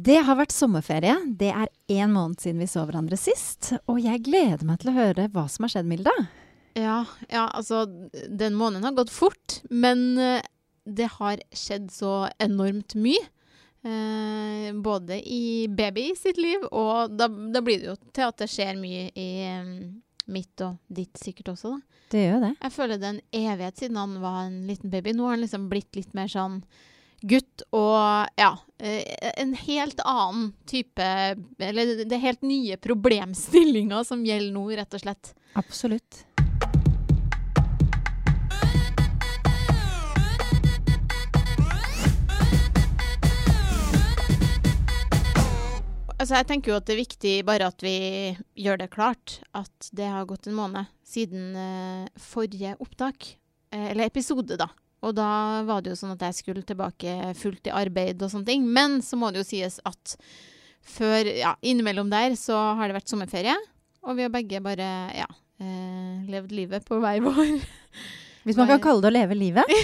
Det 0.00 0.20
har 0.24 0.38
vært 0.38 0.54
sommerferie. 0.54 1.16
Det 1.36 1.50
er 1.52 1.68
én 1.92 2.12
måned 2.14 2.40
siden 2.40 2.60
vi 2.62 2.68
så 2.70 2.86
hverandre 2.88 3.18
sist. 3.20 3.72
Og 3.90 3.98
jeg 4.00 4.22
gleder 4.24 4.64
meg 4.66 4.80
til 4.80 4.92
å 4.92 4.96
høre 4.96 5.26
hva 5.34 5.44
som 5.50 5.66
har 5.66 5.74
skjedd, 5.74 5.90
Milda. 5.90 6.14
Ja, 6.78 7.02
ja, 7.28 7.48
altså 7.48 7.82
Den 8.30 8.54
måneden 8.56 8.86
har 8.86 8.96
gått 8.96 9.12
fort, 9.12 9.58
men 9.68 10.14
eh, 10.18 10.46
det 10.86 11.10
har 11.18 11.42
skjedd 11.52 11.90
så 11.92 12.30
enormt 12.40 12.94
mye. 12.96 13.22
Eh, 13.82 14.70
både 14.76 15.18
i 15.24 15.66
baby 15.68 16.10
sitt 16.16 16.38
liv, 16.40 16.64
og 16.70 17.16
da, 17.16 17.28
da, 17.28 17.62
blir 17.64 17.82
det 17.82 17.90
jo 17.90 17.96
til 18.12 18.28
at 18.28 18.40
det 18.42 18.50
skjer 18.52 18.78
mye 18.80 19.06
i 19.18 19.30
um, 19.56 19.72
mitt 20.30 20.64
og 20.64 20.78
ditt 20.92 21.16
sikkert 21.20 21.54
også, 21.54 21.74
da. 21.74 22.04
Det 22.10 22.24
gjør 22.24 22.40
det. 22.44 22.54
Jeg 22.58 22.74
føler 22.74 23.00
det 23.00 23.08
er 23.08 23.16
en 23.16 23.40
evighet 23.40 23.82
siden 23.82 23.98
han 24.00 24.16
var 24.22 24.40
en 24.44 24.62
liten 24.68 24.92
baby. 24.92 25.14
Nå 25.14 25.28
har 25.28 25.36
han 25.36 25.44
liksom 25.44 25.68
blitt 25.70 25.96
litt 25.98 26.14
mer 26.16 26.30
sånn 26.30 26.60
gutt 27.20 27.64
og 27.76 28.30
ja, 28.40 28.50
eh, 28.80 29.04
en 29.36 29.54
helt 29.54 30.00
annen 30.04 30.50
type 30.68 31.04
Eller 31.60 32.04
det 32.04 32.16
er 32.16 32.24
helt 32.24 32.42
nye 32.46 32.78
problemstillinger 32.80 34.06
som 34.08 34.24
gjelder 34.26 34.56
nå, 34.56 34.64
rett 34.80 34.96
og 34.96 35.04
slett. 35.04 35.34
Absolutt. 35.58 36.24
Altså, 46.20 46.34
jeg 46.36 46.50
tenker 46.50 46.70
jo 46.70 46.76
at 46.76 46.84
det 46.84 46.92
er 46.92 47.00
viktig 47.00 47.30
bare 47.48 47.70
at 47.70 47.80
vi 47.80 47.96
gjør 48.60 48.82
det 48.82 48.90
klart 48.92 49.38
at 49.56 49.86
det 49.96 50.04
har 50.04 50.28
gått 50.28 50.50
en 50.50 50.58
måned 50.58 50.90
siden 51.00 51.54
uh, 51.56 52.10
forrige 52.20 52.74
opptak. 52.76 53.38
Uh, 53.72 53.86
eller 53.94 54.10
episode, 54.10 54.58
da. 54.60 54.68
Og 55.00 55.14
da 55.16 55.62
var 55.68 55.82
det 55.82 55.94
jo 55.94 55.98
sånn 56.02 56.14
at 56.14 56.24
jeg 56.28 56.40
skulle 56.42 56.64
tilbake 56.66 57.32
fullt 57.38 57.70
i 57.70 57.74
arbeid 57.74 58.20
og 58.20 58.32
sånne 58.32 58.50
ting. 58.50 58.66
Men 58.68 59.00
så 59.04 59.16
må 59.20 59.30
det 59.32 59.42
jo 59.42 59.48
sies 59.48 59.80
at 59.88 60.16
før 60.80 61.28
Ja, 61.36 61.54
innimellom 61.60 62.10
der 62.12 62.34
så 62.40 62.56
har 62.76 62.88
det 62.88 62.98
vært 62.98 63.12
sommerferie. 63.12 63.56
Og 64.04 64.16
vi 64.16 64.24
har 64.24 64.32
begge 64.32 64.62
bare, 64.64 64.88
ja, 65.12 65.28
eh, 65.60 66.28
levd 66.32 66.54
livet 66.56 66.86
på 66.88 67.00
hver 67.02 67.20
vår 67.24 67.58
Hvis 68.46 68.56
man 68.56 68.70
kan 68.70 68.80
kalle 68.80 69.04
det 69.04 69.10
å 69.10 69.12
leve 69.12 69.36
livet. 69.36 69.68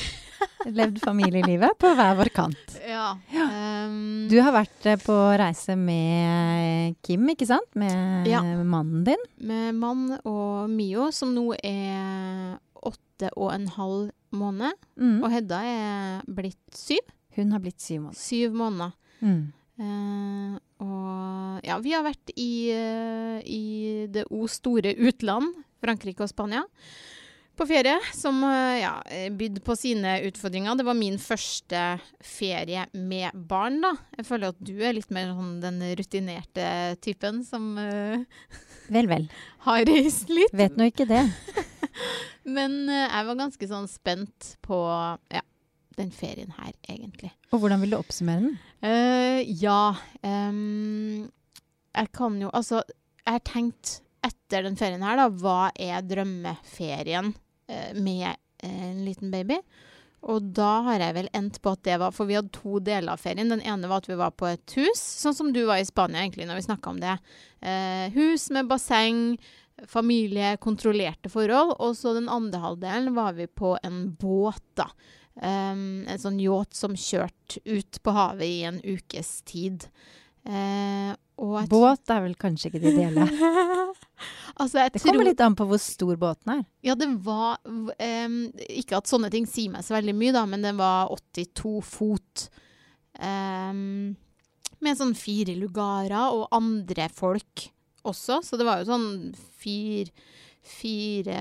Levd 0.67 0.99
familielivet 1.05 1.77
på 1.81 1.93
hver 1.97 2.17
vår 2.19 2.33
kant. 2.35 2.77
Ja. 2.87 3.17
Um, 3.35 4.29
du 4.31 4.37
har 4.39 4.53
vært 4.55 4.85
på 5.03 5.15
reise 5.41 5.75
med 5.79 6.95
Kim, 7.05 7.25
ikke 7.33 7.49
sant? 7.49 7.67
Med 7.75 8.29
ja. 8.31 8.41
mannen 8.63 9.03
din. 9.09 9.25
Med 9.43 9.75
mann 9.75 10.05
og 10.23 10.71
Mio, 10.71 11.09
som 11.11 11.33
nå 11.35 11.49
er 11.59 12.55
åtte 12.79 13.33
og 13.35 13.51
en 13.57 13.67
halv 13.75 14.13
måned. 14.37 14.87
Mm. 15.01 15.19
Og 15.21 15.31
Hedda 15.33 15.61
er 15.67 16.31
blitt 16.39 16.77
syv. 16.77 17.13
Hun 17.37 17.53
har 17.53 17.63
blitt 17.65 17.83
syv 17.83 18.07
måneder. 18.07 18.21
Syv 18.21 18.57
måneder. 18.57 18.97
Mm. 19.21 19.43
Uh, 19.77 20.57
og 20.81 21.67
ja, 21.67 21.77
vi 21.85 21.93
har 21.93 22.05
vært 22.05 22.33
i, 22.33 22.53
uh, 22.73 23.37
i 23.45 24.07
det 24.13 24.25
o 24.33 24.47
store 24.49 24.95
utland, 25.05 25.53
Frankrike 25.85 26.25
og 26.25 26.33
Spania 26.33 26.65
på 27.57 27.65
ferie, 27.65 27.95
som 28.13 28.43
eh, 28.45 28.83
ja, 28.83 28.91
bydde 29.33 29.63
på 29.65 29.73
sine 29.81 30.19
utfordringer. 30.29 30.75
Det 30.77 30.85
var 30.85 30.97
min 30.99 31.15
første 31.17 31.85
ferie 32.21 32.83
med 32.93 33.33
barn, 33.49 33.79
da. 33.81 33.95
Jeg 34.19 34.29
føler 34.29 34.53
at 34.53 34.61
du 34.61 34.75
er 34.85 34.93
litt 34.93 35.09
mer 35.09 35.31
sånn 35.33 35.55
den 35.63 35.81
rutinerte 35.97 36.67
typen 37.01 37.41
som 37.49 37.71
Vel, 37.79 39.09
vel. 39.09 39.25
Har 39.65 39.89
reist 39.89 40.29
litt. 40.29 40.53
Vet 40.53 40.77
nå 40.77 40.91
ikke 40.93 41.09
det. 41.09 41.25
Men 42.57 42.79
uh, 42.91 43.05
jeg 43.05 43.29
var 43.29 43.41
ganske 43.43 43.69
sånn 43.71 43.89
spent 43.91 44.55
på 44.67 44.79
ja, 45.33 45.43
den 45.97 46.13
ferien 46.15 46.53
her, 46.59 46.73
egentlig. 46.89 47.33
Og 47.51 47.63
hvordan 47.63 47.83
vil 47.83 47.95
du 47.95 47.99
oppsummere 47.99 48.49
den? 48.49 48.57
Uh, 48.85 49.41
ja 49.57 49.97
um, 50.21 51.25
Jeg 51.97 52.11
kan 52.15 52.37
jo 52.43 52.51
Altså, 52.53 52.83
jeg 53.25 53.39
har 53.39 53.45
tenkt 53.49 54.01
etter 54.27 54.67
den 54.67 54.77
ferien 54.79 55.05
her, 55.07 55.19
da, 55.19 55.29
hva 55.31 55.71
er 55.73 56.05
drømmeferien 56.05 57.31
uh, 57.33 57.93
med 57.95 58.29
eh, 58.29 58.81
en 58.91 59.05
liten 59.07 59.31
baby. 59.31 59.61
Og 60.27 60.49
da 60.57 60.81
har 60.89 61.03
jeg 61.05 61.15
vel 61.15 61.29
endt 61.37 61.61
på 61.63 61.75
at 61.77 61.83
det 61.87 61.99
var 62.03 62.15
For 62.15 62.27
vi 62.27 62.35
hadde 62.35 62.55
to 62.55 62.81
deler 62.83 63.15
av 63.15 63.23
ferien. 63.23 63.53
Den 63.53 63.63
ene 63.63 63.91
var 63.91 64.03
at 64.03 64.09
vi 64.11 64.19
var 64.19 64.33
på 64.35 64.49
et 64.51 64.75
hus, 64.79 64.99
sånn 64.99 65.37
som 65.37 65.53
du 65.55 65.63
var 65.69 65.79
i 65.79 65.87
Spania 65.87 66.25
egentlig 66.25 66.49
når 66.49 66.61
vi 66.61 66.67
snakka 66.67 66.93
om 66.93 66.99
det. 67.03 67.15
Eh, 67.63 68.09
hus 68.17 68.49
med 68.55 68.71
basseng, 68.71 69.37
familie, 69.85 70.57
kontrollerte 70.57 71.31
forhold. 71.33 71.77
Og 71.83 71.97
så 71.99 72.15
den 72.17 72.31
andre 72.33 72.63
halvdelen 72.63 73.15
var 73.17 73.37
vi 73.37 73.47
på 73.47 73.77
en 73.83 74.11
båt, 74.21 74.65
da. 74.79 74.91
Um, 75.37 76.07
en 76.09 76.21
sånn 76.21 76.39
yacht 76.41 76.73
som 76.73 76.95
kjørte 76.97 77.61
ut 77.69 77.99
på 78.01 78.13
havet 78.17 78.49
i 78.49 78.63
en 78.65 78.81
ukes 78.81 79.43
tid. 79.49 79.85
Uh, 80.49 81.13
Båt 81.69 82.09
er 82.09 82.23
vel 82.25 82.37
kanskje 82.41 82.71
ikke 82.71 82.81
det 82.81 82.95
ideelle? 82.95 83.27
altså, 84.63 84.87
det 84.89 85.03
kommer 85.03 85.19
tror... 85.21 85.27
litt 85.29 85.43
an 85.45 85.57
på 85.59 85.67
hvor 85.69 85.81
stor 85.83 86.17
båten 86.17 86.55
er. 86.55 86.63
Ja, 86.87 86.95
det 86.97 87.11
var 87.27 87.59
um, 87.67 88.39
Ikke 88.73 88.97
at 89.03 89.11
sånne 89.11 89.29
ting 89.35 89.45
sier 89.51 89.75
meg 89.75 89.85
så 89.85 89.99
veldig 89.99 90.15
mye, 90.17 90.33
da, 90.33 90.47
men 90.49 90.65
den 90.65 90.81
var 90.81 91.13
82 91.13 91.75
fot. 91.85 92.47
Um, 93.21 94.17
med 94.81 94.97
sånn 94.97 95.13
fire 95.17 95.53
lugarer 95.61 96.33
og 96.33 96.49
andre 96.57 97.11
folk 97.13 97.69
også, 98.07 98.41
så 98.47 98.59
det 98.59 98.67
var 98.69 98.83
jo 98.83 98.91
sånn 98.93 99.09
fire 99.61 100.15
Fire 100.67 101.37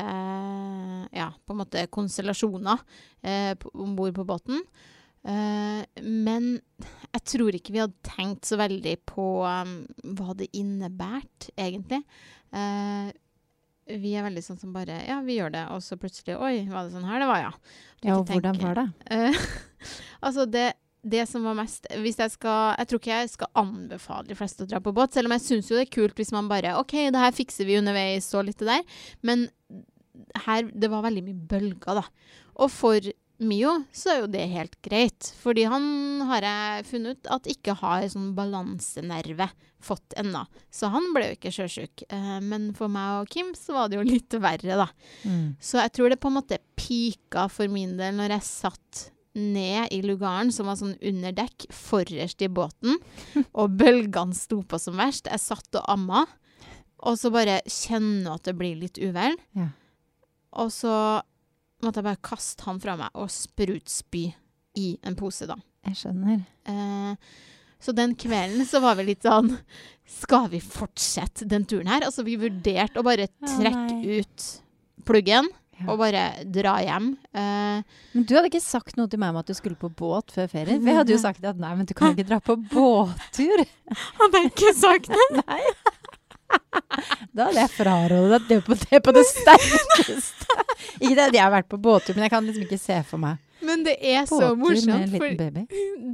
Ja, 1.10 1.32
på 1.34 1.56
en 1.56 1.58
måte 1.64 1.88
konstellasjoner 1.90 2.84
eh, 3.26 3.58
om 3.74 3.96
bord 3.98 4.14
på 4.14 4.26
båten. 4.28 4.60
Eh, 5.26 5.82
men 6.06 6.50
jeg 7.10 7.24
tror 7.32 7.58
ikke 7.58 7.74
vi 7.74 7.82
hadde 7.82 8.06
tenkt 8.06 8.46
så 8.46 8.60
veldig 8.62 8.96
på 9.10 9.28
um, 9.42 9.80
hva 10.18 10.36
det 10.38 10.52
innebært, 10.54 11.50
egentlig. 11.58 12.04
Eh, 12.54 13.10
vi 13.98 14.14
er 14.18 14.26
veldig 14.26 14.42
sånn 14.42 14.58
som 14.62 14.74
bare 14.74 15.02
Ja, 15.06 15.20
vi 15.26 15.40
gjør 15.40 15.52
det, 15.54 15.66
og 15.74 15.82
så 15.86 15.98
plutselig 16.02 16.40
Oi, 16.42 16.64
var 16.70 16.88
det 16.88 16.96
sånn 16.96 17.06
her 17.06 17.22
det 17.22 17.28
var, 17.30 17.42
ja. 17.44 17.52
Ja, 18.06 18.16
og 18.18 18.30
hvordan 18.30 18.58
var 18.62 18.80
det? 18.80 18.86
Uh, 19.10 19.44
altså, 20.26 20.46
det, 20.50 20.72
det 21.06 21.26
som 21.30 21.46
var 21.46 21.58
mest 21.58 21.86
Hvis 22.02 22.18
jeg 22.18 22.34
skal 22.34 22.76
Jeg 22.80 22.90
tror 22.90 23.02
ikke 23.02 23.20
jeg 23.20 23.34
skal 23.36 23.60
anbefale 23.62 24.30
de 24.30 24.38
fleste 24.38 24.66
å 24.66 24.70
dra 24.70 24.82
på 24.84 24.94
båt, 24.96 25.14
selv 25.14 25.30
om 25.30 25.36
jeg 25.38 25.46
syns 25.46 25.70
jo 25.70 25.78
det 25.78 25.88
er 25.88 25.94
kult 25.98 26.18
hvis 26.20 26.34
man 26.36 26.50
bare 26.52 26.78
OK, 26.80 26.96
det 27.14 27.22
her 27.22 27.36
fikser 27.36 27.70
vi 27.70 27.78
underveis 27.80 28.32
og 28.34 28.48
litt 28.50 28.62
det 28.62 28.72
der. 28.72 28.98
Men 29.26 29.50
her 30.46 30.66
Det 30.72 30.90
var 30.92 31.06
veldig 31.06 31.24
mye 31.26 31.46
bølger, 31.52 32.02
da. 32.02 32.34
Og 32.64 32.72
for 32.72 33.14
Mio, 33.44 33.72
så 33.92 34.12
er 34.14 34.20
jo 34.22 34.28
det 34.32 34.44
helt 34.48 34.76
greit. 34.86 35.28
Fordi 35.42 35.66
han 35.68 36.24
har 36.30 36.46
jeg 36.46 36.86
funnet 36.88 37.18
ut 37.18 37.32
at 37.36 37.50
ikke 37.52 37.76
har 37.82 38.06
sånn 38.12 38.30
balansenerve 38.38 39.50
fått 39.84 40.16
ennå. 40.20 40.46
Så 40.72 40.88
han 40.94 41.10
ble 41.16 41.28
jo 41.28 41.36
ikke 41.36 41.52
sjøsjuk. 41.52 42.06
Eh, 42.08 42.38
men 42.48 42.70
for 42.78 42.92
meg 42.92 43.26
og 43.26 43.34
Kim 43.34 43.52
så 43.60 43.76
var 43.76 43.92
det 43.92 44.00
jo 44.00 44.08
litt 44.08 44.38
verre, 44.40 44.80
da. 44.86 44.88
Mm. 45.28 45.58
Så 45.60 45.82
jeg 45.84 45.96
tror 45.98 46.14
det 46.14 46.22
på 46.24 46.32
en 46.32 46.40
måte 46.40 46.62
pika 46.80 47.50
for 47.52 47.72
min 47.72 47.98
del 48.00 48.16
når 48.16 48.38
jeg 48.38 48.48
satt 48.48 49.04
ned 49.36 49.92
i 49.94 50.02
lugaren, 50.06 50.52
som 50.56 50.70
var 50.70 50.80
sånn 50.80 50.96
under 51.04 51.36
dekk, 51.36 51.68
forrest 51.76 52.42
i 52.46 52.50
båten, 52.52 52.98
og 53.60 53.78
bølgene 53.80 54.36
sto 54.38 54.62
på 54.64 54.80
som 54.82 54.98
verst. 55.00 55.30
Jeg 55.32 55.44
satt 55.44 55.80
og 55.80 55.88
amma, 55.92 56.26
og 57.06 57.20
så 57.20 57.32
bare 57.34 57.60
kjenne 57.70 58.34
at 58.34 58.48
det 58.48 58.56
blir 58.58 58.78
litt 58.80 59.00
uvær. 59.02 59.36
Ja. 59.58 59.70
Og 60.62 60.72
så 60.74 60.94
måtte 61.84 62.00
jeg 62.00 62.08
bare 62.08 62.24
kaste 62.24 62.66
han 62.66 62.80
fra 62.82 62.96
meg 63.00 63.20
og 63.20 63.30
sprutspy 63.34 64.30
i 64.80 64.88
en 65.06 65.18
pose, 65.20 65.48
da. 65.50 65.58
Jeg 65.86 66.00
skjønner. 66.00 66.42
Eh, 66.72 67.36
så 67.84 67.94
den 67.94 68.16
kvelden 68.18 68.66
så 68.66 68.82
var 68.82 68.98
vi 68.98 69.12
litt 69.12 69.26
sånn 69.28 69.52
Skal 70.10 70.48
vi 70.54 70.62
fortsette 70.64 71.46
den 71.50 71.68
turen 71.70 71.90
her? 71.92 72.06
Altså, 72.08 72.24
vi 72.26 72.38
vurderte 72.42 73.02
å 73.02 73.06
bare 73.06 73.28
trekke 73.44 74.22
ut 74.22 74.46
pluggen. 75.06 75.50
Ja. 75.76 75.90
Og 75.92 76.00
bare 76.00 76.24
dra 76.56 76.78
hjem. 76.84 77.10
Uh, 77.36 77.84
men 78.16 78.24
du 78.24 78.36
hadde 78.38 78.48
ikke 78.48 78.64
sagt 78.64 78.96
noe 79.00 79.12
til 79.12 79.20
meg 79.20 79.34
om 79.34 79.42
at 79.42 79.50
du 79.50 79.56
skulle 79.58 79.76
på 79.80 79.90
båt 79.92 80.32
før 80.36 80.48
ferien? 80.52 80.80
Vi 80.84 80.96
hadde 80.96 81.12
jo 81.12 81.20
sagt 81.20 81.44
at 81.44 81.60
nei, 81.60 81.74
men 81.76 81.90
du 81.90 81.92
kan 81.98 82.16
ikke 82.16 82.28
dra 82.30 82.40
på 82.44 82.56
båttur. 82.72 83.66
Hadde 84.22 84.42
jeg 84.42 84.54
ikke 84.54 84.74
sagt 84.80 85.12
det? 85.12 85.28
nei. 85.44 85.62
Da 87.36 87.48
hadde 87.50 87.64
jeg 87.64 87.72
frarådet 87.74 88.44
det 88.48 88.60
på 88.64 88.78
det 88.78 89.00
på 89.04 89.14
det 89.16 89.24
sterkeste. 89.28 90.60
ikke 91.02 91.16
det 91.18 91.26
at 91.26 91.36
jeg 91.36 91.44
har 91.44 91.52
vært 91.52 91.72
på 91.72 91.80
båttur, 91.82 92.16
men 92.16 92.28
jeg 92.28 92.36
kan 92.36 92.48
liksom 92.48 92.68
ikke 92.68 92.80
se 92.80 93.02
for 93.10 93.20
meg 93.22 93.42
men 93.66 93.84
det 93.86 93.96
er 94.00 94.26
båttur 94.30 94.42
så 94.42 94.56
morsomt, 94.60 95.16
for 95.16 95.36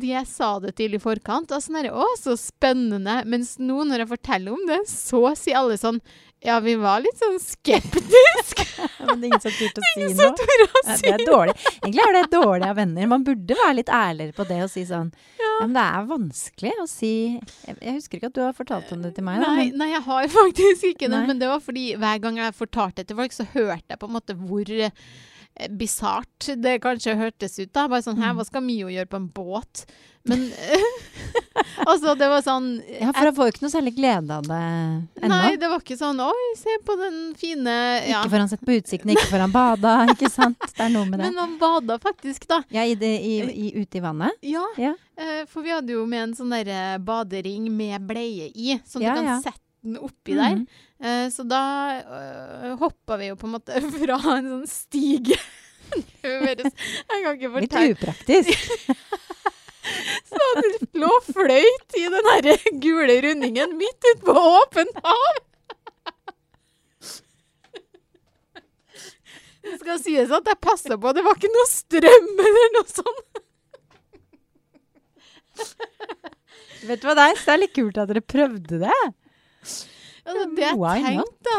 de 0.01 0.11
jeg 0.11 0.27
sa 0.29 0.51
det 0.63 0.75
til 0.79 0.95
i 0.95 1.01
forkant, 1.01 1.51
var 1.51 1.63
sånn 1.63 1.79
herre 1.81 1.93
Å, 1.93 2.07
så 2.19 2.35
spennende. 2.39 3.21
Mens 3.29 3.57
nå, 3.61 3.81
når 3.87 4.05
jeg 4.05 4.11
forteller 4.13 4.55
om 4.55 4.67
det, 4.69 4.81
så 4.89 5.23
sier 5.37 5.61
alle 5.61 5.79
sånn 5.81 5.99
ja, 6.43 6.59
vi 6.59 6.73
var 6.75 7.03
litt 7.03 7.19
sånn 7.21 7.35
skeptiske. 7.37 8.65
men 9.05 9.21
det 9.21 9.27
er 9.27 9.29
ingen 9.29 9.43
som 9.43 9.53
turte 9.53 9.81
å 9.81 9.85
si 9.85 10.05
noe. 10.17 10.29
Ja, 10.87 10.95
det 10.97 11.11
er 11.11 11.23
dårlig. 11.27 11.53
Egentlig 11.75 12.05
er 12.07 12.15
det 12.17 12.23
dårlig 12.33 12.65
av 12.65 12.79
venner. 12.79 13.09
Man 13.11 13.25
burde 13.27 13.57
være 13.59 13.75
litt 13.77 13.91
ærligere 13.93 14.33
på 14.37 14.47
det 14.49 14.57
og 14.65 14.71
si 14.73 14.85
sånn 14.89 15.11
ja. 15.37 15.51
men 15.61 15.75
det 15.77 15.83
er 15.83 16.07
vanskelig 16.09 16.71
å 16.81 16.87
si 16.89 17.11
jeg, 17.37 17.75
jeg, 17.75 17.93
husker 17.93 18.17
ikke 18.17 18.31
at 18.31 18.37
du 18.39 18.41
har 18.41 18.55
fortalt 18.57 18.89
om 18.95 19.03
det 19.05 19.13
til 19.17 19.27
meg. 19.27 19.43
Da, 19.43 19.51
nei, 19.53 19.67
nei, 19.77 19.91
jeg 19.93 20.01
har 20.07 20.31
faktisk 20.39 20.87
ikke 20.95 21.11
det. 21.13 21.21
Men 21.29 21.43
det 21.43 21.51
var 21.51 21.61
fordi 21.61 21.91
hver 22.01 22.23
gang 22.25 22.41
jeg 22.41 22.57
fortalte 22.57 23.03
det 23.03 23.11
til 23.11 23.21
folk, 23.21 23.37
så 23.37 23.45
hørte 23.53 23.93
jeg 23.93 24.01
på 24.01 24.09
en 24.09 24.17
måte 24.17 24.37
hvor 24.41 24.73
bisart 25.77 26.51
det 26.57 26.79
kanskje 26.81 27.17
hørtes 27.19 27.59
ut. 27.59 27.71
da. 27.73 27.87
Bare 27.91 28.03
sånn 28.05 28.21
Hæ, 28.21 28.33
hva 28.37 28.45
skal 28.47 28.63
Mio 28.65 28.89
gjøre 28.91 29.09
på 29.11 29.19
en 29.19 29.27
båt? 29.35 29.85
Men 30.29 30.51
Altså, 31.87 32.13
det 32.15 32.27
var 32.29 32.43
sånn 32.45 32.67
Ja, 32.85 33.09
for 33.09 33.25
han 33.25 33.35
får 33.35 33.47
jo 33.47 33.53
ikke 33.55 33.63
noe 33.65 33.73
særlig 33.73 33.93
glede 33.97 34.35
av 34.37 34.45
det 34.45 34.59
ennå. 34.61 35.29
Nei, 35.31 35.55
det 35.59 35.69
var 35.71 35.81
ikke 35.81 35.97
sånn 35.99 36.21
Oi, 36.23 36.45
se 36.59 36.75
på 36.85 36.95
den 36.99 37.17
fine 37.39 37.73
ja. 38.05 38.21
Ikke 38.21 38.33
før 38.35 38.43
han 38.43 38.51
sett 38.51 38.65
på 38.67 38.75
utsikten, 38.77 39.13
ikke 39.15 39.27
før 39.31 39.45
han 39.47 39.55
bada, 39.55 39.95
ikke 40.13 40.29
sant? 40.31 40.61
Det 40.61 40.85
er 40.85 40.93
noe 40.93 41.09
med 41.09 41.19
det. 41.19 41.29
Men 41.29 41.41
han 41.41 41.55
bada 41.61 41.97
faktisk, 42.01 42.45
da. 42.49 42.61
Ja, 42.73 42.85
i 42.85 42.95
det, 42.99 43.11
i, 43.25 43.35
i, 43.49 43.71
ute 43.81 43.97
i 43.99 44.03
vannet? 44.03 44.37
Ja. 44.45 44.63
Ja. 44.81 44.93
Eh, 45.17 45.43
for 45.49 45.65
vi 45.65 45.73
hadde 45.73 45.93
jo 45.95 46.05
med 46.09 46.29
en 46.29 46.37
sånn 46.37 46.53
derre 46.53 46.99
badering 47.03 47.67
med 47.73 48.05
bleie 48.09 48.51
i, 48.53 48.77
som 48.87 49.03
Ja, 49.03 49.17
du 49.17 49.25
kan 49.25 49.43
sette 49.43 49.60
den 49.81 49.97
oppi 49.97 50.35
der. 50.37 50.61
Eh, 51.01 51.27
så 51.33 51.45
da 51.49 51.61
uh, 52.05 52.77
hoppa 52.81 53.17
vi 53.17 53.31
jo 53.31 53.37
på 53.39 53.49
en 53.49 53.55
måte 53.57 53.81
fra 54.01 54.19
en 54.37 54.49
sånn 54.55 54.67
stige. 54.69 55.39
Jeg 56.23 57.23
kan 57.25 57.33
ikke 57.35 57.49
Litt 57.65 57.77
upraktisk. 57.97 58.53
Så 60.31 60.47
det 60.61 60.99
lå 61.01 61.09
fløyt 61.25 61.95
i 61.97 62.03
den 62.13 62.27
her 62.29 62.67
gule 62.83 63.15
rundingen 63.25 63.73
midt 63.79 64.05
ute 64.05 64.21
på 64.23 64.35
åpent 64.37 64.99
hav. 65.03 65.39
Det 69.61 69.77
skal 69.81 69.99
sies 70.01 70.31
at 70.33 70.47
jeg 70.47 70.59
passa 70.61 70.97
på, 70.97 71.11
det 71.13 71.23
var 71.25 71.37
ikke 71.37 71.51
noe 71.53 71.69
strøm 71.69 72.29
eller 72.45 72.71
noe 72.77 72.87
sånt. 72.89 73.41
Vet 76.87 77.01
du 77.01 77.09
hva, 77.09 77.17
det 77.17 77.27
det 77.41 77.53
er 77.53 77.61
litt 77.61 77.75
kult 77.75 77.99
at 78.01 78.09
dere 78.09 78.23
prøvde 78.25 78.79
det. 78.81 79.01
Ja, 80.21 80.33
det 80.35 80.41
er 80.43 80.51
det 80.53 80.65
jeg 80.67 81.03
tenkte, 81.05 81.53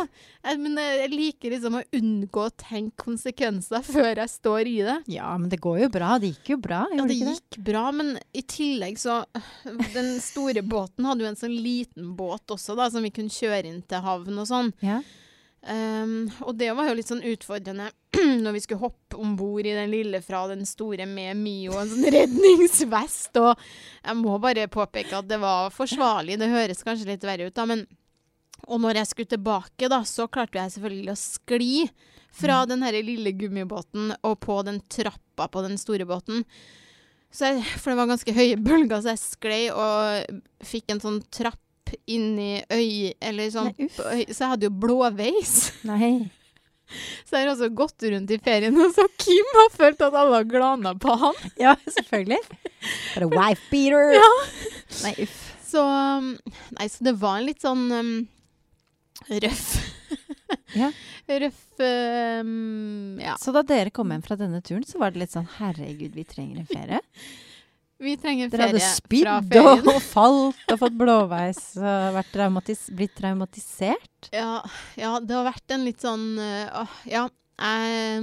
men 0.63 0.77
jeg 0.79 1.09
liker 1.11 1.55
liksom 1.57 1.79
å 1.81 1.83
unngå 1.99 2.45
å 2.47 2.53
tenke 2.63 3.05
konsekvenser 3.05 3.83
før 3.89 4.21
jeg 4.23 4.31
står 4.31 4.71
i 4.71 4.77
det. 4.87 4.99
Ja, 5.17 5.33
men 5.39 5.51
det 5.51 5.59
går 5.65 5.81
jo 5.85 5.89
bra. 5.97 6.13
Det 6.23 6.31
gikk 6.31 6.53
jo 6.55 6.59
bra, 6.63 6.85
Ja, 6.95 7.07
det 7.09 7.17
gikk 7.19 7.59
bra, 7.67 7.89
men 7.95 8.15
i 8.31 8.45
tillegg 8.47 9.01
så 9.03 9.23
Den 9.97 10.15
store 10.23 10.63
båten 10.63 11.09
hadde 11.11 11.27
jo 11.27 11.33
en 11.33 11.41
sånn 11.43 11.57
liten 11.59 12.15
båt 12.19 12.55
også, 12.55 12.79
da, 12.79 12.87
som 12.93 13.03
vi 13.03 13.11
kunne 13.15 13.35
kjøre 13.35 13.67
inn 13.67 13.83
til 13.83 14.05
havn 14.07 14.39
og 14.39 14.49
sånn. 14.51 14.73
Ja. 14.85 15.01
Um, 15.63 16.27
og 16.43 16.57
det 16.59 16.73
var 16.75 16.89
jo 16.89 16.95
litt 16.99 17.07
sånn 17.07 17.23
utfordrende 17.23 17.85
når 18.43 18.57
vi 18.57 18.61
skulle 18.65 18.83
hoppe 18.83 19.19
om 19.23 19.37
bord 19.39 19.63
i 19.63 19.75
den 19.77 19.93
lille 19.93 20.19
fra 20.25 20.41
den 20.51 20.65
store 20.67 21.07
med 21.07 21.39
Mio, 21.39 21.77
en 21.79 21.93
sånn 21.93 22.09
redningsvest. 22.17 23.39
Og 23.39 23.53
jeg 24.03 24.19
må 24.19 24.39
bare 24.43 24.67
påpeke 24.73 25.21
at 25.21 25.29
det 25.31 25.39
var 25.43 25.71
forsvarlig. 25.75 26.41
Det 26.41 26.51
høres 26.51 26.83
kanskje 26.87 27.13
litt 27.13 27.27
verre 27.27 27.47
ut, 27.51 27.57
da, 27.59 27.67
men 27.71 27.87
Og 28.71 28.79
når 28.79 29.01
jeg 29.01 29.07
skulle 29.11 29.31
tilbake, 29.33 29.89
da, 29.91 30.05
så 30.07 30.29
klarte 30.31 30.61
jeg 30.61 30.71
selvfølgelig 30.77 31.11
å 31.11 31.19
skli 31.19 31.73
fra 32.33 32.61
den 32.67 32.85
her 32.87 32.95
lille 33.03 33.33
gummibåten 33.35 34.13
og 34.23 34.39
på 34.41 34.61
den 34.63 34.79
trappa 34.87 35.49
på 35.51 35.65
den 35.67 35.75
store 35.79 36.07
båten. 36.07 36.45
Så 37.33 37.49
jeg, 37.49 37.65
for 37.81 37.91
det 37.91 37.99
var 37.99 38.11
ganske 38.13 38.35
høye 38.37 38.61
bølger, 38.61 39.03
så 39.03 39.15
jeg 39.15 39.23
sklei 39.23 39.63
og 39.73 40.39
fikk 40.63 40.93
en 40.93 41.03
sånn 41.03 41.21
trapp 41.33 41.59
inni 42.11 42.63
øyet 42.73 43.17
Eller 43.21 43.51
sånn 43.55 43.71
Nei, 43.79 43.89
øy- 43.89 44.29
Så 44.33 44.39
jeg 44.45 44.51
hadde 44.55 44.69
jo 44.69 44.73
blåveis. 44.85 45.55
Nei. 45.91 46.13
Så 47.25 47.39
jeg 47.39 47.47
har 47.47 47.53
også 47.55 47.69
gått 47.73 48.05
rundt 48.13 48.31
i 48.35 48.37
ferien, 48.43 48.77
og 48.85 48.91
så 48.93 49.07
Kim 49.23 49.49
har 49.57 49.71
følt 49.73 50.03
at 50.05 50.13
alle 50.19 50.43
har 50.43 50.49
glana 50.51 50.93
på 51.01 51.15
han. 51.23 51.39
Ja, 51.63 51.73
selvfølgelig. 51.87 52.41
Bare 53.15 53.29
wife 53.33 53.65
beater. 53.71 54.13
Ja. 54.19 54.29
Nei, 55.07 55.15
uff. 55.25 55.39
Så 55.73 55.81
um, 55.89 56.35
Nei, 56.77 56.89
så 56.93 57.07
det 57.07 57.15
var 57.23 57.39
en 57.41 57.47
litt 57.49 57.63
sånn 57.65 57.87
um, 57.97 58.11
røff 59.41 59.71
Ja. 60.77 60.91
Røff 61.33 61.63
um, 61.81 63.17
Ja. 63.23 63.39
Så 63.41 63.55
da 63.57 63.63
dere 63.65 63.93
kom 63.95 64.13
hjem 64.13 64.25
fra 64.27 64.37
denne 64.41 64.61
turen, 64.65 64.85
så 64.85 65.01
var 65.01 65.15
det 65.15 65.23
litt 65.25 65.33
sånn 65.33 65.49
herregud, 65.59 66.13
vi 66.17 66.27
trenger 66.29 66.61
en 66.61 66.69
ferie. 66.69 67.01
Vi 68.03 68.17
trenger 68.19 68.51
ferie 68.51 68.81
fra 68.81 69.37
ferien. 69.39 69.45
Dere 69.53 69.75
hadde 69.77 69.83
spydd 69.83 69.93
og 69.95 70.01
falt 70.17 70.73
og 70.75 70.81
fått 70.81 70.97
blåveis 70.99 71.61
og 71.79 72.19
traumatis 72.33 72.89
blitt 72.91 73.15
traumatisert. 73.19 74.31
Ja, 74.35 74.59
ja, 74.99 75.13
det 75.23 75.37
har 75.39 75.47
vært 75.47 75.75
en 75.77 75.87
litt 75.87 76.03
sånn 76.03 76.27
øh, 76.43 76.99
Ja. 77.11 77.29
Jeg, 77.63 78.23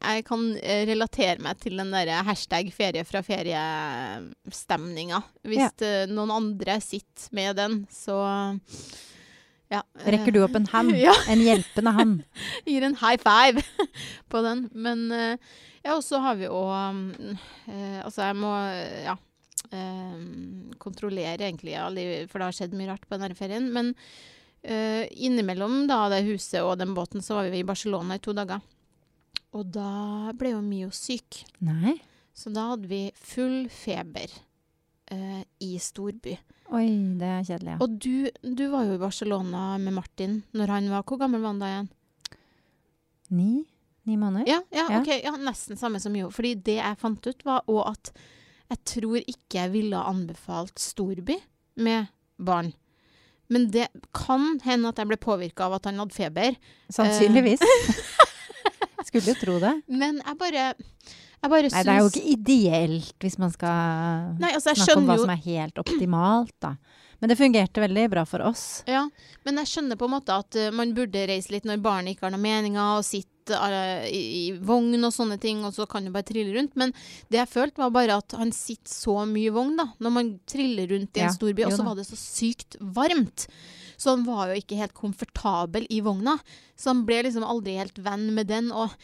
jeg 0.00 0.22
kan 0.24 0.44
eh, 0.62 0.84
relatere 0.88 1.42
meg 1.44 1.58
til 1.60 1.74
den 1.76 1.90
derre 1.92 2.22
hashtag 2.24 2.70
ferie 2.72 3.02
fra 3.04 3.20
ferie-stemninga. 3.26 5.18
Hvis 5.44 5.60
Ja. 5.60 5.68
eh, 5.84 6.06
noen 6.08 6.30
andre 6.32 6.78
sitter 6.80 7.28
med 7.36 7.56
den, 7.58 7.74
så 7.92 8.16
ja. 9.68 9.82
Rekker 10.06 10.32
du 10.32 10.40
opp 10.46 10.56
en 10.56 10.70
hand? 10.72 10.94
Ja. 10.96 11.12
En 11.28 11.42
hjelpende 11.44 11.92
hand? 11.98 12.22
gir 12.70 12.86
en 12.86 12.96
high 13.02 13.18
five 13.20 13.60
på 14.32 14.42
den. 14.46 14.70
Men 14.72 15.04
ja, 15.84 15.94
og 15.94 16.02
så 16.04 16.20
har 16.24 16.38
vi 16.40 16.50
òg 16.50 16.70
um, 16.90 17.02
eh, 17.70 17.98
Altså, 18.02 18.26
jeg 18.26 18.36
må 18.38 18.52
ja 19.06 19.16
eh, 19.70 20.16
kontrollere 20.78 21.46
egentlig, 21.46 21.76
alle, 21.76 22.26
for 22.30 22.40
det 22.40 22.48
har 22.48 22.58
skjedd 22.58 22.76
mye 22.78 22.90
rart 22.92 23.06
på 23.08 23.18
denne 23.18 23.38
ferien. 23.38 23.70
Men 23.74 23.92
eh, 24.62 25.06
innimellom 25.10 25.86
da 25.90 26.04
det 26.12 26.24
huset 26.28 26.62
og 26.62 26.78
den 26.80 26.94
båten, 26.96 27.24
så 27.24 27.38
var 27.38 27.52
vi 27.52 27.62
i 27.62 27.68
Barcelona 27.68 28.18
i 28.18 28.22
to 28.24 28.34
dager. 28.36 28.62
Og 29.56 29.70
da 29.72 30.34
ble 30.36 30.52
jo 30.54 30.64
Mio 30.64 30.90
syk. 30.94 31.42
Nei. 31.64 31.96
Så 32.36 32.52
da 32.54 32.70
hadde 32.72 32.90
vi 32.90 33.08
full 33.16 33.66
feber 33.72 34.30
eh, 35.10 35.42
i 35.64 35.72
storby. 35.82 36.36
Oi, 36.68 36.84
det 37.18 37.28
er 37.32 37.46
kjedelig, 37.48 37.72
ja. 37.74 37.78
Og 37.80 37.96
du, 37.96 38.28
du 38.44 38.66
var 38.70 38.84
jo 38.84 38.98
i 38.98 39.00
Barcelona 39.00 39.62
med 39.80 39.96
Martin 39.96 40.42
når 40.52 40.74
han 40.74 40.90
var 40.92 41.06
Hvor 41.08 41.16
gammel 41.22 41.40
var 41.40 41.54
han 41.54 41.62
da 41.62 41.70
igjen? 41.72 41.88
Ni? 43.32 43.52
Ni 44.08 44.16
måneder? 44.16 44.48
Ja, 44.48 44.62
ja, 44.72 44.86
Ja. 44.88 45.00
Okay, 45.02 45.20
Ja, 45.24 45.36
nesten 45.36 45.76
samme 45.76 46.00
som 46.00 46.16
Jo. 46.16 46.30
Fordi 46.32 46.54
det 46.54 46.78
jeg 46.80 46.98
fant 46.98 47.26
ut, 47.26 47.44
var 47.44 47.62
òg 47.68 47.90
at 47.90 48.12
jeg 48.68 48.84
tror 48.84 49.18
ikke 49.20 49.62
jeg 49.62 49.72
ville 49.72 49.96
anbefalt 49.96 50.78
storby 50.80 51.36
med 51.76 52.08
barn. 52.38 52.72
Men 53.48 53.70
det 53.72 53.88
kan 54.12 54.58
hende 54.64 54.90
at 54.92 54.98
jeg 55.00 55.08
ble 55.08 55.16
påvirka 55.16 55.68
av 55.68 55.78
at 55.78 55.88
han 55.88 56.00
hadde 56.00 56.16
feber. 56.16 56.56
Sannsynligvis. 56.92 57.60
Skulle 59.08 59.32
jo 59.32 59.38
tro 59.40 59.56
det. 59.62 59.74
Men 59.88 60.20
jeg 60.20 60.36
bare 60.40 60.64
Jeg 60.74 61.50
bare 61.52 61.70
Nei, 61.70 61.82
det 61.86 61.92
er 61.92 62.00
jo 62.02 62.10
ikke 62.10 62.32
ideelt 62.34 63.24
hvis 63.24 63.38
man 63.38 63.52
skal 63.54 64.34
Nei, 64.42 64.50
altså, 64.52 64.74
snakke 64.74 64.98
om 64.98 65.06
hva 65.08 65.16
jo 65.16 65.24
som 65.24 65.32
er 65.32 65.44
helt 65.46 65.78
optimalt, 65.78 66.56
da. 66.60 66.74
Men 67.18 67.32
det 67.32 67.38
fungerte 67.38 67.82
veldig 67.82 68.10
bra 68.10 68.22
for 68.28 68.44
oss. 68.46 68.84
Ja, 68.86 69.08
men 69.46 69.58
jeg 69.58 69.70
skjønner 69.72 69.98
på 69.98 70.06
en 70.06 70.12
måte 70.12 70.36
at 70.38 70.58
uh, 70.58 70.68
man 70.74 70.92
burde 70.94 71.24
reise 71.26 71.50
litt 71.50 71.66
når 71.66 71.80
barnet 71.82 72.14
ikke 72.14 72.28
har 72.28 72.34
noen 72.34 72.44
meninger, 72.44 72.98
og 72.98 73.06
sitte 73.06 73.37
eh, 73.54 74.06
i, 74.12 74.44
vogn 74.52 74.98
og 75.04 75.14
sånne 75.14 75.38
ting, 75.40 75.64
og 75.66 75.74
så 75.76 75.86
kan 75.90 76.06
du 76.06 76.12
bare 76.14 76.26
trille 76.28 76.54
rundt. 76.56 76.76
Men 76.80 76.94
det 77.32 77.40
jeg 77.42 77.52
følte, 77.52 77.82
var 77.82 77.94
bare 77.94 78.18
at 78.22 78.36
han 78.38 78.52
sitter 78.54 78.92
så 78.92 79.16
mye 79.28 79.48
i 79.48 79.54
vogn, 79.54 79.76
da, 79.80 79.88
når 80.02 80.14
man 80.14 80.32
triller 80.48 80.90
rundt 80.92 81.16
i 81.16 81.24
en 81.24 81.30
Ja, 81.30 81.36
stor 81.36 81.52
by, 81.52 81.68
og 81.68 81.76
så 81.76 81.86
var 81.86 81.98
det 81.98 82.08
så 82.08 82.18
sykt 82.20 82.78
varmt. 82.80 83.48
Så 83.98 84.14
han 84.14 84.26
var 84.26 84.52
jo 84.52 84.60
ikke 84.60 84.78
helt 84.78 84.94
komfortabel 84.94 85.88
i 85.90 86.02
vogna. 86.06 86.36
Så 86.78 86.92
han 86.92 87.02
ble 87.08 87.24
liksom 87.26 87.46
aldri 87.46 87.78
helt 87.80 87.98
venn 87.98 88.28
med 88.36 88.46
den. 88.50 88.70
og 88.70 88.94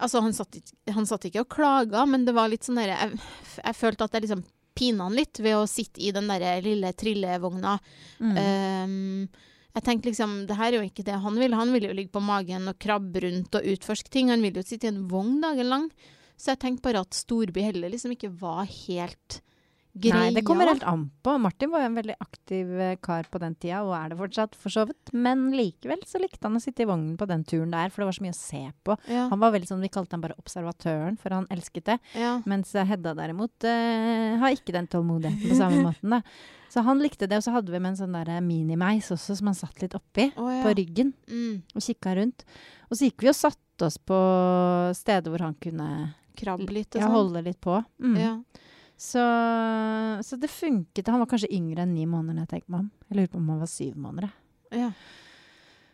Altså, 0.00 0.22
han 0.24 0.32
satt, 0.32 0.56
han 0.88 1.06
satt 1.06 1.26
ikke 1.28 1.44
og 1.44 1.52
klaga, 1.52 2.06
men 2.08 2.24
det 2.24 2.32
var 2.32 2.48
litt 2.48 2.64
sånn 2.64 2.78
derre 2.80 2.96
jeg, 2.96 3.18
jeg 3.60 3.76
følte 3.76 4.06
at 4.06 4.14
jeg 4.16 4.24
liksom 4.24 4.42
pina 4.80 5.04
han 5.04 5.16
litt 5.18 5.40
ved 5.42 5.58
å 5.58 5.66
sitte 5.68 6.00
i 6.00 6.12
den 6.14 6.30
der 6.30 6.62
lille 6.64 6.92
trillevogna. 6.96 7.76
Mm. 8.22 8.36
Ehm, 8.40 9.28
jeg 9.70 9.84
tenkte 9.86 10.10
liksom, 10.10 10.32
det 10.48 10.56
her 10.58 10.72
er 10.72 10.80
jo 10.80 10.88
ikke 10.88 11.04
det 11.06 11.18
han 11.22 11.36
vil. 11.38 11.54
Han 11.54 11.74
vil 11.74 11.86
jo 11.86 11.92
ligge 11.94 12.14
på 12.14 12.22
magen 12.24 12.66
og 12.70 12.78
krabbe 12.82 13.22
rundt 13.22 13.54
og 13.54 13.68
utforske 13.74 14.10
ting. 14.10 14.32
Han 14.32 14.42
vil 14.42 14.58
jo 14.58 14.66
sitte 14.66 14.88
i 14.88 14.90
en 14.90 15.04
vogn 15.10 15.38
dagen 15.44 15.70
lang. 15.70 15.86
Så 16.40 16.54
jeg 16.54 16.62
tenkte 16.64 16.88
bare 16.88 17.04
at 17.04 17.14
storby 17.14 17.62
heller 17.62 17.92
liksom 17.92 18.16
ikke 18.16 18.32
var 18.40 18.64
helt 18.64 19.40
greia. 19.94 20.14
Nei, 20.14 20.34
det 20.36 20.42
kommer 20.46 20.68
helt 20.70 20.84
an 20.86 21.10
på. 21.24 21.34
Martin 21.42 21.70
var 21.72 21.82
jo 21.82 21.88
en 21.90 21.96
veldig 21.98 22.14
aktiv 22.22 22.70
eh, 22.80 22.92
kar 23.02 23.26
på 23.30 23.40
den 23.42 23.54
tida, 23.58 23.80
og 23.82 23.94
er 23.96 24.12
det 24.12 24.18
fortsatt, 24.20 24.54
for 24.54 24.70
så 24.70 24.84
vidt. 24.86 25.10
Men 25.12 25.48
likevel 25.56 26.04
så 26.06 26.20
likte 26.22 26.46
han 26.46 26.56
å 26.56 26.62
sitte 26.62 26.84
i 26.84 26.88
vognen 26.88 27.16
på 27.18 27.26
den 27.30 27.42
turen 27.44 27.72
der, 27.74 27.90
for 27.90 28.02
det 28.04 28.10
var 28.10 28.18
så 28.20 28.22
mye 28.26 28.36
å 28.36 28.38
se 28.38 28.62
på. 28.86 28.96
Ja, 29.10 29.26
Han 29.32 29.40
var 29.42 29.50
veldig 29.56 29.68
sånn, 29.72 29.80
Vi 29.82 29.90
kalte 29.92 30.14
han 30.14 30.22
bare 30.22 30.38
observatøren, 30.38 31.18
for 31.18 31.30
han 31.34 31.46
elsket 31.50 31.84
det. 31.90 31.98
ja. 32.14 32.36
Mens 32.46 32.74
eh, 32.74 32.86
Hedda 32.86 33.14
derimot 33.18 33.66
uh, 33.66 34.38
har 34.44 34.54
ikke 34.54 34.72
den 34.76 34.86
tålmodigheten 34.90 35.50
på 35.50 35.58
samme 35.58 35.82
måten. 35.90 36.10
da. 36.16 36.22
Så 36.70 36.84
han 36.86 37.00
likte 37.02 37.26
det, 37.26 37.40
og 37.40 37.42
så 37.42 37.50
hadde 37.56 37.72
vi 37.74 37.80
med 37.82 37.96
en 37.96 37.98
sånn 37.98 38.14
der 38.14 38.40
minimeis 38.46 39.08
også, 39.10 39.34
som 39.40 39.48
han 39.50 39.58
satt 39.58 39.82
litt 39.82 39.94
oppi. 39.98 40.28
oh, 40.38 40.50
ja. 40.54 40.62
På 40.62 40.70
ryggen 40.78 41.12
Mm. 41.26 41.62
og 41.74 41.82
kikka 41.82 42.14
rundt. 42.14 42.44
Og 42.90 42.94
så 42.96 43.08
gikk 43.08 43.22
vi 43.26 43.28
og 43.32 43.34
satte 43.34 43.86
oss 43.88 43.98
på 43.98 44.16
steder 44.94 45.30
hvor 45.32 45.42
han 45.48 45.56
kunne 45.58 46.14
Krabbe 46.40 46.70
litt 46.72 46.94
og 46.94 47.02
ja, 47.02 47.06
sånn. 47.08 47.14
holde 47.16 47.42
litt 47.44 47.58
på. 47.60 47.74
Mm. 48.00 48.14
Ja. 48.16 48.32
Så, 49.00 49.22
så 50.26 50.36
det 50.36 50.50
funket. 50.52 51.08
Han 51.08 51.22
var 51.22 51.30
kanskje 51.30 51.48
yngre 51.56 51.86
enn 51.86 51.94
ni 51.96 52.04
måneder. 52.06 52.44
jeg 52.44 52.48
tenker 52.52 52.70
meg 52.74 52.80
om. 52.84 52.90
Jeg 53.08 53.16
lurer 53.16 53.32
på 53.32 53.40
om 53.40 53.48
han 53.54 53.62
var 53.64 53.70
syv 53.72 53.96
måneder. 53.96 54.30
ja. 54.76 54.92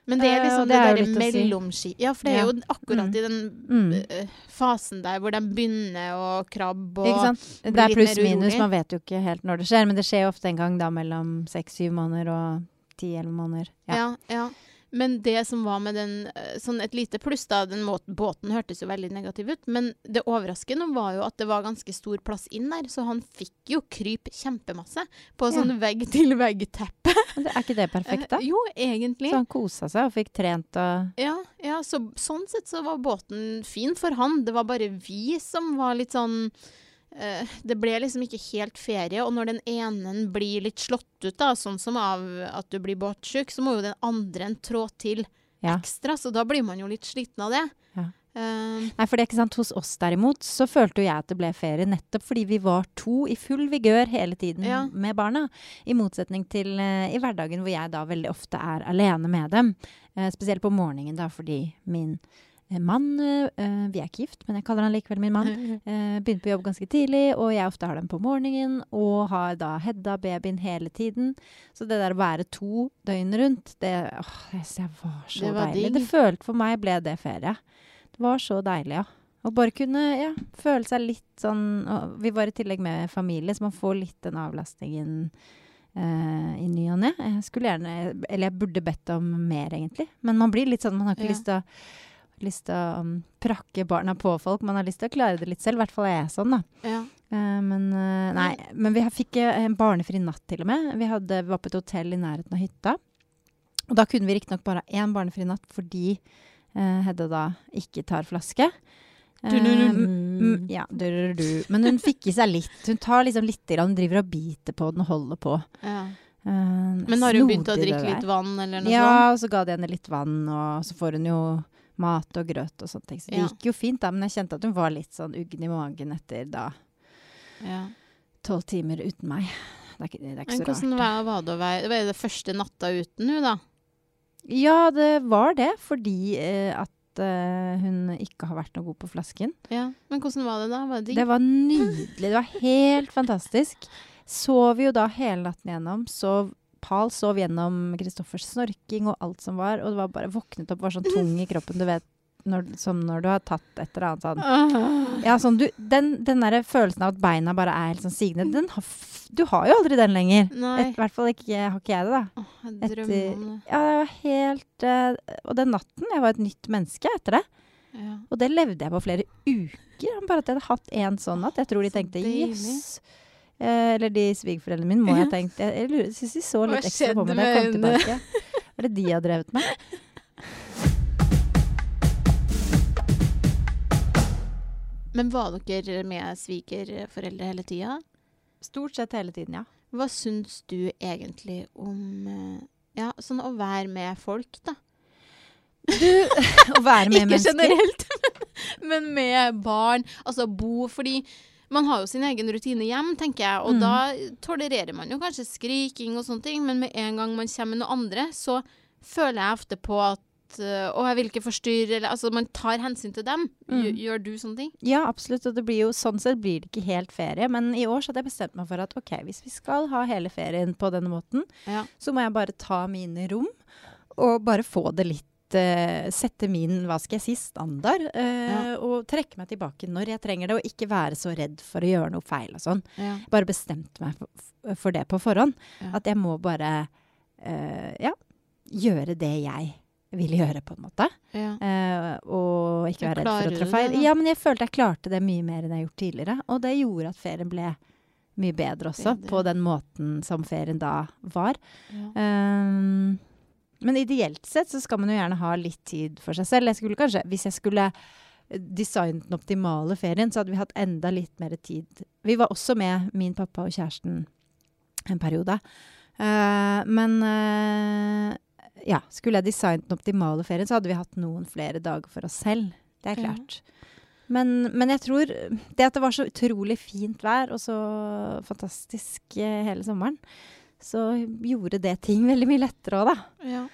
Men 0.08 0.20
det 0.22 0.28
er 0.30 0.36
Eh, 0.38 0.44
liksom 0.46 0.68
det, 0.68 0.70
det 0.70 0.76
er 0.78 0.84
der 0.94 0.98
litt 1.02 1.16
si. 1.16 1.18
mellomski... 1.40 1.88
Ja, 1.98 2.12
for 2.14 2.28
det 2.28 2.32
er 2.32 2.36
Ja. 2.38 2.44
jo 2.46 2.60
akkurat 2.70 3.08
Mm. 3.10 3.16
i 3.16 3.20
den 3.24 3.50
Mm. 3.66 3.92
eh, 4.08 4.26
fasen 4.48 5.02
der 5.02 5.18
hvor 5.18 5.32
de 5.32 5.40
begynner 5.40 6.12
å 6.14 6.44
krabbe 6.48 6.98
og 7.02 7.34
blir 7.34 7.72
Det 7.74 7.76
er 7.82 7.88
pluss-minus. 7.94 8.56
Man 8.56 8.70
vet 8.70 8.88
jo 8.92 8.98
ikke 9.00 9.20
helt 9.20 9.42
når 9.42 9.56
det 9.58 9.66
skjer. 9.66 9.84
Men 9.86 9.96
det 9.96 10.04
skjer 10.04 10.22
jo 10.22 10.28
ofte 10.30 10.44
en 10.48 10.54
gang 10.56 10.78
da 10.78 10.90
mellom 10.90 11.48
seks-syv 11.48 11.90
måneder 11.90 12.28
og 12.30 12.62
ti-elleve 12.96 13.34
måneder. 13.34 13.68
Ja. 13.88 13.94
Ja, 13.96 14.16
ja. 14.30 14.50
Men 14.96 15.18
det 15.24 15.42
som 15.48 15.62
var 15.66 15.80
med 15.84 15.94
den 15.98 16.14
eh, 16.32 16.56
Sånn 16.62 16.80
et 16.80 16.94
lite 16.96 17.18
pluss, 17.22 17.44
da. 17.50 17.64
Den 17.68 17.82
båten 18.06 18.52
hørtes 18.54 18.80
jo 18.82 18.88
veldig 18.88 19.10
negativ 19.12 19.50
ut. 19.52 19.62
Men 19.68 19.90
det 20.08 20.22
overraskende 20.24 20.88
var 20.96 21.12
jo 21.18 21.24
at 21.26 21.36
det 21.40 21.48
var 21.50 21.64
ganske 21.66 21.92
stor 21.94 22.18
plass 22.24 22.46
inn 22.54 22.70
der, 22.72 22.88
så 22.92 23.04
han 23.08 23.20
fikk 23.22 23.74
jo 23.76 23.82
kryp 23.92 24.30
kjempemasse 24.32 25.04
på 25.36 25.50
Ja. 25.50 25.58
sånn 25.58 25.76
vegg-til-vegg-teppe. 25.82 27.12
Er 27.36 27.60
ikke 27.62 27.76
det 27.76 27.90
perfekt, 27.92 28.30
da? 28.32 28.38
Eh, 28.40 28.48
Jo, 28.48 28.58
egentlig. 28.76 29.30
Så 29.32 29.40
han 29.42 29.46
kosa 29.50 29.88
seg 29.92 30.08
og 30.08 30.14
fikk 30.16 30.32
trent 30.36 30.78
og 30.80 31.20
Ja, 31.20 31.36
ja 31.62 31.80
så, 31.84 32.00
sånn 32.16 32.46
sett 32.50 32.68
så 32.70 32.82
var 32.86 32.98
båten 33.02 33.62
fin 33.66 33.94
for 33.98 34.16
han. 34.16 34.42
Det 34.46 34.54
var 34.56 34.64
bare 34.68 34.88
vi 34.88 35.38
som 35.42 35.74
var 35.80 35.94
litt 35.98 36.14
sånn 36.16 36.50
Det 37.62 37.76
ble 37.80 37.94
liksom 38.02 38.22
ikke 38.26 38.40
helt 38.52 38.76
ferie. 38.78 39.22
Og 39.24 39.32
når 39.32 39.46
den 39.54 39.60
ene 39.66 40.26
blir 40.32 40.66
litt 40.66 40.82
slått 40.82 41.06
ut, 41.24 41.36
da, 41.40 41.54
sånn 41.56 41.78
som 41.80 41.96
av 41.96 42.20
at 42.52 42.68
du 42.70 42.78
blir 42.82 42.98
båtsjuk, 43.00 43.50
så 43.50 43.64
må 43.64 43.78
jo 43.78 43.86
den 43.88 43.96
andre 44.04 44.50
en 44.50 44.56
trå 44.60 44.86
til 45.00 45.24
Ja. 45.64 45.78
ekstra. 45.78 46.16
Så 46.20 46.30
da 46.32 46.44
blir 46.44 46.62
man 46.62 46.78
jo 46.78 46.86
litt 46.86 47.04
sliten 47.08 47.40
av 47.46 47.50
det. 47.50 47.64
Ja. 47.96 48.10
Uh, 48.36 48.90
Nei, 48.98 49.06
for 49.08 49.16
det 49.16 49.22
er 49.24 49.26
ikke 49.30 49.38
sant, 49.40 49.54
Hos 49.56 49.70
oss 49.72 49.94
derimot 49.96 50.44
så 50.44 50.66
følte 50.68 51.00
jo 51.00 51.06
jeg 51.06 51.16
at 51.22 51.26
det 51.32 51.38
ble 51.40 51.48
ferie 51.56 51.86
nettopp 51.88 52.20
fordi 52.22 52.42
vi 52.44 52.58
var 52.60 52.84
to 52.94 53.24
i 53.26 53.34
full 53.34 53.70
vigør 53.72 54.06
hele 54.12 54.36
tiden 54.36 54.62
Ja. 54.68 54.82
med 54.92 55.16
barna. 55.16 55.46
I 55.88 55.94
motsetning 55.96 56.44
til 56.46 56.74
uh, 56.76 57.08
i 57.08 57.16
hverdagen 57.16 57.64
hvor 57.64 57.72
jeg 57.72 57.90
da 57.96 58.04
veldig 58.04 58.28
ofte 58.28 58.60
er 58.60 58.84
alene 58.84 59.26
med 59.32 59.50
dem. 59.56 59.74
Uh, 60.14 60.28
spesielt 60.28 60.60
på 60.60 60.68
morgenen 60.70 61.16
da 61.16 61.30
fordi 61.32 61.72
min 61.86 62.18
eh, 62.20 62.45
mann 62.82 63.20
eh, 63.20 63.48
eh, 63.62 63.88
Vi 63.94 64.00
er 64.02 64.08
ikke 64.08 64.24
gift, 64.26 64.42
men 64.48 64.56
jeg 64.58 64.64
kaller 64.66 64.82
han 64.86 64.92
likevel 64.94 65.20
min 65.22 65.32
mann. 65.32 65.46
Begynner 65.86 66.20
begynte 66.26 66.42
på 66.42 66.50
jobb 66.50 66.64
ganske 66.66 66.88
tidlig, 66.90 67.24
og 67.38 67.52
jeg 67.54 67.66
ofte 67.70 67.86
har 67.86 67.94
dem 68.00 68.08
på 68.10 68.18
morgenen. 68.22 68.80
Og 68.90 69.28
har 69.30 69.54
da 69.60 69.76
Hedda, 69.82 70.16
babyen, 70.18 70.58
hele 70.58 70.90
tiden. 70.90 71.34
Så 71.76 71.86
det 71.86 72.00
der 72.02 72.14
å 72.16 72.18
være 72.18 72.48
to 72.50 72.88
døgn 73.06 73.36
rundt, 73.38 73.76
det, 73.84 73.92
åh, 74.18 74.32
det 74.52 74.88
var 75.02 75.20
så 75.28 75.44
Det 75.44 75.52
var 75.54 75.70
deilig. 75.70 75.84
Ding. 75.92 75.94
Det 76.00 76.08
følte 76.10 76.44
for 76.48 76.58
meg 76.58 76.80
ble 76.82 76.98
det 77.06 77.14
ferie. 77.22 77.54
Det 78.16 78.24
var 78.26 78.42
så 78.42 78.58
deilig, 78.66 78.98
ja. 78.98 79.04
Å 79.46 79.52
bare 79.54 79.70
kunne 79.70 80.00
ja, 80.18 80.32
føle 80.58 80.88
seg 80.88 81.04
litt 81.04 81.22
sånn 81.38 81.60
og 81.86 82.16
Vi 82.18 82.32
var 82.34 82.50
i 82.50 82.54
tillegg 82.56 82.80
med 82.82 83.06
familie, 83.12 83.54
så 83.54 83.62
man 83.68 83.74
får 83.76 83.94
litt 84.00 84.16
den 84.26 84.34
avlastningen 84.42 85.12
eh, 85.94 86.54
i 86.64 86.66
ny 86.66 86.88
og 86.90 86.98
ne. 87.04 87.12
Jeg 87.14 87.44
skulle 87.46 87.70
gjerne 87.70 87.92
Eller 88.28 88.48
jeg 88.48 88.56
burde 88.58 88.82
bedt 88.82 89.12
om 89.14 89.28
mer, 89.46 89.70
egentlig. 89.76 90.08
Men 90.26 90.40
man 90.40 90.50
blir 90.50 90.66
litt 90.66 90.82
sånn 90.82 90.96
Man 90.98 91.06
har 91.12 91.14
ikke 91.14 91.28
Ja. 91.28 91.34
lyst 91.36 91.46
til 91.46 91.60
å 91.60 91.62
lyst 92.44 92.66
til 92.68 92.76
å 92.76 93.00
um, 93.02 93.12
prakke 93.42 93.86
barna 93.88 94.14
på 94.18 94.34
folk. 94.42 94.64
Man 94.66 94.76
har 94.78 94.86
lyst 94.86 95.00
til 95.00 95.10
å 95.10 95.14
klare 95.14 95.38
det 95.40 95.48
litt 95.48 95.64
selv. 95.64 95.78
I 95.78 95.84
hvert 95.84 95.94
fall 95.94 96.08
er 96.10 96.16
jeg 96.18 96.34
sånn, 96.36 96.58
da. 96.58 96.62
ja. 96.86 97.02
Uh, 97.26 97.58
men 97.58 97.88
uh, 97.90 98.30
nei, 98.36 98.52
men 98.78 98.94
vi 98.94 99.02
fikk 99.10 99.40
eh, 99.42 99.64
en 99.64 99.74
barnefri 99.74 100.20
natt 100.22 100.44
til 100.46 100.60
og 100.62 100.68
med. 100.70 100.92
Vi 101.00 101.08
hadde, 101.10 101.40
var 101.48 101.58
på 101.62 101.72
et 101.72 101.78
hotell 101.80 102.14
i 102.14 102.20
nærheten 102.20 102.54
av 102.54 102.60
hytta. 102.62 102.92
Og 103.86 103.96
da 103.98 104.04
kunne 104.10 104.28
vi 104.28 104.36
riktignok 104.36 104.62
bare 104.66 104.84
ha 104.84 105.02
én 105.02 105.14
barnefri 105.14 105.46
natt 105.46 105.64
fordi 105.74 106.18
Hedda 106.76 107.24
da 107.30 107.42
ikke 107.72 108.02
tar 108.04 108.26
flaske. 108.28 108.66
Ja, 108.68 110.82
du, 110.90 111.00
du, 111.00 111.32
du. 111.38 111.46
Men 111.72 111.86
hun 111.88 112.00
fikk 112.02 112.26
i 112.28 112.34
seg 112.36 112.50
litt. 112.50 112.74
Hun 112.84 112.98
tar 113.00 113.24
liksom 113.24 113.46
litt, 113.48 113.72
hun 113.80 113.94
driver 113.96 114.20
og 114.20 114.28
biter 114.28 114.76
på 114.76 114.90
den 114.92 115.06
og 115.06 115.08
holder 115.08 115.40
på. 115.40 115.54
ja. 115.80 116.02
Uh, 116.46 117.02
Men 117.08 117.24
har 117.26 117.34
hun 117.34 117.48
begynt 117.48 117.70
å 117.72 117.74
drikke 117.74 118.04
litt 118.06 118.26
vann, 118.26 118.52
eller 118.62 118.84
noe 118.84 118.92
Ja, 118.92 119.02
sånt? 119.02 119.32
og 119.32 119.38
så 119.40 119.48
ga 119.50 119.64
de 119.66 119.72
henne 119.74 119.88
litt 119.90 120.06
vann, 120.06 120.34
og 120.46 120.84
så 120.86 120.94
får 120.94 121.16
hun 121.18 121.24
jo 121.26 121.38
mat 121.98 122.36
og 122.40 122.46
grøt 122.48 122.82
og 122.82 122.88
sånne 122.90 123.06
ting. 123.06 123.20
Så 123.20 123.30
det 123.30 123.38
Ja. 123.38 123.46
gikk 123.48 123.66
jo 123.70 123.72
fint, 123.72 124.00
da, 124.00 124.10
men 124.10 124.28
jeg 124.28 124.34
kjente 124.36 124.54
at 124.58 124.64
hun 124.64 124.72
var 124.76 124.90
litt 124.90 125.12
sånn 125.12 125.34
uggen 125.36 125.62
i 125.64 125.68
magen 125.68 126.12
etter 126.12 126.44
da 126.50 126.72
Ja. 127.64 127.88
tolv 128.42 128.64
timer 128.66 128.96
uten 129.00 129.28
meg. 129.28 129.44
Det 129.98 130.04
er 130.04 130.08
ikke, 130.10 130.20
det 130.20 130.38
er 130.38 130.44
ikke 130.44 130.46
Men 130.52 130.58
så 130.58 130.64
rart. 130.66 130.76
hvordan 130.76 130.98
var, 130.98 131.22
var 131.24 131.42
det 131.42 131.52
å 131.54 131.58
være 131.58 131.82
Det 131.82 131.88
var 131.90 132.04
det 132.12 132.16
første 132.16 132.54
natta 132.54 132.86
uten 132.92 133.28
hun, 133.30 133.42
da. 133.42 133.54
Ja, 134.48 134.90
det 134.90 135.22
var 135.24 135.54
det, 135.54 135.72
fordi 135.80 136.36
eh, 136.36 136.74
at 136.78 136.90
eh, 137.18 137.78
hun 137.80 138.10
ikke 138.20 138.46
har 138.46 138.56
vært 138.62 138.76
noe 138.76 138.84
god 138.84 138.98
på 138.98 139.08
flasken. 139.10 139.52
Ja. 139.70 139.88
Men 140.10 140.20
hvordan 140.20 140.44
var 140.44 140.60
det 140.62 140.70
da? 140.70 140.86
Var 140.86 141.00
det? 141.02 141.14
Det 141.16 141.26
var 141.26 141.38
nydelig. 141.40 142.20
Det 142.20 142.32
var 142.32 142.46
helt 142.60 143.10
fantastisk. 143.10 143.88
Sov 144.26 144.78
jo 144.78 144.92
da 144.92 145.06
hele 145.08 145.42
natten 145.48 145.72
gjennom. 145.72 146.06
Sov 146.08 146.52
Pal 146.86 147.10
sov 147.14 147.38
gjennom 147.40 147.96
Kristoffers 147.98 148.46
snorking 148.46 149.08
og 149.10 149.16
alt 149.24 149.40
som 149.42 149.58
var, 149.58 149.80
og 149.82 149.90
det 149.94 149.98
var 150.04 150.12
bare 150.14 150.30
våknet 150.30 150.70
opp, 150.70 150.84
var 150.86 150.94
sånn 150.94 151.06
tung 151.08 151.32
i 151.42 151.46
kroppen, 151.50 151.80
du 151.82 151.86
vet, 151.88 152.04
når, 152.46 152.62
som 152.78 153.00
når 153.02 153.24
du 153.24 153.26
har 153.32 153.40
tatt 153.42 153.80
et 153.82 153.96
eller 153.98 154.04
annet 154.12 154.22
sånn. 154.22 155.24
Ja, 155.26 155.34
sånn 155.42 155.56
du, 155.58 155.64
Den, 155.76 156.12
den 156.22 156.44
der 156.44 156.60
følelsen 156.62 157.02
av 157.02 157.16
at 157.16 157.18
beina 157.24 157.54
bare 157.58 157.74
er 157.74 157.88
helt 157.90 158.04
sånn 158.04 158.14
sigende, 158.14 158.46
den 158.54 158.68
har, 158.70 158.86
du 159.34 159.42
har 159.50 159.66
jo 159.66 159.74
aldri 159.80 159.98
den 159.98 160.14
lenger. 160.14 160.46
I 160.54 160.92
hvert 160.94 161.16
fall 161.16 161.32
ikke, 161.32 161.58
har 161.72 161.80
ikke 161.82 161.96
jeg 161.96 162.06
det, 162.06 162.14
da. 162.20 162.22
Åh, 162.44 162.54
jeg 162.68 162.78
etter- 162.86 163.02
om 163.02 163.10
det. 163.10 163.58
Ja, 163.66 163.82
det 163.82 163.98
var 163.98 164.14
helt 164.22 164.86
uh, 164.86 165.36
Og 165.50 165.58
den 165.58 165.74
natten 165.74 166.06
Jeg 166.14 166.22
var 166.22 166.36
et 166.36 166.44
nytt 166.46 166.70
menneske 166.76 167.10
etter 167.18 167.40
det. 167.40 167.44
Ja. 167.96 168.14
Og 168.30 168.38
det 168.38 168.52
levde 168.54 168.84
jeg 168.86 168.92
på 168.94 169.02
flere 169.02 169.26
uker. 169.48 170.24
Bare 170.28 170.42
at 170.44 170.50
jeg 170.52 170.58
hadde 170.60 170.68
hatt 170.70 170.90
en 171.02 171.18
sånn 171.18 171.42
natt. 171.42 171.58
Jeg 171.58 171.66
tror 171.70 171.82
de 171.82 171.90
tenkte 171.94 172.20
jøss. 172.22 173.00
Eh, 173.00 173.25
eller 173.58 174.10
de 174.12 174.26
svigerforeldrene 174.36 174.88
mine 174.90 175.04
må 175.06 175.14
jeg 175.16 175.24
ha 175.26 175.30
tenkt. 175.32 175.60
Jeg, 175.62 175.88
jeg 175.90 176.12
syns 176.16 176.34
de 176.36 176.42
så 176.44 176.64
litt 176.68 176.84
ekstra 176.90 177.14
på 177.16 177.24
meg 177.28 177.38
da 177.40 177.46
jeg 177.46 177.62
kom 177.62 177.78
tilbake. 177.78 178.18
Hva 178.76 178.82
er 178.82 178.88
det 178.88 178.94
de 178.98 179.06
har 179.12 179.22
drevet 179.24 179.56
med? 179.56 179.64
Men 185.16 185.30
var 185.32 185.56
dere 185.64 186.02
med 186.04 186.36
svigerforeldre 186.38 187.48
hele 187.48 187.64
tida? 187.64 187.96
Stort 188.60 188.98
sett 188.98 189.14
hele 189.16 189.32
tiden, 189.32 189.54
ja. 189.62 189.64
Hva 189.96 190.08
syns 190.12 190.58
du 190.68 190.90
egentlig 190.98 191.62
om 191.72 192.26
eh, 192.28 192.58
ja, 193.00 193.12
sånn 193.22 193.40
å 193.40 193.54
være 193.56 193.88
med 193.88 194.18
folk, 194.20 194.58
da? 194.66 194.74
Å 195.86 196.82
være 196.84 197.12
med 197.12 197.16
Ikke 197.22 197.30
mennesker. 197.30 197.52
generelt, 197.54 198.06
men 198.90 199.08
med 199.16 199.60
barn. 199.64 200.04
Altså 200.26 200.48
bo 200.50 200.88
fordi 200.92 201.22
man 201.70 201.84
har 201.84 202.00
jo 202.00 202.06
sin 202.06 202.22
egen 202.22 202.48
rutine 202.54 202.84
hjem, 202.86 203.16
tenker 203.16 203.44
jeg, 203.44 203.60
og 203.66 203.74
Mm. 203.74 203.80
da 203.80 204.12
tolererer 204.40 204.94
man 204.94 205.10
jo 205.10 205.18
kanskje 205.18 205.44
skriking 205.46 206.16
og 206.16 206.24
sånne 206.24 206.42
ting, 206.42 206.64
men 206.66 206.78
med 206.80 206.92
en 206.94 207.16
gang 207.16 207.34
man 207.36 207.46
kommer 207.48 207.70
med 207.76 207.78
noe 207.82 207.88
andre, 207.92 208.28
så 208.32 208.62
føler 209.02 209.40
jeg 209.42 209.52
ofte 209.58 209.76
på 209.76 209.98
at 210.12 210.20
eh, 210.62 210.88
å, 210.94 211.02
jeg 211.08 211.16
vil 211.16 211.28
ikke 211.30 211.42
forstyrre, 211.42 211.96
eller 211.98 212.08
altså 212.14 212.30
man 212.32 212.46
tar 212.54 212.78
hensyn 212.78 213.12
til 213.12 213.24
dem. 213.26 213.48
Mm. 213.68 213.96
Gjør 213.98 214.22
du 214.22 214.30
sånne 214.38 214.56
ting? 214.56 214.70
Ja, 214.80 215.02
absolutt. 215.10 215.44
Og 215.46 215.54
det 215.56 215.64
blir 215.66 215.80
jo 215.82 215.90
sånn 215.90 216.20
sett 216.22 216.38
blir 216.40 216.60
det 216.62 216.70
ikke 216.70 216.84
helt 216.86 217.10
ferie. 217.12 217.48
Men 217.50 217.74
i 217.74 217.84
år 217.84 218.00
så 218.00 218.12
hadde 218.12 218.22
jeg 218.22 218.30
bestemt 218.30 218.54
meg 218.54 218.68
for 218.70 218.78
at 218.80 218.94
ok, 218.96 219.10
hvis 219.26 219.42
vi 219.44 219.50
skal 219.50 219.88
ha 219.88 220.04
hele 220.06 220.30
ferien 220.30 220.72
på 220.78 220.90
denne 220.94 221.10
måten, 221.10 221.42
Ja. 221.66 221.84
så 221.98 222.14
må 222.14 222.22
jeg 222.22 222.32
bare 222.32 222.52
ta 222.56 222.86
mine 222.86 223.26
rom 223.28 223.48
og 224.16 224.44
bare 224.44 224.62
få 224.62 224.94
det 224.94 225.06
litt 225.06 225.26
eh, 225.54 226.10
Sette 226.10 226.48
min, 226.50 226.86
hva 226.88 226.98
skal 226.98 227.18
jeg 227.18 227.22
si, 227.22 227.34
standard. 227.36 228.08
eh, 228.14 228.50
Ja. 228.50 228.76
Og 228.82 229.06
trekke 229.06 229.36
meg 229.38 229.48
tilbake 229.48 229.86
når 229.88 230.08
jeg 230.08 230.20
trenger 230.20 230.48
det, 230.48 230.56
og 230.56 230.62
ikke 230.66 230.88
være 230.90 231.14
så 231.14 231.34
redd 231.36 231.60
for 231.60 231.80
å 231.80 231.90
gjøre 231.92 232.10
noe 232.10 232.20
feil 232.26 232.50
og 232.54 232.60
sånn. 232.60 232.82
Ja. 232.98 233.18
Bare 233.30 233.44
bestemte 233.46 234.00
meg 234.00 234.14
for, 234.18 234.74
for 234.76 234.92
det 234.92 235.06
på 235.08 235.18
forhånd. 235.20 235.54
Ja. 235.80 235.92
At 235.94 236.06
jeg 236.06 236.16
må 236.16 236.38
bare 236.42 236.88
eh, 237.42 237.94
ja, 238.00 238.12
gjøre 238.70 239.14
det 239.16 239.34
jeg 239.44 239.74
vil 240.16 240.30
gjøre, 240.38 240.62
på 240.64 240.74
en 240.76 240.82
måte. 240.86 241.06
Eh, 241.34 242.16
og 242.24 242.86
ikke 242.88 243.10
være 243.10 243.20
redd 243.24 243.28
for 243.28 243.50
å 243.52 243.58
trå 243.58 243.66
feil. 243.70 243.96
Ja, 244.00 244.14
men 244.14 244.26
jeg 244.30 244.38
følte 244.38 244.64
jeg 244.64 244.72
klarte 244.78 245.10
det 245.12 245.20
mye 245.20 245.42
mer 245.44 245.64
enn 245.66 245.74
jeg 245.74 245.82
har 245.82 245.86
gjort 245.88 246.00
tidligere. 246.00 246.36
Og 246.48 246.60
det 246.62 246.72
gjorde 246.78 247.10
at 247.10 247.16
ferien 247.20 247.50
ble 247.52 247.72
mye 248.36 248.52
bedre 248.56 248.90
også, 248.92 249.14
Bedre. 249.16 249.28
på 249.30 249.42
den 249.44 249.60
måten 249.64 250.22
som 250.24 250.42
ferien 250.44 250.78
da 250.78 251.06
var. 251.22 251.56
ja. 251.92 252.10
Um, 252.16 253.18
men 253.80 253.96
ideelt 254.00 254.46
sett 254.46 254.70
så 254.72 254.80
skal 254.80 254.98
man 255.02 255.10
jo 255.12 255.16
gjerne 255.18 255.36
ha 255.40 255.54
litt 255.60 255.82
tid 255.84 256.20
for 256.24 256.32
seg 256.38 256.46
selv. 256.48 256.70
Jeg 256.70 256.76
skulle 256.80 256.96
kanskje, 256.96 257.22
Hvis 257.28 257.44
jeg 257.44 257.52
skulle 257.58 257.90
eh, 257.90 258.58
designet 258.58 259.26
den 259.26 259.36
optimale 259.36 259.96
ferien, 260.00 260.32
så 260.32 260.40
hadde 260.40 260.54
vi 260.54 260.60
hatt 260.62 260.72
enda 260.76 261.10
litt 261.12 261.34
mer 261.42 261.56
tid. 261.56 261.86
Vi 262.24 262.36
var 262.40 262.48
også 262.54 262.74
med 262.78 263.10
min 263.14 263.34
pappa 263.34 263.66
og 263.66 263.74
kjæresten 263.76 264.24
en 265.10 265.18
periode. 265.22 265.58
Uh, 266.18 266.80
men 266.88 267.18
uh, 267.22 268.32
ja, 268.88 269.02
skulle 269.12 269.38
jeg 269.42 269.50
designet 269.50 269.84
den 269.86 269.98
optimale 269.98 270.42
ferien, 270.48 270.66
så 270.66 270.78
hadde 270.78 270.88
vi 270.88 270.96
hatt 270.96 271.18
noen 271.20 271.44
flere 271.46 271.78
dager 271.84 272.08
for 272.10 272.24
oss 272.24 272.40
selv. 272.42 272.72
Det 273.04 273.12
er 273.12 273.20
Ja. 273.20 273.34
klart. 273.34 273.60
Men, 274.28 274.72
men 274.74 274.90
jeg 274.90 275.00
tror 275.04 275.28
det 275.30 275.84
at 275.86 275.94
det 275.94 276.02
var 276.02 276.10
så 276.10 276.24
utrolig 276.26 276.74
fint 276.82 277.20
vær 277.22 277.52
og 277.54 277.60
så 277.62 277.76
fantastisk 278.48 279.36
uh, 279.38 279.60
hele 279.68 279.84
sommeren, 279.86 280.16
så 280.82 281.08
gjorde 281.42 281.80
det 281.82 282.00
ting 282.02 282.26
veldig 282.32 282.46
mye 282.48 282.62
lettere 282.66 283.02
òg, 283.02 283.10
da. 283.14 283.16
ja. 283.46 283.64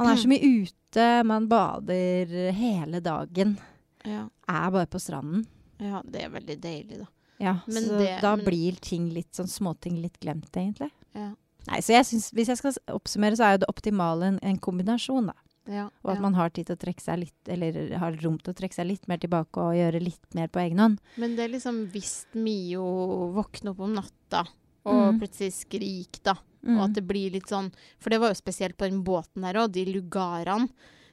Man 0.00 0.08
er 0.14 0.16
så 0.16 0.28
mye 0.30 0.48
ute, 0.64 1.06
man 1.28 1.46
bader 1.50 2.30
hele 2.56 3.00
dagen. 3.04 3.58
ja. 4.06 4.22
Er 4.48 4.70
bare 4.72 4.86
på 4.88 4.98
stranden. 4.98 5.44
Ja, 5.78 6.00
det 6.04 6.22
er 6.24 6.30
veldig 6.32 6.56
deilig, 6.60 6.98
da. 7.02 7.06
Ja, 7.40 7.52
Men 7.66 7.84
så 7.84 7.98
det- 7.98 8.20
da 8.22 8.34
men- 8.36 8.44
blir 8.46 8.76
ting 8.80 9.10
litt 9.10 9.32
sånn 9.36 9.48
småting 9.48 10.00
litt 10.00 10.18
glemt, 10.20 10.50
egentlig. 10.56 10.90
Ja. 11.14 11.34
Nei, 11.68 11.80
så 11.80 11.92
jeg 11.92 12.04
synes, 12.06 12.30
Hvis 12.32 12.48
jeg 12.48 12.56
skal 12.56 12.72
oppsummere, 12.88 13.36
så 13.36 13.44
er 13.44 13.52
jo 13.52 13.58
det 13.58 13.68
optimale 13.68 14.22
en, 14.28 14.38
en 14.42 14.58
kombinasjon, 14.58 15.26
da. 15.26 15.34
Ja. 15.68 15.84
Og 16.02 16.10
at 16.12 16.16
ja. 16.16 16.22
man 16.22 16.34
har 16.34 16.48
tid 16.50 16.66
til 16.66 16.76
å 16.76 16.80
trekke 16.80 17.00
seg 17.04 17.18
litt, 17.20 17.48
eller 17.48 17.96
har 17.98 18.12
rom 18.24 18.38
til 18.38 18.54
å 18.54 18.56
trekke 18.56 18.74
seg 18.74 18.86
litt 18.88 19.06
mer 19.06 19.18
tilbake 19.18 19.60
og 19.60 19.76
gjøre 19.76 20.00
litt 20.02 20.34
mer 20.34 20.48
på 20.48 20.60
egen 20.64 20.78
hånd. 20.80 20.98
Men 21.20 21.36
det 21.36 21.44
er 21.44 21.52
liksom 21.58 21.86
hvis 21.92 22.24
Mio 22.34 23.32
våkner 23.36 23.70
opp 23.74 23.80
om 23.80 23.92
natta 23.94 24.46
og 24.86 25.12
Mm. 25.14 25.20
plutselig 25.20 25.52
skriker, 25.52 26.22
da. 26.24 26.34
Mm. 26.60 26.76
Og 26.76 26.82
at 26.84 26.96
det 26.98 27.06
blir 27.08 27.32
litt 27.32 27.48
sånn 27.48 27.70
For 27.96 28.12
det 28.12 28.18
var 28.20 28.34
jo 28.34 28.36
spesielt 28.36 28.76
på 28.76 28.84
den 28.84 29.00
båten 29.04 29.46
der 29.46 29.56
òg, 29.62 29.72
de 29.72 29.86
lugarene 29.88 30.68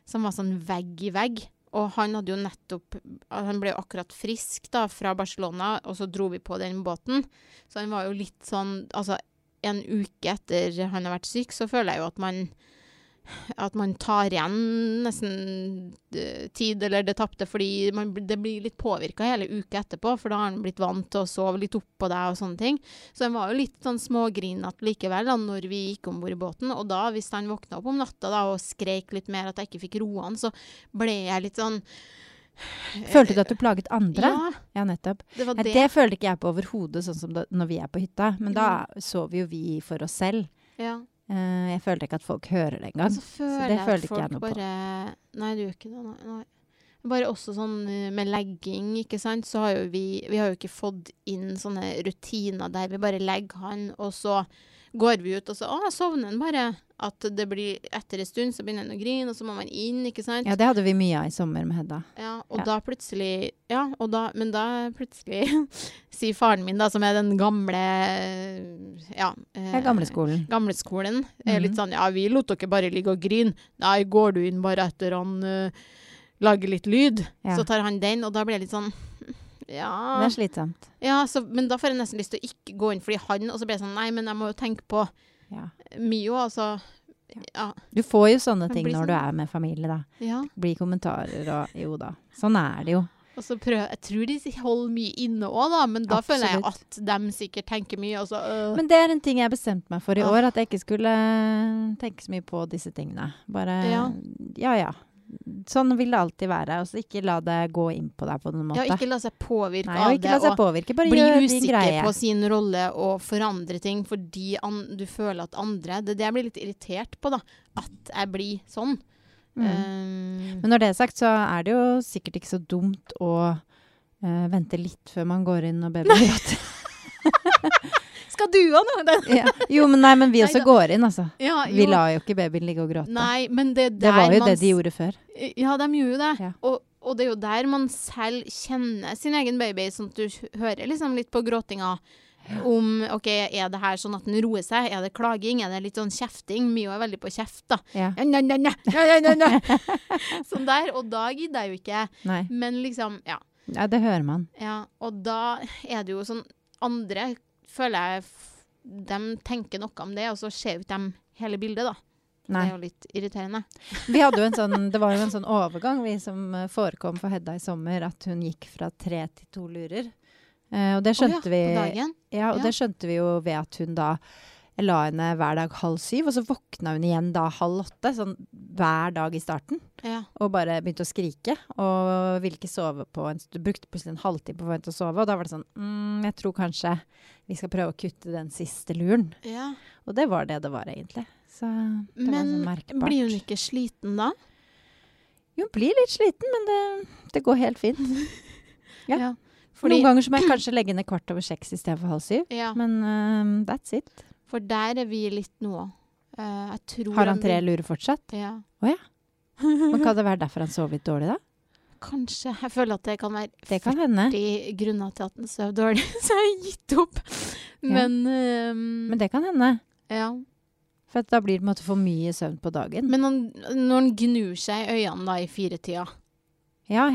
som 0.07 0.25
var 0.27 0.35
sånn 0.35 0.57
vegg 0.63 1.03
i 1.07 1.11
vegg. 1.15 1.41
Og 1.75 1.91
han 1.97 2.15
hadde 2.15 2.31
jo 2.31 2.39
nettopp 2.39 2.97
Han 3.31 3.61
ble 3.61 3.73
jo 3.73 3.79
akkurat 3.81 4.13
frisk 4.15 4.69
da 4.73 4.85
fra 4.91 5.13
Barcelona, 5.17 5.77
og 5.83 5.97
så 5.99 6.07
dro 6.07 6.29
vi 6.31 6.39
på 6.39 6.59
den 6.61 6.83
båten. 6.83 7.25
Så 7.67 7.81
han 7.81 7.91
var 7.93 8.07
jo 8.07 8.15
litt 8.15 8.39
sånn 8.47 8.85
Altså, 8.95 9.19
en 9.67 9.81
uke 9.83 10.31
etter 10.31 10.75
han 10.91 11.07
har 11.07 11.17
vært 11.17 11.29
syk, 11.29 11.55
så 11.55 11.67
føler 11.69 11.95
jeg 11.95 12.03
jo 12.03 12.09
at 12.11 12.21
man 12.21 12.43
at 13.57 13.75
man 13.77 13.93
tar 13.99 14.31
igjen 14.33 14.57
nesten 15.05 15.93
eh, 16.15 16.47
tid 16.55 16.83
eller 16.87 17.03
det 17.07 17.15
tapte, 17.19 17.47
fordi 17.49 17.91
man, 17.95 18.13
det 18.13 18.37
blir 18.41 18.63
litt 18.65 18.77
påvirka 18.79 19.27
hele 19.27 19.47
uka 19.49 19.81
etterpå, 19.81 20.13
for 20.19 20.31
da 20.33 20.39
har 20.41 20.51
han 20.51 20.61
blitt 20.63 20.79
vant 20.79 21.09
til 21.11 21.23
å 21.25 21.29
sove 21.29 21.59
litt 21.61 21.75
oppå 21.77 22.09
deg 22.11 22.31
og 22.33 22.37
sånne 22.39 22.59
ting. 22.61 22.79
Så 23.13 23.25
han 23.27 23.35
var 23.37 23.51
jo 23.51 23.59
litt 23.61 23.77
sånn 23.83 23.99
smågrinete 24.01 24.85
likevel 24.87 25.27
da 25.27 25.35
når 25.41 25.67
vi 25.71 25.81
gikk 25.93 26.11
om 26.11 26.21
bord 26.23 26.35
i 26.35 26.39
båten. 26.39 26.71
Og 26.75 26.85
da, 26.89 27.07
hvis 27.15 27.31
han 27.35 27.49
våkna 27.51 27.79
opp 27.81 27.89
om 27.91 27.99
natta 27.99 28.31
da 28.33 28.45
og 28.51 28.61
skreik 28.63 29.11
litt 29.17 29.27
mer 29.33 29.51
at 29.51 29.59
jeg 29.59 29.71
ikke 29.71 29.83
fikk 29.87 29.99
roa 30.05 30.29
han, 30.29 30.39
så 30.39 30.53
ble 30.95 31.17
jeg 31.27 31.45
litt 31.47 31.59
sånn 31.61 31.81
Følte 33.11 33.35
du 33.37 33.41
at 33.43 33.51
du 33.51 33.57
plaget 33.59 33.89
andre? 33.93 34.31
Ja, 34.33 34.51
Ja, 34.79 34.83
nettopp. 34.89 35.19
det 35.35 35.45
det. 35.59 35.73
det 35.75 35.83
følte 35.93 36.17
ikke 36.17 36.31
jeg 36.31 36.39
på 36.41 36.49
overhodet, 36.49 37.03
sånn 37.05 37.19
som 37.19 37.35
da, 37.35 37.43
når 37.53 37.67
vi 37.69 37.77
er 37.83 37.91
på 37.91 38.01
hytta. 38.01 38.31
Men 38.39 38.55
da 38.55 38.69
sover 38.97 39.43
jo 39.43 39.45
vi 39.51 39.79
for 39.85 40.01
oss 40.01 40.15
selv. 40.17 40.47
Ja. 40.81 40.95
Eh, 41.27 41.71
jeg 41.73 41.81
føler 41.83 42.07
ikke 42.07 42.19
at 42.21 42.27
folk 42.27 42.47
hører 42.51 42.77
det 42.79 42.91
engang. 42.93 43.11
Så 43.11 43.23
føler 43.23 43.65
det 43.67 43.75
jeg 43.75 43.87
følte 43.89 44.07
ikke 44.07 44.21
jeg 44.21 44.31
noe 44.33 44.43
på. 44.43 44.51
bare 44.53 44.69
Nei, 45.41 45.49
du 45.55 45.65
gjør 45.65 45.75
ikke 45.75 45.91
det. 45.91 46.05
Nei. 46.05 46.15
nei. 46.31 46.45
Bare 47.07 47.29
også 47.31 47.53
sånn 47.55 47.75
eh, 47.91 48.07
med 48.15 48.31
legging, 48.31 48.93
ikke 49.03 49.19
sant, 49.21 49.47
så 49.47 49.65
har 49.65 49.75
jo 49.75 49.83
vi 49.93 50.05
Vi 50.31 50.39
har 50.39 50.51
jo 50.51 50.57
ikke 50.57 50.71
fått 50.71 51.11
inn 51.29 51.53
sånne 51.59 51.97
rutiner 52.07 52.71
der 52.73 52.89
vi 52.91 53.01
bare 53.03 53.21
legger 53.21 53.63
han, 53.63 53.85
og 53.99 54.15
så 54.15 54.41
går 54.97 55.21
vi 55.23 55.35
ut, 55.37 55.49
og 55.49 55.55
så 55.55 55.65
Å, 55.69 55.91
sovner 55.93 56.31
han 56.31 56.39
bare. 56.41 56.75
At 56.99 57.19
det 57.29 57.45
blir 57.45 57.77
Etter 57.93 58.17
en 58.23 58.25
stund 58.25 58.55
så 58.55 58.63
begynner 58.65 58.87
han 58.87 58.95
å 58.95 58.99
grine, 58.99 59.29
og 59.29 59.35
så 59.37 59.45
må 59.45 59.53
man 59.53 59.67
inn, 59.69 59.99
ikke 60.09 60.23
sant. 60.25 60.47
Ja, 60.49 60.55
det 60.57 60.65
hadde 60.65 60.81
vi 60.83 60.95
mye 60.97 61.19
av 61.19 61.27
i 61.29 61.33
sommer 61.35 61.63
med 61.63 61.77
Hedda. 61.77 61.99
Ja, 62.17 62.41
og 62.49 62.57
Ja. 62.57 62.63
da 62.65 62.79
plutselig 62.81 63.51
Ja, 63.69 63.83
da, 64.09 64.31
men 64.33 64.49
da 64.51 64.89
plutselig 64.97 65.45
sier 66.17 66.33
faren 66.33 66.65
min, 66.65 66.77
da, 66.81 66.89
som 66.89 67.03
er 67.03 67.13
den 67.13 67.37
gamle 67.37 67.83
Ja. 69.15 69.33
Eh, 69.53 69.75
er 69.77 69.81
gamleskolen. 69.85 70.47
Gamleskolen 70.49 71.23
er 71.45 71.59
litt 71.61 71.71
Mhm. 71.73 71.77
sånn 71.77 71.91
Ja, 71.91 72.09
vi 72.09 72.27
lot 72.29 72.47
dere 72.47 72.67
bare 72.67 72.89
ligge 72.89 73.11
og 73.13 73.19
grine. 73.21 73.53
Nei, 73.79 74.03
går 74.03 74.33
du 74.33 74.41
inn 74.47 74.61
bare 74.61 74.87
etter 74.89 75.11
han 75.13 75.43
uh, 75.43 75.69
lager 76.41 76.67
litt 76.69 76.85
lyd, 76.87 77.19
Ja. 77.45 77.55
så 77.57 77.65
tar 77.65 77.81
han 77.81 77.99
den, 77.99 78.23
og 78.23 78.33
da 78.33 78.43
blir 78.43 78.53
jeg 78.59 78.61
litt 78.61 78.71
sånn 78.73 78.91
Ja. 79.67 80.19
Det 80.21 80.29
er 80.29 80.35
slitsomt. 80.35 80.89
ja 81.03 81.21
så, 81.27 81.41
men 81.43 81.67
da 81.67 81.77
får 81.77 81.91
jeg 81.91 81.99
nesten 81.99 82.21
lyst 82.21 82.31
til 82.31 82.39
å 82.39 82.47
ikke 82.47 82.77
gå 82.79 82.91
inn 82.93 83.01
fordi 83.03 83.17
han 83.19 83.49
Og 83.51 83.59
så 83.59 83.65
blir 83.67 83.75
jeg 83.75 83.83
sånn 83.83 83.97
Nei, 83.97 84.09
men 84.15 84.29
jeg 84.29 84.39
må 84.39 84.47
jo 84.51 84.55
tenke 84.57 84.85
på 84.87 85.07
Ja. 85.51 85.69
Mio, 85.99 86.35
altså. 86.39 86.77
Ja. 87.53 87.73
Du 87.91 88.01
får 88.03 88.29
jo 88.33 88.39
sånne 88.43 88.69
ting 88.71 88.87
når 88.87 88.93
når 89.01 89.05
du 89.07 89.13
sånn. 89.13 89.27
er 89.27 89.37
med 89.41 89.49
familie, 89.51 89.87
da. 89.91 89.99
ja. 90.23 90.41
Blir 90.55 90.75
kommentarer 90.79 91.51
og 91.51 91.75
Jo 91.75 91.97
da. 91.99 92.13
Sånn 92.39 92.55
er 92.59 92.83
det 92.87 92.95
jo. 92.97 93.03
Og 93.37 93.43
så 93.45 93.53
prøv, 93.61 93.83
Jeg 93.91 93.99
tror 94.01 94.25
de 94.25 94.51
holder 94.63 94.93
mye 94.95 95.13
inne 95.21 95.45
òg, 95.45 95.69
da, 95.69 95.81
men 95.85 96.07
da 96.09 96.21
føler 96.25 96.55
jeg 96.55 96.63
at 96.65 96.97
de 97.05 97.17
sikkert 97.35 97.67
tenker 97.69 97.99
mye, 98.01 98.23
så 98.25 98.39
øh. 98.41 98.71
Men 98.79 98.87
det 98.89 98.97
er 98.97 99.13
en 99.13 99.21
ting 99.21 99.37
jeg 99.43 99.53
bestemte 99.53 99.93
meg 99.93 100.01
for 100.01 100.17
i 100.17 100.23
år, 100.25 100.47
at 100.49 100.57
jeg 100.57 100.65
ikke 100.71 100.79
skulle 100.81 101.11
tenke 102.01 102.25
så 102.25 102.33
mye 102.33 102.41
på 102.41 102.63
disse 102.71 102.89
tingene. 102.91 103.33
Bare 103.45 103.77
Ja. 103.91 104.07
Ja 104.57 104.73
ja. 104.79 104.91
Sånn 105.67 105.91
vil 105.99 106.13
det 106.13 106.19
alltid 106.21 106.47
være. 106.47 106.77
Altså, 106.83 107.01
ikke 107.01 107.21
la 107.25 107.37
det 107.43 107.57
gå 107.75 107.89
inn 107.91 108.07
på 108.15 108.27
deg 108.29 108.39
på 108.43 108.53
noen 108.53 108.69
måte. 108.69 108.85
Ja, 108.87 108.95
ikke 108.95 109.09
la 109.09 109.17
seg 109.19 109.35
påvirke 109.41 109.91
Nei, 109.91 109.99
av 109.99 110.15
ikke 110.15 110.23
det. 110.23 110.31
la 110.31 110.39
seg 110.45 110.55
påvirke. 110.59 110.95
Bare 110.95 111.11
bli 111.11 111.19
gjør 111.19 111.43
usikker 111.43 111.73
greie. 111.73 112.05
på 112.05 112.13
sin 112.15 112.47
rolle 112.53 112.85
og 112.95 113.21
forandre 113.25 113.81
ting 113.83 114.05
fordi 114.07 114.47
du 114.95 115.03
føler 115.09 115.43
at 115.43 115.59
andre 115.59 115.99
Det 116.05 116.15
er 116.15 116.19
det 116.21 116.27
jeg 116.27 116.35
blir 116.37 116.47
litt 116.47 116.61
irritert 116.63 117.19
på, 117.19 117.33
da. 117.35 117.41
At 117.77 118.13
jeg 118.13 118.31
blir 118.31 118.63
sånn. 118.71 118.95
Mm. 119.57 119.67
Um, 119.67 120.57
Men 120.61 120.71
når 120.71 120.83
det 120.83 120.91
er 120.91 120.97
sagt, 121.01 121.19
så 121.19 121.33
er 121.33 121.67
det 121.67 121.75
jo 121.75 121.83
sikkert 122.05 122.39
ikke 122.39 122.53
så 122.53 122.61
dumt 122.61 123.15
å 123.19 123.33
uh, 123.57 124.45
vente 124.53 124.79
litt 124.79 125.11
før 125.11 125.27
man 125.33 125.45
går 125.47 125.71
inn 125.73 125.83
og 125.83 125.95
babyen 125.97 126.23
gråter. 126.23 126.65
skal 128.37 128.51
du 128.53 128.59
òg 128.77 128.91
nå? 128.93 129.17
Ja. 129.41 129.51
Jo, 129.73 129.87
men 129.91 130.03
nei, 130.05 130.13
men 130.21 130.33
vi 130.33 130.43
også 130.47 130.61
går 130.65 130.93
inn, 130.95 131.05
altså. 131.07 131.27
Ja, 131.43 131.63
Vi 131.71 131.87
lar 131.89 132.13
jo 132.15 132.21
ikke 132.23 132.37
babyen 132.37 132.67
ligge 132.69 132.85
og 132.85 132.93
gråte. 132.93 133.11
Nei, 133.13 133.47
men 133.49 133.73
det 133.77 133.89
det 133.99 134.13
var 134.13 134.29
jo 134.31 134.45
det 134.45 134.59
de 134.61 134.73
gjorde 134.75 134.93
før. 134.93 135.17
Ja, 135.57 135.77
de 135.81 135.89
gjorde 135.97 136.13
jo 136.13 136.21
det. 136.21 136.33
Ja. 136.45 136.51
Og, 136.69 136.77
og 137.07 137.17
det 137.17 137.27
er 137.27 137.33
jo 137.33 137.41
der 137.41 137.67
man 137.71 137.89
selv 137.93 138.47
kjenner 138.51 139.17
sin 139.19 139.35
egen 139.37 139.59
baby, 139.61 139.89
sånn 139.93 140.11
at 140.13 140.21
du 140.21 140.61
hører 140.61 140.87
liksom 140.89 141.17
litt 141.17 141.31
på 141.33 141.43
gråtinga. 141.45 141.97
Om 142.63 143.01
OK, 143.11 143.25
er 143.27 143.67
det 143.67 143.79
her 143.81 143.97
sånn 143.99 144.13
at 144.15 144.27
den 144.27 144.37
roer 144.45 144.63
seg? 144.63 144.85
Er 144.95 145.01
det 145.03 145.09
klaging? 145.17 145.59
Er 145.65 145.73
det 145.73 145.81
litt 145.83 145.97
sånn 145.99 146.13
kjefting? 146.13 146.69
Mio 146.71 146.93
er 146.95 147.01
veldig 147.01 147.19
på 147.19 147.31
kjeft, 147.35 147.65
da. 147.67 147.81
Ja. 147.91 148.13
sånn 150.47 150.67
der. 150.67 150.93
Og 150.95 151.09
da 151.11 151.25
gidder 151.35 151.65
jeg 151.65 151.73
jo 151.73 151.79
ikke. 151.81 152.05
Nei. 152.29 152.45
Men 152.47 152.79
liksom, 152.85 153.19
ja. 153.27 153.35
Ja, 153.75 153.83
det 153.91 153.99
hører 153.99 154.23
man. 154.23 154.45
ja. 154.63 154.85
Og 155.03 155.19
da 155.25 155.57
er 155.83 156.07
det 156.07 156.13
jo 156.15 156.23
sånn 156.27 156.45
Andre 156.79 157.33
føler 157.69 158.17
jeg 158.17 158.27
De 159.07 159.17
tenker 159.43 159.81
noe 159.83 160.03
om 160.03 160.13
det, 160.15 160.29
og 160.31 160.37
så 160.39 160.49
ser 160.53 160.77
jo 160.77 160.85
ikke 160.85 160.97
de 160.97 161.41
hele 161.41 161.57
bildet, 161.59 161.87
da. 161.89 161.95
Nei. 162.47 162.61
Det 162.61 162.67
er 162.67 162.71
jo 162.71 162.79
litt 162.85 163.07
irriterende. 163.19 163.59
Vi 164.13 164.21
hadde 164.23 164.39
jo 164.39 164.45
en 164.47 164.55
sånn, 164.55 164.85
det 164.93 165.01
var 165.03 165.11
jo 165.11 165.25
en 165.25 165.33
sånn 165.33 165.47
overgang 165.51 165.99
vi 166.05 166.13
som 166.23 166.55
eh, 166.55 166.69
forekom 166.71 167.17
for 167.19 167.27
Hedda 167.33 167.57
i 167.57 167.59
sommer, 167.59 168.05
at 168.07 168.23
hun 168.29 168.45
gikk 168.45 168.69
fra 168.71 168.87
tre 168.95 169.25
til 169.35 169.49
to 169.51 169.65
lurer. 169.67 170.07
Eh, 170.71 170.93
og 170.95 171.03
det 171.03 171.13
skjønte 171.19 171.43
oh, 171.43 171.51
ja, 171.51 171.51
vi 171.51 171.59
På 171.75 171.81
dagen. 171.81 172.13
Ja, 172.31 172.53
og 172.53 172.61
Ja. 172.61 172.63
det 172.63 172.71
skjønte 172.77 173.07
vi 173.11 173.19
jo 173.19 173.27
ved 173.43 173.59
at 173.59 173.81
hun 173.83 173.99
da 173.99 174.13
jeg 174.77 174.85
la 174.85 174.97
henne 175.07 175.27
hver 175.39 175.55
dag 175.57 175.71
halv 175.81 175.97
syv, 176.01 176.27
og 176.29 176.35
så 176.35 176.43
våkna 176.45 176.91
hun 176.93 177.05
igjen 177.07 177.31
da 177.33 177.47
halv 177.49 177.79
åtte, 177.87 178.11
sånn 178.13 178.35
hver 178.77 179.15
dag 179.15 179.33
i 179.33 179.41
starten. 179.41 179.79
Ja. 180.05 180.19
Og 180.37 180.51
bare 180.53 180.75
begynte 180.85 181.01
å 181.05 181.09
skrike, 181.09 181.55
og 181.81 182.41
ville 182.43 182.59
ikke 182.59 182.69
sove 182.69 183.07
på 183.09 183.25
en 183.31 183.41
stund. 183.41 183.63
Brukte 183.65 183.89
plutselig 183.89 184.13
en 184.13 184.21
halvtime 184.21 184.59
på 184.59 184.67
å 184.67 184.73
vente 184.75 184.93
å 184.93 184.95
sove, 184.95 185.17
og 185.23 185.27
da 185.29 185.35
var 185.39 185.47
det 185.49 185.55
sånn 185.55 185.65
mm, 185.73 186.27
Jeg 186.29 186.35
tror 186.43 186.53
kanskje 186.59 186.91
vi 187.49 187.57
skal 187.57 187.71
prøve 187.73 187.93
å 187.93 187.97
kutte 187.97 188.33
den 188.35 188.51
siste 188.53 188.93
luren. 188.97 189.31
ja. 189.47 189.71
Og 190.07 190.15
det 190.15 190.23
var 190.31 190.45
det 190.47 190.61
det 190.63 190.69
var, 190.71 190.87
egentlig. 190.87 191.25
Så 191.51 191.67
det 191.67 192.23
var 192.23 192.31
Men 192.31 192.51
sånn 192.53 192.61
merkbart. 192.63 193.09
blir 193.09 193.25
hun 193.25 193.33
ikke 193.41 193.57
sliten 193.59 194.13
da? 194.15 194.29
Jo, 195.57 195.65
blir 195.73 195.91
litt 195.97 196.13
sliten, 196.13 196.53
men 196.53 196.67
det, 196.69 196.77
det 197.33 197.41
går 197.43 197.59
helt 197.65 197.81
fint. 197.81 197.99
Ja. 199.07 199.15
ja. 199.21 199.27
Fordi, 199.77 199.97
Noen 200.01 200.03
ganger 200.03 200.25
så 200.25 200.31
må 200.33 200.39
jeg 200.41 200.49
kanskje 200.49 200.71
legge 200.73 200.93
ned 200.97 201.05
kvart 201.07 201.31
over 201.31 201.43
seks 201.45 201.69
istedenfor 201.75 202.09
halv 202.11 202.23
syv. 202.25 202.41
ja, 202.51 202.73
Men 202.75 202.95
uh, 203.03 203.51
that's 203.69 203.93
it. 203.95 204.23
For 204.47 204.63
der 204.63 205.03
er 205.03 205.09
vi 205.09 205.25
litt 205.33 205.53
nå. 205.63 205.87
Uh, 206.37 206.73
Har 207.17 207.31
han 207.31 207.39
tre 207.41 207.59
lurer 207.65 207.83
fortsatt? 207.85 208.35
Ja. 208.37 208.55
Men 209.63 210.03
kan 210.03 210.15
det 210.15 210.25
være 210.25 210.43
derfor 210.43 210.65
han 210.65 210.73
sov 210.73 210.91
litt 210.93 211.05
dårlig, 211.07 211.31
da? 211.33 211.37
Kanskje. 212.03 212.53
Jeg 212.61 212.69
føler 212.73 212.99
at 212.99 213.07
det 213.07 213.15
kan 213.17 213.33
være 213.33 213.49
Det 213.65 213.79
kan 213.81 213.97
hende. 213.97 214.27
40 214.29 214.75
grunner 214.77 215.15
til 215.17 215.25
at 215.25 215.39
han 215.39 215.49
sov 215.49 215.73
dårlig, 215.77 216.03
så 216.25 216.37
jeg 216.37 216.51
har 216.51 216.67
gitt 216.67 216.97
opp. 217.01 217.23
Men, 217.81 218.19
ehm, 218.29 218.85
Men 219.09 219.21
det 219.21 219.31
kan 219.33 219.47
hende. 219.49 219.79
ja. 220.13 220.29
For 221.07 221.23
da 221.23 221.39
blir 221.39 221.55
det 221.55 221.63
på 221.63 221.63
en 221.63 221.69
måte 221.71 221.85
for 221.85 221.95
mye 221.95 222.33
søvn 222.35 222.57
på 222.59 222.69
dagen. 222.75 223.07
Men 223.07 223.23
han, 223.23 223.35
når 223.79 223.93
han 223.95 224.09
gnur 224.19 224.57
seg 224.59 224.81
i 224.83 224.97
øynene 224.97 225.23
da 225.29 225.37
i 225.39 225.45
firetida, 225.47 226.03
ja, 226.87 227.05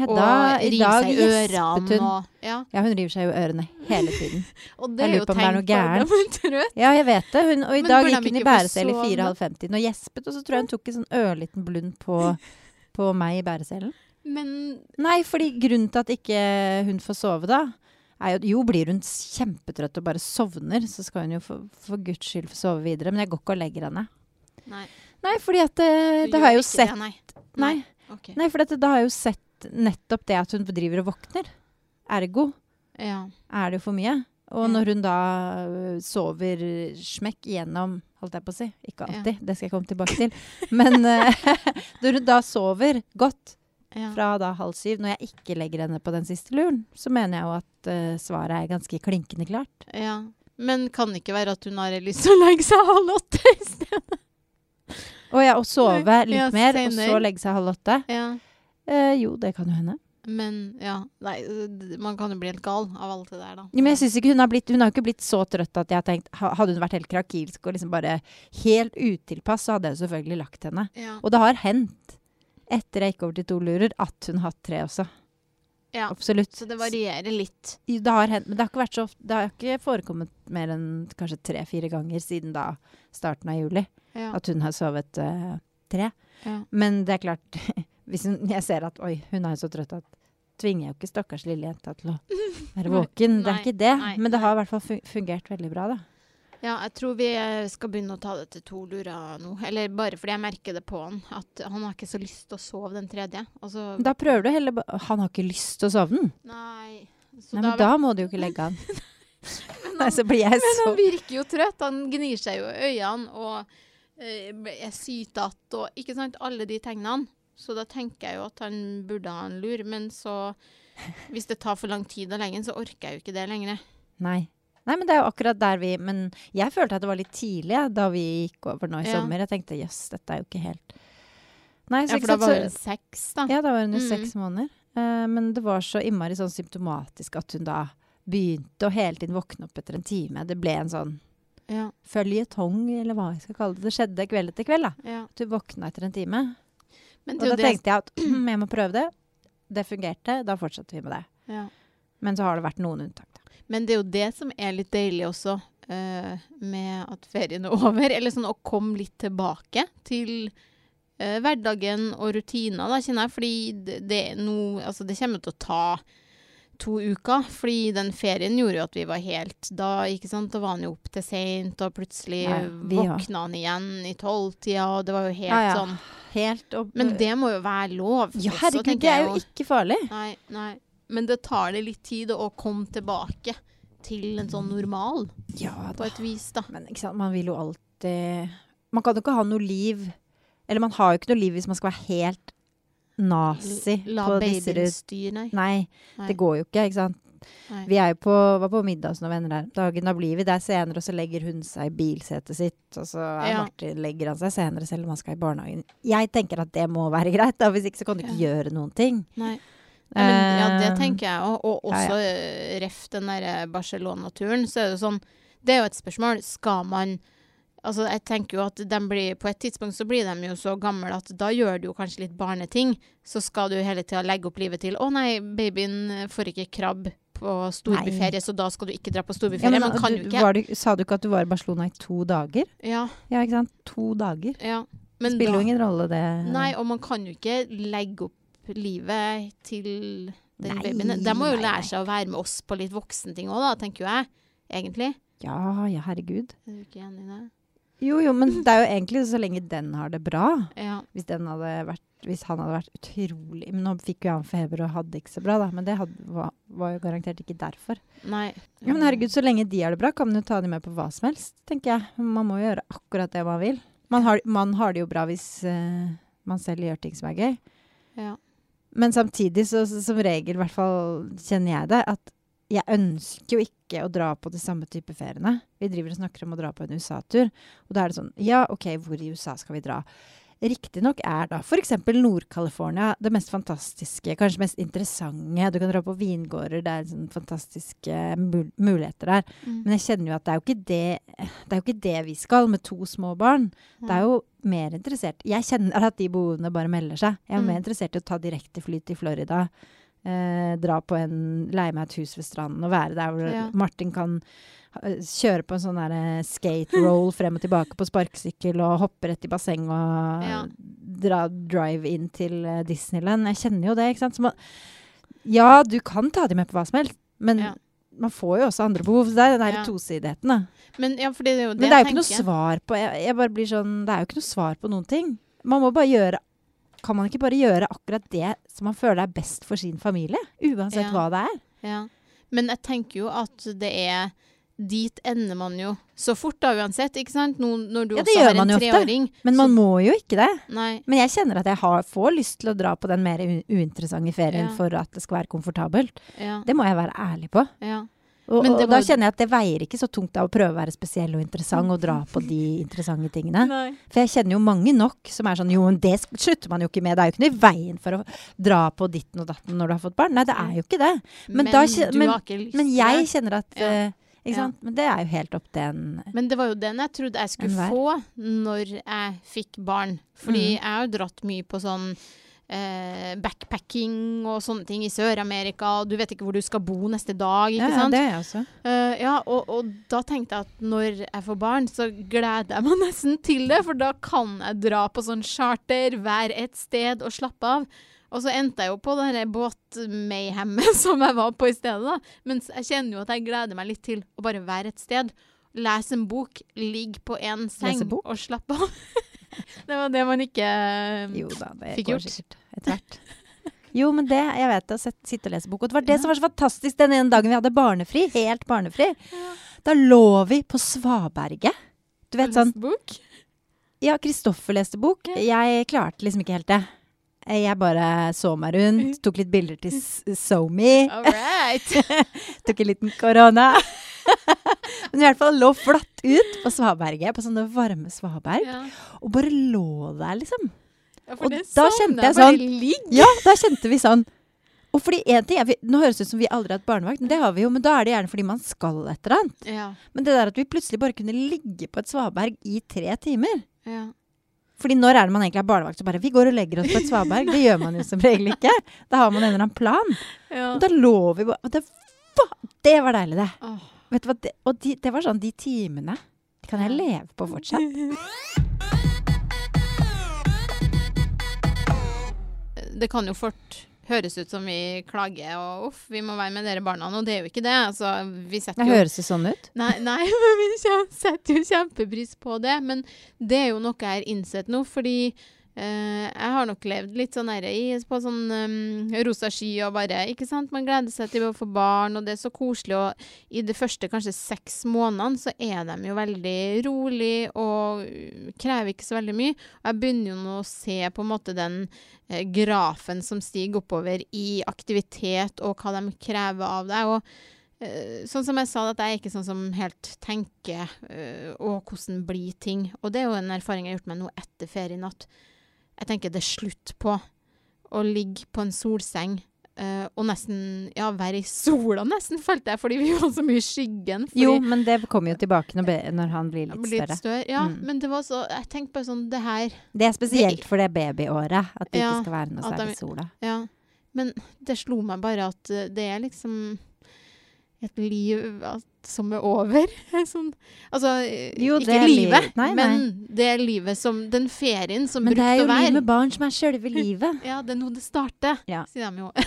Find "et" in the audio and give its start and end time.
186.06-186.18, 215.92-215.94, 219.48-219.58, 302.06-302.14, 386.64-386.78, 394.94-395.02, 439.08-439.24, 442.02-442.10, 446.98-447.06, 527.82-527.98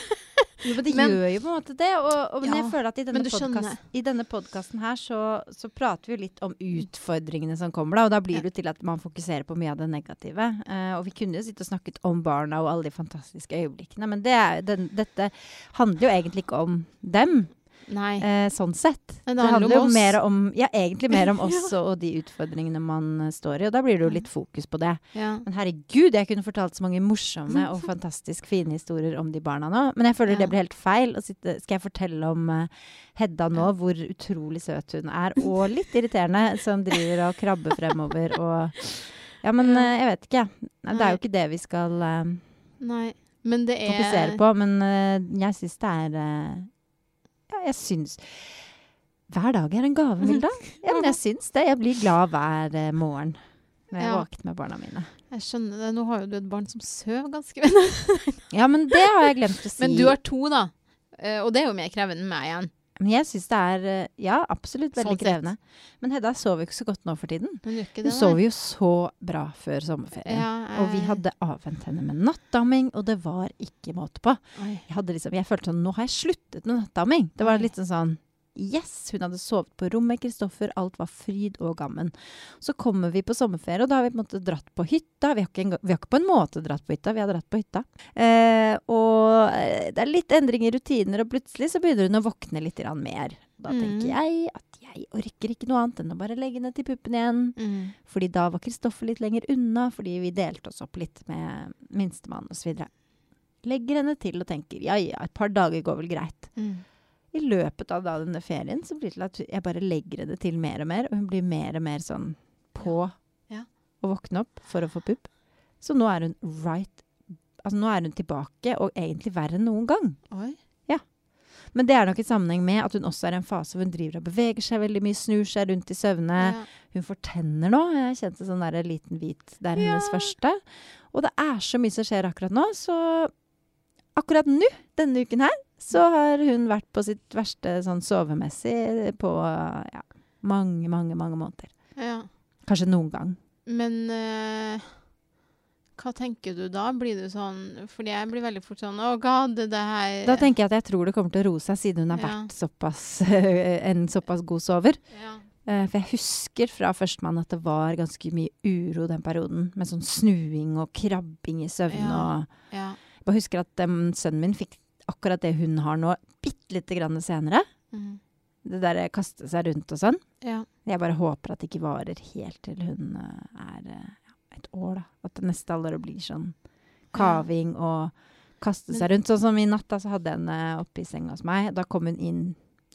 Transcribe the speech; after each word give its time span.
Jo, 0.66 0.72
men 0.74 0.86
det 0.88 0.94
Men- 0.98 1.12
gjør 1.14 1.28
jo 1.30 1.40
på 1.44 1.50
en 1.52 1.56
måte 1.60 1.74
det. 1.78 1.90
Og, 2.00 2.14
og 2.34 2.42
men 2.42 2.50
Ja, 2.50 2.56
jeg 2.64 2.72
føler 2.72 2.88
at 2.90 2.98
i 2.98 3.04
denne, 3.06 3.22
podcast, 3.30 3.82
i 3.94 4.02
denne 4.02 4.24
podkasten 4.26 4.80
her 4.82 4.96
så, 4.98 5.20
så 5.54 5.70
prater 5.70 6.10
vi 6.16 6.18
litt 6.24 6.40
om 6.42 6.56
utfordringene 6.58 7.58
som 7.60 7.74
kommer, 7.76 8.00
da. 8.00 8.06
Og 8.08 8.14
da 8.16 8.20
blir 8.24 8.40
det 8.42 8.50
jo 8.50 8.56
til 8.62 8.70
at 8.72 8.80
man 8.88 8.98
fokuserer 9.04 9.46
på 9.46 9.54
mye 9.60 9.76
av 9.76 9.78
det 9.84 9.90
negative. 9.92 10.48
Uh, 10.66 10.96
og 10.98 11.04
vi 11.06 11.14
kunne 11.20 11.38
jo 11.38 11.44
sitte 11.46 11.62
og 11.62 11.70
snakket 11.70 12.00
om 12.08 12.24
barna 12.26 12.64
og 12.64 12.72
alle 12.72 12.88
de 12.88 12.96
fantastiske 12.96 13.60
øyeblikkene, 13.62 14.10
men 14.10 14.24
det 14.26 14.34
er, 14.34 14.64
den, 14.66 14.90
dette 14.96 15.30
handler 15.78 16.08
jo 16.08 16.14
egentlig 16.16 16.48
ikke 16.48 16.64
om 16.66 16.80
dem, 17.04 17.36
Nei. 17.46 17.52
Eh, 17.90 18.50
sånn 18.50 18.74
sett. 18.76 19.22
Men 19.26 19.38
Det 19.38 19.48
handler 19.52 19.76
jo 19.76 19.88
mer 19.94 20.18
om 20.22 20.52
Ja, 20.56 20.68
egentlig 20.74 21.10
mer 21.12 21.30
om 21.30 21.40
oss 21.46 21.72
Ja. 21.72 21.82
og, 21.82 22.00
de 22.00 22.22
utfordringene 22.22 22.80
man 22.82 23.22
eh, 23.28 23.32
står 23.32 23.62
i, 23.62 23.68
og 23.68 23.74
da 23.74 23.82
blir 23.86 23.98
det 23.98 24.06
jo 24.08 24.10
litt 24.14 24.28
fokus 24.28 24.66
på 24.66 24.80
det. 24.82 24.98
Ja. 25.14 25.40
Men 25.46 25.54
herregud, 25.54 26.14
jeg 26.14 26.28
kunne 26.28 26.44
fortalt 26.46 26.76
så 26.76 26.86
mange 26.86 27.02
morsomme 27.02 27.68
og 27.72 27.82
fantastisk 27.92 28.46
fine 28.46 28.72
historier 28.78 29.18
om 29.20 29.32
de 29.32 29.42
barna 29.44 29.70
nå. 29.70 29.84
Men 29.96 30.12
jeg 30.12 30.16
føler 30.20 30.40
det 30.40 30.50
blir 30.50 30.64
helt 30.64 30.78
feil. 30.78 31.16
Sitte, 31.22 31.60
skal 31.62 31.78
jeg 31.78 31.86
fortelle 31.86 32.32
om 32.32 32.50
uh, 32.50 32.68
Hedda 33.20 33.50
nå, 33.50 33.72
hvor 33.80 33.96
utrolig 33.96 34.62
søt 34.64 34.98
hun 34.98 35.10
er, 35.10 35.36
og 35.46 35.70
litt 35.72 35.94
irriterende, 35.96 36.58
som 36.62 36.84
driver 36.84 37.30
og 37.30 37.38
krabber 37.40 37.76
fremover 37.78 38.40
og 38.40 38.82
Ja, 39.46 39.52
men 39.54 39.70
eh, 39.78 40.00
jeg 40.02 40.08
vet 40.10 40.26
ikke. 40.26 40.42
jeg. 40.42 40.72
Det 40.90 41.06
er 41.06 41.14
jo 41.14 41.20
ikke 41.22 41.34
det 41.36 41.46
vi 41.52 41.58
skal 41.62 42.02
uh, 42.02 42.34
Nei. 42.86 43.14
Men 43.46 43.66
det 43.68 43.76
er 43.78 43.92
fokusere 43.94 44.38
på, 44.40 44.48
men 44.58 44.72
uh, 44.82 45.42
jeg 45.46 45.54
syns 45.60 45.78
det 45.78 45.92
er 46.06 46.16
eh, 46.18 46.56
Ja, 47.56 47.64
jeg 47.72 47.76
syns 47.80 48.18
Hver 49.34 49.56
dag 49.56 49.74
er 49.74 49.86
en 49.88 49.96
gave, 49.98 50.22
Milda. 50.22 50.50
Ja, 50.84 50.94
men 50.94 51.08
jeg 51.08 51.16
syns 51.18 51.48
det. 51.56 51.64
Jeg 51.66 51.80
blir 51.82 51.96
glad 51.98 52.30
hver 52.36 52.76
eh, 52.78 52.92
morgen 52.94 53.32
når 53.90 54.00
jeg 54.02 54.10
Ja. 54.10 54.18
våkner 54.20 54.46
med 54.50 54.56
barna 54.60 54.78
mine. 54.82 55.02
Jeg 55.32 55.42
skjønner 55.46 55.78
det. 55.82 55.90
Nå 55.96 56.04
har 56.10 56.20
jo 56.22 56.28
du 56.30 56.36
et 56.38 56.50
barn 56.52 56.66
som 56.70 56.82
sover 56.84 57.30
ganske 57.34 57.64
mye. 57.64 58.34
Ja, 58.54 58.68
men 58.70 58.86
det 58.92 59.02
har 59.02 59.28
jeg 59.30 59.38
glemt 59.40 59.66
å 59.66 59.70
si. 59.74 59.82
Men 59.82 59.96
du 59.98 60.04
har 60.10 60.20
to, 60.26 60.40
da. 60.54 60.64
Eh, 61.18 61.40
og 61.42 61.50
det 61.56 61.64
er 61.64 61.68
jo 61.72 61.78
mer 61.78 61.90
krevende 61.94 62.22
enn 62.26 62.30
meg 62.30 62.50
igjen. 62.52 62.70
Men 63.02 63.12
jeg 63.12 63.28
syns 63.28 63.48
det 63.52 63.58
er 63.60 63.86
eh, 63.92 64.08
ja, 64.24 64.38
absolutt 64.52 64.96
veldig 64.96 65.16
Sånn 65.16 65.20
krevende. 65.20 65.56
Men 66.04 66.14
Hedda 66.16 66.32
sover 66.38 66.64
jo 66.64 66.70
ikke 66.70 66.78
så 66.78 66.88
godt 66.88 67.02
nå 67.08 67.16
for 67.20 67.32
tiden. 67.32 67.52
Hun, 67.66 67.80
Hun 67.98 68.14
sover 68.16 68.44
jo 68.46 68.54
så 68.56 68.92
bra 69.20 69.46
før 69.60 69.84
sommerferien. 69.90 70.40
Ja, 70.40 70.54
Og 70.80 70.94
vi 70.94 71.02
hadde 71.08 71.34
avvent 71.44 71.84
henne 71.90 72.06
med 72.08 72.24
nattdamming, 72.24 72.94
og 72.96 73.04
det 73.10 73.18
var 73.26 73.52
ikke 73.60 73.96
måte 73.98 74.24
på. 74.24 74.38
Jeg, 74.64 75.08
liksom, 75.12 75.36
jeg 75.36 75.48
følte 75.50 75.72
sånn 75.74 75.84
Nå 75.84 75.92
har 75.98 76.08
jeg 76.08 76.16
sluttet 76.16 76.64
med 76.64 76.80
nattdamming. 76.80 77.28
Det 77.36 77.48
var 77.48 77.60
litt 77.60 77.76
sånn 77.82 77.92
sånn 77.92 78.16
Yes! 78.56 79.10
Hun 79.12 79.22
hadde 79.26 79.38
sovet 79.42 79.70
på 79.78 79.90
rom 79.94 80.06
med 80.08 80.20
Kristoffer. 80.24 80.72
Alt 80.80 80.98
var 81.02 81.10
fryd 81.12 81.58
og 81.60 81.76
gammen. 81.82 82.12
Så 82.64 82.74
kommer 82.80 83.12
vi 83.12 83.22
på 83.26 83.36
sommerferie, 83.36 83.84
og 83.84 83.90
da 83.92 84.00
har 84.00 84.08
vi 84.08 84.14
på 84.14 84.20
en 84.20 84.24
måte 84.24 84.42
dratt 84.44 84.70
på 84.76 84.86
hytta. 84.88 85.34
Vi 85.36 85.44
har 85.44 85.50
ikke, 85.52 85.66
en, 85.68 85.78
vi 85.82 85.92
har 85.94 86.00
ikke 86.00 86.14
på 86.16 86.22
en 86.22 86.30
måte 86.30 86.64
dratt 86.66 86.86
på 86.88 86.96
hytta, 86.96 87.14
vi 87.18 87.24
har 87.24 87.32
dratt 87.34 87.50
på 87.52 87.60
hytta. 87.62 87.84
Eh, 88.16 88.78
og 88.92 89.50
eh, 89.56 89.90
det 89.96 90.04
er 90.06 90.12
litt 90.12 90.32
endring 90.38 90.66
i 90.68 90.72
rutiner, 90.76 91.24
og 91.26 91.32
plutselig 91.34 91.72
så 91.76 91.82
begynner 91.84 92.08
hun 92.10 92.22
å 92.22 92.26
våkne 92.30 92.64
litt 92.64 92.80
mer. 92.96 93.36
Da 93.58 93.72
Mm. 93.72 93.80
tenker 93.82 94.08
jeg 94.12 94.50
at 94.54 94.80
jeg 94.86 95.06
orker 95.16 95.50
ikke 95.52 95.68
noe 95.68 95.80
annet 95.82 96.00
enn 96.04 96.12
å 96.12 96.18
bare 96.20 96.36
legge 96.38 96.60
ned 96.62 96.76
til 96.76 96.84
puppen 96.86 97.16
igjen. 97.16 97.40
Mm. 97.58 97.94
Fordi 98.06 98.28
da 98.32 98.50
var 98.50 98.60
Kristoffer 98.60 99.08
litt 99.10 99.20
lenger 99.24 99.46
unna, 99.50 99.90
fordi 99.92 100.20
vi 100.22 100.32
delte 100.36 100.70
oss 100.70 100.82
opp 100.84 100.96
litt 100.98 101.24
med 101.28 101.72
minstemann 101.90 102.48
osv. 102.52 102.76
Legger 103.66 103.96
henne 104.02 104.14
til 104.22 104.38
og 104.44 104.46
tenker 104.48 104.84
ja 104.84 104.96
ja, 105.02 105.24
et 105.26 105.34
par 105.34 105.50
dager 105.50 105.82
går 105.82 105.98
vel 106.04 106.12
greit. 106.12 106.50
Mm. 106.56 106.76
I 107.36 107.42
løpet 107.44 107.92
av 107.92 108.04
da 108.06 108.18
denne 108.22 108.42
ferien 108.44 108.82
så 108.88 108.96
blir 109.00 109.12
det 109.12 109.16
til 109.16 109.26
at 109.28 109.40
jeg 109.58 109.64
bare 109.66 109.84
legger 109.84 110.26
det 110.30 110.40
til 110.44 110.58
mer 110.62 110.82
og 110.86 110.88
mer, 110.92 111.10
og 111.12 111.18
hun 111.20 111.28
blir 111.32 111.44
mer 111.46 111.76
og 111.80 111.84
mer 111.88 112.00
sånn 112.04 112.34
på 112.78 113.12
Ja. 113.52 113.64
å 114.04 114.12
våkne 114.14 114.46
opp 114.46 114.60
for 114.64 114.82
å 114.86 114.90
få 114.92 115.04
pupp. 115.06 115.28
Så 115.80 115.94
nå 115.98 116.08
er 116.10 116.28
hun 116.30 116.36
right 116.64 117.02
Altså 117.66 117.80
nå 117.82 117.88
er 117.90 118.04
hun 118.06 118.12
tilbake, 118.14 118.76
og 118.78 118.92
egentlig 118.94 119.32
verre 119.34 119.58
enn 119.58 119.66
noen 119.66 119.88
gang. 119.90 120.12
Oi. 120.38 120.52
Men 121.76 121.88
det 121.90 121.96
er 121.98 122.06
nok 122.08 122.20
i 122.22 122.24
sammenheng 122.24 122.62
med 122.64 122.84
at 122.86 122.94
hun 122.96 123.08
også 123.10 123.28
er 123.28 123.36
i 123.36 123.40
en 123.42 123.44
fase 123.48 123.76
hvor 123.76 123.84
hun 123.84 123.92
driver 123.92 124.22
og 124.22 124.28
beveger 124.30 124.64
seg 124.64 124.80
veldig 124.84 125.02
mye, 125.04 125.18
snur 125.18 125.44
seg 125.50 125.68
rundt 125.72 125.92
i 125.92 125.98
søvne. 125.98 126.38
Ja. 126.54 126.62
Hun 126.96 127.04
får 127.04 127.18
tenner 127.26 127.74
nå. 127.74 127.82
Jeg 127.92 128.20
kjente 128.22 128.48
sånn 128.48 128.64
der 128.64 128.78
liten 128.88 129.20
hvit. 129.20 129.58
Det 129.60 129.72
er 129.74 129.82
hennes 129.82 130.08
første. 130.14 130.54
Og 131.12 131.26
det 131.26 131.32
er 131.42 131.58
så 131.66 131.82
mye 131.82 131.92
som 131.92 132.08
skjer 132.08 132.30
akkurat 132.30 132.56
nå, 132.56 132.64
så 132.78 132.96
akkurat 134.16 134.48
nå, 134.48 134.70
denne 134.96 135.26
uken 135.26 135.44
her, 135.44 135.58
så 135.78 136.02
har 136.14 136.38
hun 136.40 136.68
vært 136.72 136.88
på 136.96 137.04
sitt 137.04 137.36
verste 137.36 137.78
sånn 137.86 138.02
sovemessig 138.02 139.12
på 139.22 139.32
ja, 139.94 140.02
mange, 140.42 140.88
mange, 140.90 141.16
mange 141.16 141.36
måneder. 141.40 141.70
ja. 141.98 142.22
Kanskje 142.66 142.88
noen 142.90 143.12
gang. 143.14 143.36
Men 143.70 144.10
eh, 144.10 144.82
hva 146.02 146.12
tenker 146.18 146.56
du 146.58 146.66
da? 146.74 146.88
Blir 146.98 147.16
du 147.22 147.28
sånn 147.30 147.88
Fordi 147.90 148.10
jeg 148.12 148.28
blir 148.32 148.42
veldig 148.44 148.62
fort 148.66 148.82
sånn 148.82 148.98
Å, 149.00 149.12
god, 149.22 149.56
det 149.70 149.80
her 149.90 150.26
Da 150.28 150.36
tenker 150.38 150.64
jeg 150.64 150.70
at 150.72 150.76
jeg 150.80 150.86
tror 150.90 151.06
det 151.06 151.14
kommer 151.16 151.30
til 151.34 151.46
å 151.46 151.52
roe 151.52 151.62
seg, 151.64 151.78
siden 151.82 152.06
hun 152.06 152.14
har 152.16 152.22
Ja. 152.24 152.28
vært 152.44 152.56
såpass, 152.58 153.04
en 153.92 154.08
såpass 154.12 154.42
god 154.46 154.62
sover. 154.66 154.98
ja. 155.22 155.36
Eh, 155.66 155.86
For 155.90 155.98
jeg 155.98 156.10
husker 156.12 156.70
fra 156.74 156.92
førstemann 156.94 157.40
at 157.42 157.50
det 157.56 157.62
var 157.66 157.96
ganske 157.98 158.30
mye 158.34 158.50
uro 158.66 159.08
den 159.10 159.22
perioden. 159.26 159.72
Med 159.76 159.88
sånn 159.90 160.04
snuing 160.06 160.76
og 160.78 160.92
krabbing 160.94 161.64
i 161.66 161.70
søvn 161.70 162.02
Ja. 162.06 162.20
og 162.22 162.74
ja. 162.76 162.90
Jeg 163.22 163.26
bare 163.26 163.40
husker 163.40 163.60
at 163.64 163.86
um, 163.88 164.12
sønnen 164.14 164.42
min 164.42 164.54
fikk 164.58 164.76
akkurat 165.12 165.42
det 165.42 165.54
hun 165.60 165.80
har 165.86 165.98
nå, 166.02 166.16
bitte 166.42 166.76
lite 166.76 166.98
grann 166.98 167.22
senere. 167.22 167.62
Mm. 167.94 168.20
Det 168.66 168.82
derre 168.82 169.10
kaste 169.14 169.48
seg 169.50 169.68
rundt 169.68 169.94
og 169.94 170.02
sånn. 170.02 170.18
ja. 170.46 170.64
Jeg 170.86 171.02
bare 171.02 171.18
håper 171.18 171.54
at 171.54 171.62
det 171.62 171.68
ikke 171.72 171.82
varer 171.82 172.20
helt 172.36 172.60
til 172.62 172.82
hun 172.86 173.16
eh, 173.18 173.62
er 173.64 173.88
eh, 173.90 174.10
ja, 174.30 174.36
et 174.58 174.68
år, 174.70 175.00
da. 175.00 175.06
At 175.26 175.34
det 175.40 175.48
neste 175.50 175.74
alder 175.74 175.98
blir 175.98 176.22
sånn 176.22 176.52
kaving 177.16 177.72
og 177.74 178.12
kaste 178.62 178.94
seg 178.94 179.10
rundt. 179.10 179.30
Sånn 179.32 179.42
som 179.48 179.58
i 179.58 179.66
natt, 179.70 179.88
da, 179.90 179.98
så 180.02 180.12
hadde 180.14 180.30
jeg 180.30 180.42
henne 180.42 180.60
oppe 180.84 181.02
i 181.02 181.08
senga 181.10 181.34
hos 181.34 181.42
meg. 181.48 181.72
Da 181.74 181.88
kom 181.90 182.06
hun 182.10 182.20
inn 182.22 182.44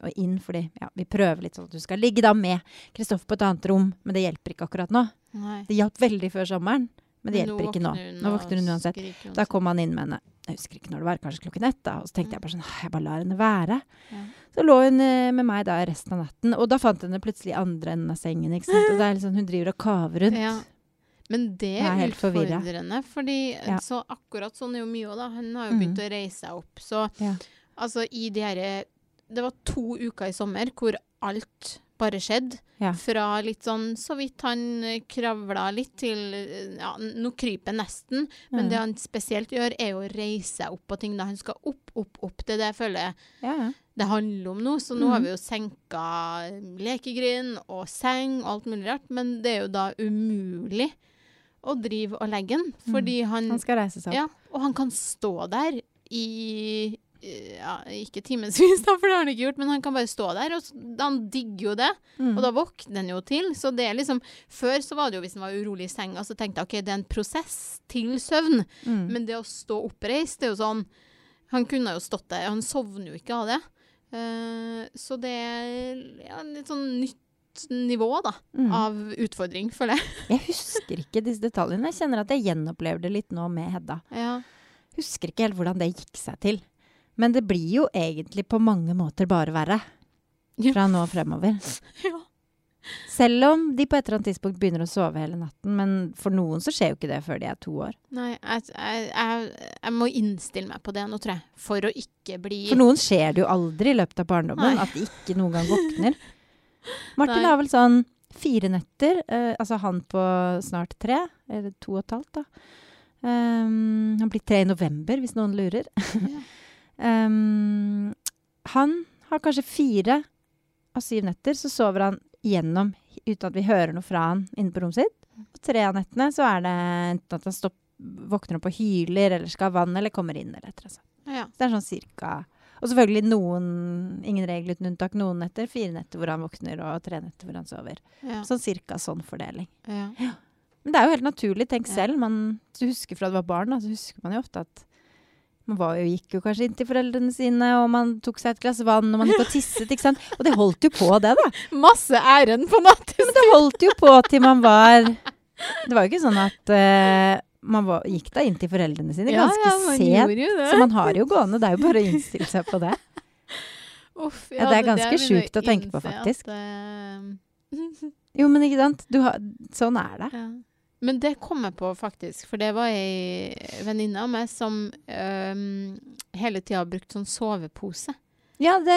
og 0.00 0.16
inn 0.16 0.38
fordi 0.40 0.62
ja, 0.80 0.88
vi 0.96 1.04
prøver 1.04 1.44
litt 1.44 1.58
sånn 1.58 1.66
at 1.68 1.74
du 1.76 1.82
skal 1.82 2.00
ligge 2.00 2.22
da 2.24 2.30
med 2.36 2.62
Kristoffer 2.96 3.26
på 3.28 3.36
et 3.36 3.42
annet 3.44 3.66
rom, 3.68 3.90
men 4.02 4.16
det 4.16 4.22
hjelper 4.24 4.54
ikke 4.54 4.68
akkurat 4.70 4.94
nå. 4.94 5.02
Nei. 5.36 5.58
Det 5.68 5.76
hjalp 5.76 6.00
veldig 6.00 6.30
før 6.32 6.48
sommeren, 6.54 6.86
men 7.20 7.34
det 7.34 7.42
hjelper 7.42 7.68
ikke 7.68 7.82
nå. 7.84 7.92
Nå 8.22 8.32
våkner 8.32 8.62
hun 8.62 8.70
uansett. 8.76 9.00
Da 9.36 9.44
kom 9.50 9.68
han 9.68 9.82
inn 9.82 9.92
med 9.92 10.06
henne. 10.06 10.20
Jeg 10.48 10.56
husker 10.56 10.78
ikke 10.80 10.90
når 10.90 10.98
det 11.02 11.06
var, 11.10 11.18
kanskje 11.22 11.42
klokken 11.44 11.64
ett. 11.68 11.82
da, 11.84 11.98
Og 12.00 12.08
så 12.08 12.14
tenkte 12.16 12.32
jeg 12.36 12.40
bare 12.42 12.52
sånn, 12.56 12.64
jeg 12.82 12.90
bare 12.90 13.02
lar 13.04 13.18
henne 13.22 13.36
være. 13.38 13.80
Ja. 14.10 14.22
Så 14.56 14.64
lå 14.66 14.76
hun 14.82 15.00
eh, 15.04 15.30
med 15.36 15.46
meg 15.46 15.64
da 15.68 15.76
resten 15.86 16.12
av 16.16 16.24
natten, 16.24 16.54
og 16.56 16.68
da 16.72 16.78
fant 16.78 17.02
hun 17.02 17.10
henne 17.12 17.22
plutselig 17.22 17.52
i 17.52 17.58
andre 17.60 17.92
enden 17.92 18.10
av 18.10 18.16
sengen. 18.18 18.52
ikke 18.56 18.66
sant? 18.72 18.88
Og 18.90 18.98
det 18.98 19.06
er 19.06 19.14
liksom, 19.18 19.34
Hun 19.36 19.46
driver 19.46 19.68
og 19.74 19.78
kaver 19.78 20.24
rundt. 20.26 20.40
Ja. 20.40 20.54
Men 21.30 21.44
det 21.60 21.76
er 21.78 21.94
helt 22.00 22.16
utfordrende, 22.18 23.04
fordi 23.06 23.36
Ja. 23.54 23.76
så 23.78 24.00
akkurat 24.10 24.56
sånn 24.58 24.74
er 24.74 24.80
jo 24.82 24.86
mye 24.90 25.06
òg, 25.12 25.16
da. 25.20 25.28
Hun 25.30 25.54
har 25.54 25.68
jo 25.70 25.76
begynt 25.78 25.94
begynt 25.94 26.02
å 26.02 26.10
reise 26.10 26.38
seg 26.40 26.50
opp. 26.56 26.80
Så 26.82 27.04
altså, 27.78 28.06
i 28.10 28.30
de 28.30 28.40
herre 28.40 28.84
Det 29.32 29.42
var 29.44 29.52
to 29.64 29.94
uker 29.96 30.26
i 30.26 30.32
sommer 30.34 30.66
hvor 30.74 30.96
alt 31.22 31.78
bare 32.00 32.18
skjedde. 32.22 32.58
Ja. 32.80 32.94
Fra 32.96 33.26
litt 33.44 33.66
sånn 33.66 33.90
så 34.00 34.14
vidt 34.16 34.40
han 34.46 34.60
eh, 34.88 35.02
kravla 35.04 35.66
litt, 35.76 35.92
til 36.00 36.22
eh, 36.34 36.78
Ja, 36.80 36.94
nå 36.98 37.34
kryper 37.36 37.76
nesten. 37.76 38.24
Men 38.50 38.64
Mm. 38.64 38.70
det 38.72 38.78
han 38.80 38.94
spesielt 38.96 39.52
gjør, 39.52 39.74
er 39.78 39.92
å 39.98 40.06
reise 40.14 40.62
seg 40.62 40.72
opp 40.72 40.86
på 40.88 40.98
ting. 41.02 41.16
da 41.20 41.26
Han 41.28 41.36
skal 41.36 41.54
opp, 41.68 41.92
opp, 41.94 42.16
opp. 42.24 42.40
Det 42.46 42.54
er 42.56 42.62
det 42.62 42.70
jeg 42.72 42.78
føler 42.80 43.14
Ja, 43.44 43.72
det 44.00 44.06
handler 44.08 44.50
om 44.54 44.62
nå. 44.64 44.78
Så 44.80 44.96
nå 44.96 45.10
har 45.12 45.20
Mhm. 45.20 45.24
vi 45.24 45.30
jo 45.30 45.36
senka 45.36 46.06
lekegrind 46.80 47.60
og 47.68 47.86
seng 47.88 48.40
og 48.42 48.48
alt 48.54 48.66
mulig 48.70 48.86
rart, 48.88 49.10
men 49.10 49.42
det 49.42 49.50
er 49.56 49.60
jo 49.66 49.68
da 49.68 49.90
umulig 49.98 50.90
å 51.62 51.74
drive 51.76 52.16
og 52.16 52.30
legge 52.32 52.56
den, 52.56 52.72
fordi 52.88 53.18
han, 53.28 53.50
Han 53.50 53.58
skal 53.60 53.76
reise 53.82 54.00
seg 54.00 54.14
opp. 54.14 54.16
Ja, 54.16 54.26
og 54.54 54.62
han 54.62 54.72
kan 54.72 54.88
stå 54.90 55.34
der 55.52 55.80
i 56.10 56.96
ja, 57.22 57.74
ikke 57.92 58.22
timevis, 58.24 58.56
for 58.86 59.02
det 59.04 59.12
har 59.12 59.22
han 59.24 59.30
ikke 59.32 59.42
gjort, 59.44 59.58
men 59.60 59.68
han 59.74 59.82
kan 59.84 59.94
bare 59.96 60.08
stå 60.10 60.30
der, 60.38 60.54
og 60.56 60.70
han 61.00 61.18
digger 61.32 61.66
jo 61.70 61.74
det. 61.80 61.90
Mm. 62.18 62.30
Og 62.34 62.40
da 62.44 62.50
våkner 62.56 63.02
han 63.02 63.10
jo 63.12 63.20
til. 63.28 63.50
Så 63.58 63.72
det 63.76 63.86
er 63.90 63.96
liksom 63.98 64.22
Før 64.48 64.80
så 64.84 64.96
var 64.98 65.10
det 65.12 65.18
jo 65.20 65.24
hvis 65.26 65.36
han 65.36 65.44
var 65.44 65.56
urolig 65.58 65.88
i 65.88 65.92
senga, 65.92 66.24
så 66.24 66.36
tenkte 66.38 66.62
jeg 66.62 66.68
OK, 66.68 66.76
det 66.86 66.94
er 66.94 66.98
en 67.02 67.08
prosess 67.10 67.58
til 67.92 68.14
søvn. 68.22 68.62
Mm. 68.86 69.04
Men 69.12 69.26
det 69.28 69.36
å 69.38 69.44
stå 69.46 69.78
oppreist, 69.90 70.40
det 70.40 70.48
er 70.50 70.54
jo 70.54 70.60
sånn 70.62 70.84
Han 71.52 71.64
kunne 71.66 71.96
jo 71.96 72.02
stått 72.04 72.28
der, 72.30 72.46
han 72.48 72.60
sovner 72.62 73.10
jo 73.10 73.18
ikke 73.18 73.34
av 73.34 73.48
det. 73.50 73.60
Uh, 74.14 74.84
så 74.98 75.16
det 75.22 75.30
er 75.30 75.98
ja, 76.28 76.40
litt 76.46 76.70
sånn 76.70 76.86
nytt 77.02 77.18
nivå, 77.74 78.08
da, 78.22 78.32
Mm. 78.54 78.70
av 78.74 78.94
utfordring, 79.18 79.68
føler 79.74 79.98
jeg. 79.98 80.06
Jeg 80.30 80.40
husker 80.46 81.02
ikke 81.02 81.22
disse 81.26 81.42
detaljene. 81.42 81.90
Jeg 81.90 81.98
kjenner 81.98 82.22
at 82.22 82.30
jeg 82.30 82.44
gjenopplever 82.46 83.02
det 83.02 83.10
litt 83.12 83.34
nå 83.34 83.48
med 83.50 83.72
Hedda. 83.74 83.96
Ja. 84.14 84.36
Husker 84.96 85.32
ikke 85.32 85.48
helt 85.48 85.58
hvordan 85.58 85.78
det 85.82 85.90
gikk 85.90 86.18
seg 86.18 86.38
til. 86.42 86.60
Men 87.18 87.34
det 87.34 87.42
blir 87.48 87.68
jo 87.82 87.86
egentlig 87.96 88.46
på 88.48 88.60
mange 88.62 88.94
måter 88.96 89.28
bare 89.30 89.54
verre 89.54 89.80
fra 90.60 90.86
nå 90.90 91.04
og 91.04 91.10
fremover. 91.10 91.56
ja. 92.08 92.20
Selv 93.08 93.44
om 93.44 93.64
de 93.76 93.84
på 93.86 93.96
et 93.96 94.06
eller 94.06 94.18
annet 94.18 94.30
tidspunkt 94.30 94.58
begynner 94.60 94.84
å 94.84 94.88
sove 94.88 95.20
hele 95.20 95.36
natten. 95.38 95.74
Men 95.76 95.90
for 96.18 96.34
noen 96.34 96.62
så 96.64 96.72
skjer 96.74 96.92
jo 96.92 96.98
ikke 96.98 97.10
det 97.10 97.20
før 97.26 97.40
de 97.42 97.48
er 97.50 97.58
to 97.60 97.74
år. 97.86 97.96
Nei, 98.16 98.30
jeg, 98.34 98.70
jeg, 98.72 99.48
jeg, 99.76 99.94
må 99.96 100.08
innstille 100.08 100.70
meg 100.70 100.82
på 100.86 100.94
det 100.96 101.04
nå, 101.10 101.18
tror 101.20 101.36
jeg. 101.36 101.44
For 101.60 101.86
å 101.86 101.92
ikke 102.02 102.38
bli 102.42 102.62
For 102.70 102.80
noen 102.80 103.00
skjer 103.00 103.36
det 103.36 103.44
jo 103.44 103.50
aldri 103.52 103.92
i 103.92 103.98
løpet 103.98 104.24
av 104.24 104.30
barndommen 104.30 104.78
Nei. 104.78 104.86
at 104.86 104.96
de 104.96 105.04
ikke 105.04 105.36
noen 105.38 105.58
gang 105.58 105.68
våkner. 105.68 106.16
Martin 107.20 107.42
Nei. 107.42 107.50
har 107.50 107.60
vel 107.60 107.70
sånn 107.72 108.00
fire 108.40 108.70
netter. 108.72 109.20
eh, 109.28 109.52
altså 109.58 109.80
han 109.82 110.00
på 110.08 110.22
snart 110.64 110.96
tre, 111.02 111.26
eller 111.50 111.74
to 111.82 111.98
og 111.98 112.04
et 112.04 112.16
halvt, 112.16 112.40
da. 112.40 112.46
Um, 113.20 114.16
han 114.16 114.30
blir 114.32 114.40
tre 114.48 114.62
i 114.64 114.68
november, 114.68 115.20
hvis 115.20 115.36
noen 115.36 115.52
lurer. 115.58 115.90
Ja. 116.16 116.40
Um, 117.00 118.12
han 118.70 119.04
har 119.30 119.42
kanskje 119.42 119.64
fire 119.64 120.22
av 120.92 121.04
syv 121.04 121.24
netter, 121.24 121.56
så 121.56 121.70
sover 121.72 122.06
han 122.08 122.20
gjennom 122.44 122.92
uten 123.26 123.48
at 123.48 123.56
vi 123.56 123.64
hører 123.66 123.94
noe 123.94 124.04
fra 124.04 124.30
han 124.32 124.46
inne 124.56 124.72
på 124.74 124.82
rommet 124.82 125.00
sitt. 125.00 125.16
Og 125.40 125.60
tre 125.64 125.84
av 125.86 125.96
nettene 125.96 126.28
så 126.34 126.44
er 126.44 126.64
det 126.64 126.72
enten 127.14 127.38
at 127.38 127.46
han 127.48 127.56
stopp, 127.56 127.76
våkner 128.00 128.58
opp 128.58 128.68
og 128.70 128.76
hyler, 128.76 129.36
eller 129.36 129.50
skal 129.52 129.70
ha 129.70 129.80
vann, 129.80 129.96
eller 129.96 130.12
kommer 130.12 130.36
inn, 130.40 130.54
eller 130.54 130.70
et 130.72 130.80
eller 130.80 130.90
annet. 130.92 131.06
Ja. 131.30 131.44
Så 131.46 131.60
det 131.60 131.66
er 131.66 131.74
sånn 131.76 131.84
cirka 131.84 132.30
Og 132.80 132.88
selvfølgelig 132.88 133.28
noen, 133.28 133.66
ingen 134.24 134.46
regel 134.48 134.72
uten 134.72 134.88
unntak, 134.88 135.12
noen 135.20 135.42
netter, 135.44 135.68
fire 135.68 135.92
netter 135.92 136.18
hvor 136.20 136.32
han 136.32 136.40
våkner, 136.40 136.80
og 136.80 137.02
tre 137.04 137.20
netter 137.20 137.48
hvor 137.48 137.58
han 137.60 137.68
sover. 137.68 138.00
Ja. 138.24 138.40
Sånn 138.48 138.62
cirka 138.62 138.96
sånn 138.98 139.20
fordeling. 139.24 139.68
ja. 139.86 140.32
Men 140.80 140.94
det 140.94 141.00
er 141.00 141.04
jo 141.04 141.12
helt 141.12 141.26
naturlig. 141.26 141.66
Tenk 141.68 141.88
selv. 141.90 142.16
Man, 142.16 142.36
hvis 142.72 142.80
du 142.80 142.86
husker 142.88 143.18
fra 143.18 143.28
du 143.28 143.34
var 143.36 143.44
barn, 143.44 143.74
da, 143.74 143.76
så 143.82 143.90
husker 143.92 144.24
man 144.24 144.32
jo 144.32 144.40
ofte 144.40 144.62
at 144.64 144.84
man 145.68 145.78
var 145.78 145.98
jo, 146.00 146.06
gikk 146.08 146.36
jo 146.36 146.40
kanskje 146.44 146.66
inn 146.66 146.76
til 146.78 146.88
foreldrene 146.88 147.32
sine, 147.34 147.68
og 147.78 147.90
man 147.92 148.14
tok 148.24 148.40
seg 148.42 148.56
et 148.56 148.62
glass 148.64 148.80
vann, 148.86 149.12
og 149.12 149.20
man 149.20 149.28
gikk 149.30 149.44
og 149.44 149.50
tisset, 149.52 149.90
ikke 149.90 150.06
sant. 150.08 150.22
Og 150.38 150.46
det 150.46 150.54
holdt 150.56 150.88
jo 150.88 150.90
på, 150.94 151.10
det, 151.22 151.34
da. 151.38 151.50
Masse 151.84 152.22
æren 152.34 152.66
på 152.70 152.80
natt! 152.84 153.14
Men 153.20 153.34
det 153.36 153.44
holdt 153.52 153.86
jo 153.86 153.92
på 153.98 154.14
til 154.30 154.42
man 154.44 154.62
var 154.64 155.04
Det 155.04 155.92
var 155.92 156.06
jo 156.06 156.10
ikke 156.10 156.22
sånn 156.22 156.40
at 156.40 156.72
uh, 156.72 157.34
man 157.60 157.86
var, 157.86 158.06
gikk 158.08 158.30
da 158.34 158.44
inn 158.46 158.56
til 158.58 158.70
foreldrene 158.72 159.14
sine 159.16 159.34
ganske 159.36 159.74
man 159.84 160.00
sent. 160.00 160.08
gjorde 160.08 160.46
jo 160.46 160.56
det. 160.56 160.70
Så 160.72 160.80
man 160.80 160.96
har 160.96 161.20
jo 161.20 161.28
gående. 161.28 161.60
Det 161.60 161.68
er 161.68 161.76
jo 161.76 161.82
bare 161.84 162.00
å 162.00 162.08
innstille 162.08 162.48
seg 162.48 162.66
på 162.70 162.80
det. 162.82 162.94
Uff, 164.20 164.40
Ja, 164.52 164.66
det 164.68 164.80
er 164.80 164.88
ganske 164.88 165.20
sjukt 165.20 165.60
å 165.60 165.64
tenke 165.64 165.92
på, 165.92 166.02
faktisk. 166.04 166.48
At, 166.48 166.56
uh... 166.56 168.10
Jo, 168.40 168.46
men 168.46 168.62
ikke 168.62 168.78
sant. 168.78 169.04
Du 169.10 169.20
har, 169.24 169.38
sånn 169.74 169.96
er 170.00 170.16
det. 170.24 170.32
ja. 170.34 170.48
Men 171.00 171.20
det 171.20 171.38
kom 171.40 171.64
jeg 171.64 171.76
på, 171.80 171.94
faktisk. 171.96 172.46
For 172.50 172.60
det 172.60 172.74
var 172.76 172.92
ei 172.92 173.54
venninne 173.86 174.20
av 174.20 174.28
meg 174.32 174.50
som 174.52 174.82
øh, 174.92 175.62
hele 176.36 176.60
tida 176.60 176.84
brukt 176.88 177.16
sånn 177.16 177.28
sovepose. 177.28 178.14
Ja, 178.60 178.74
det, 178.84 178.96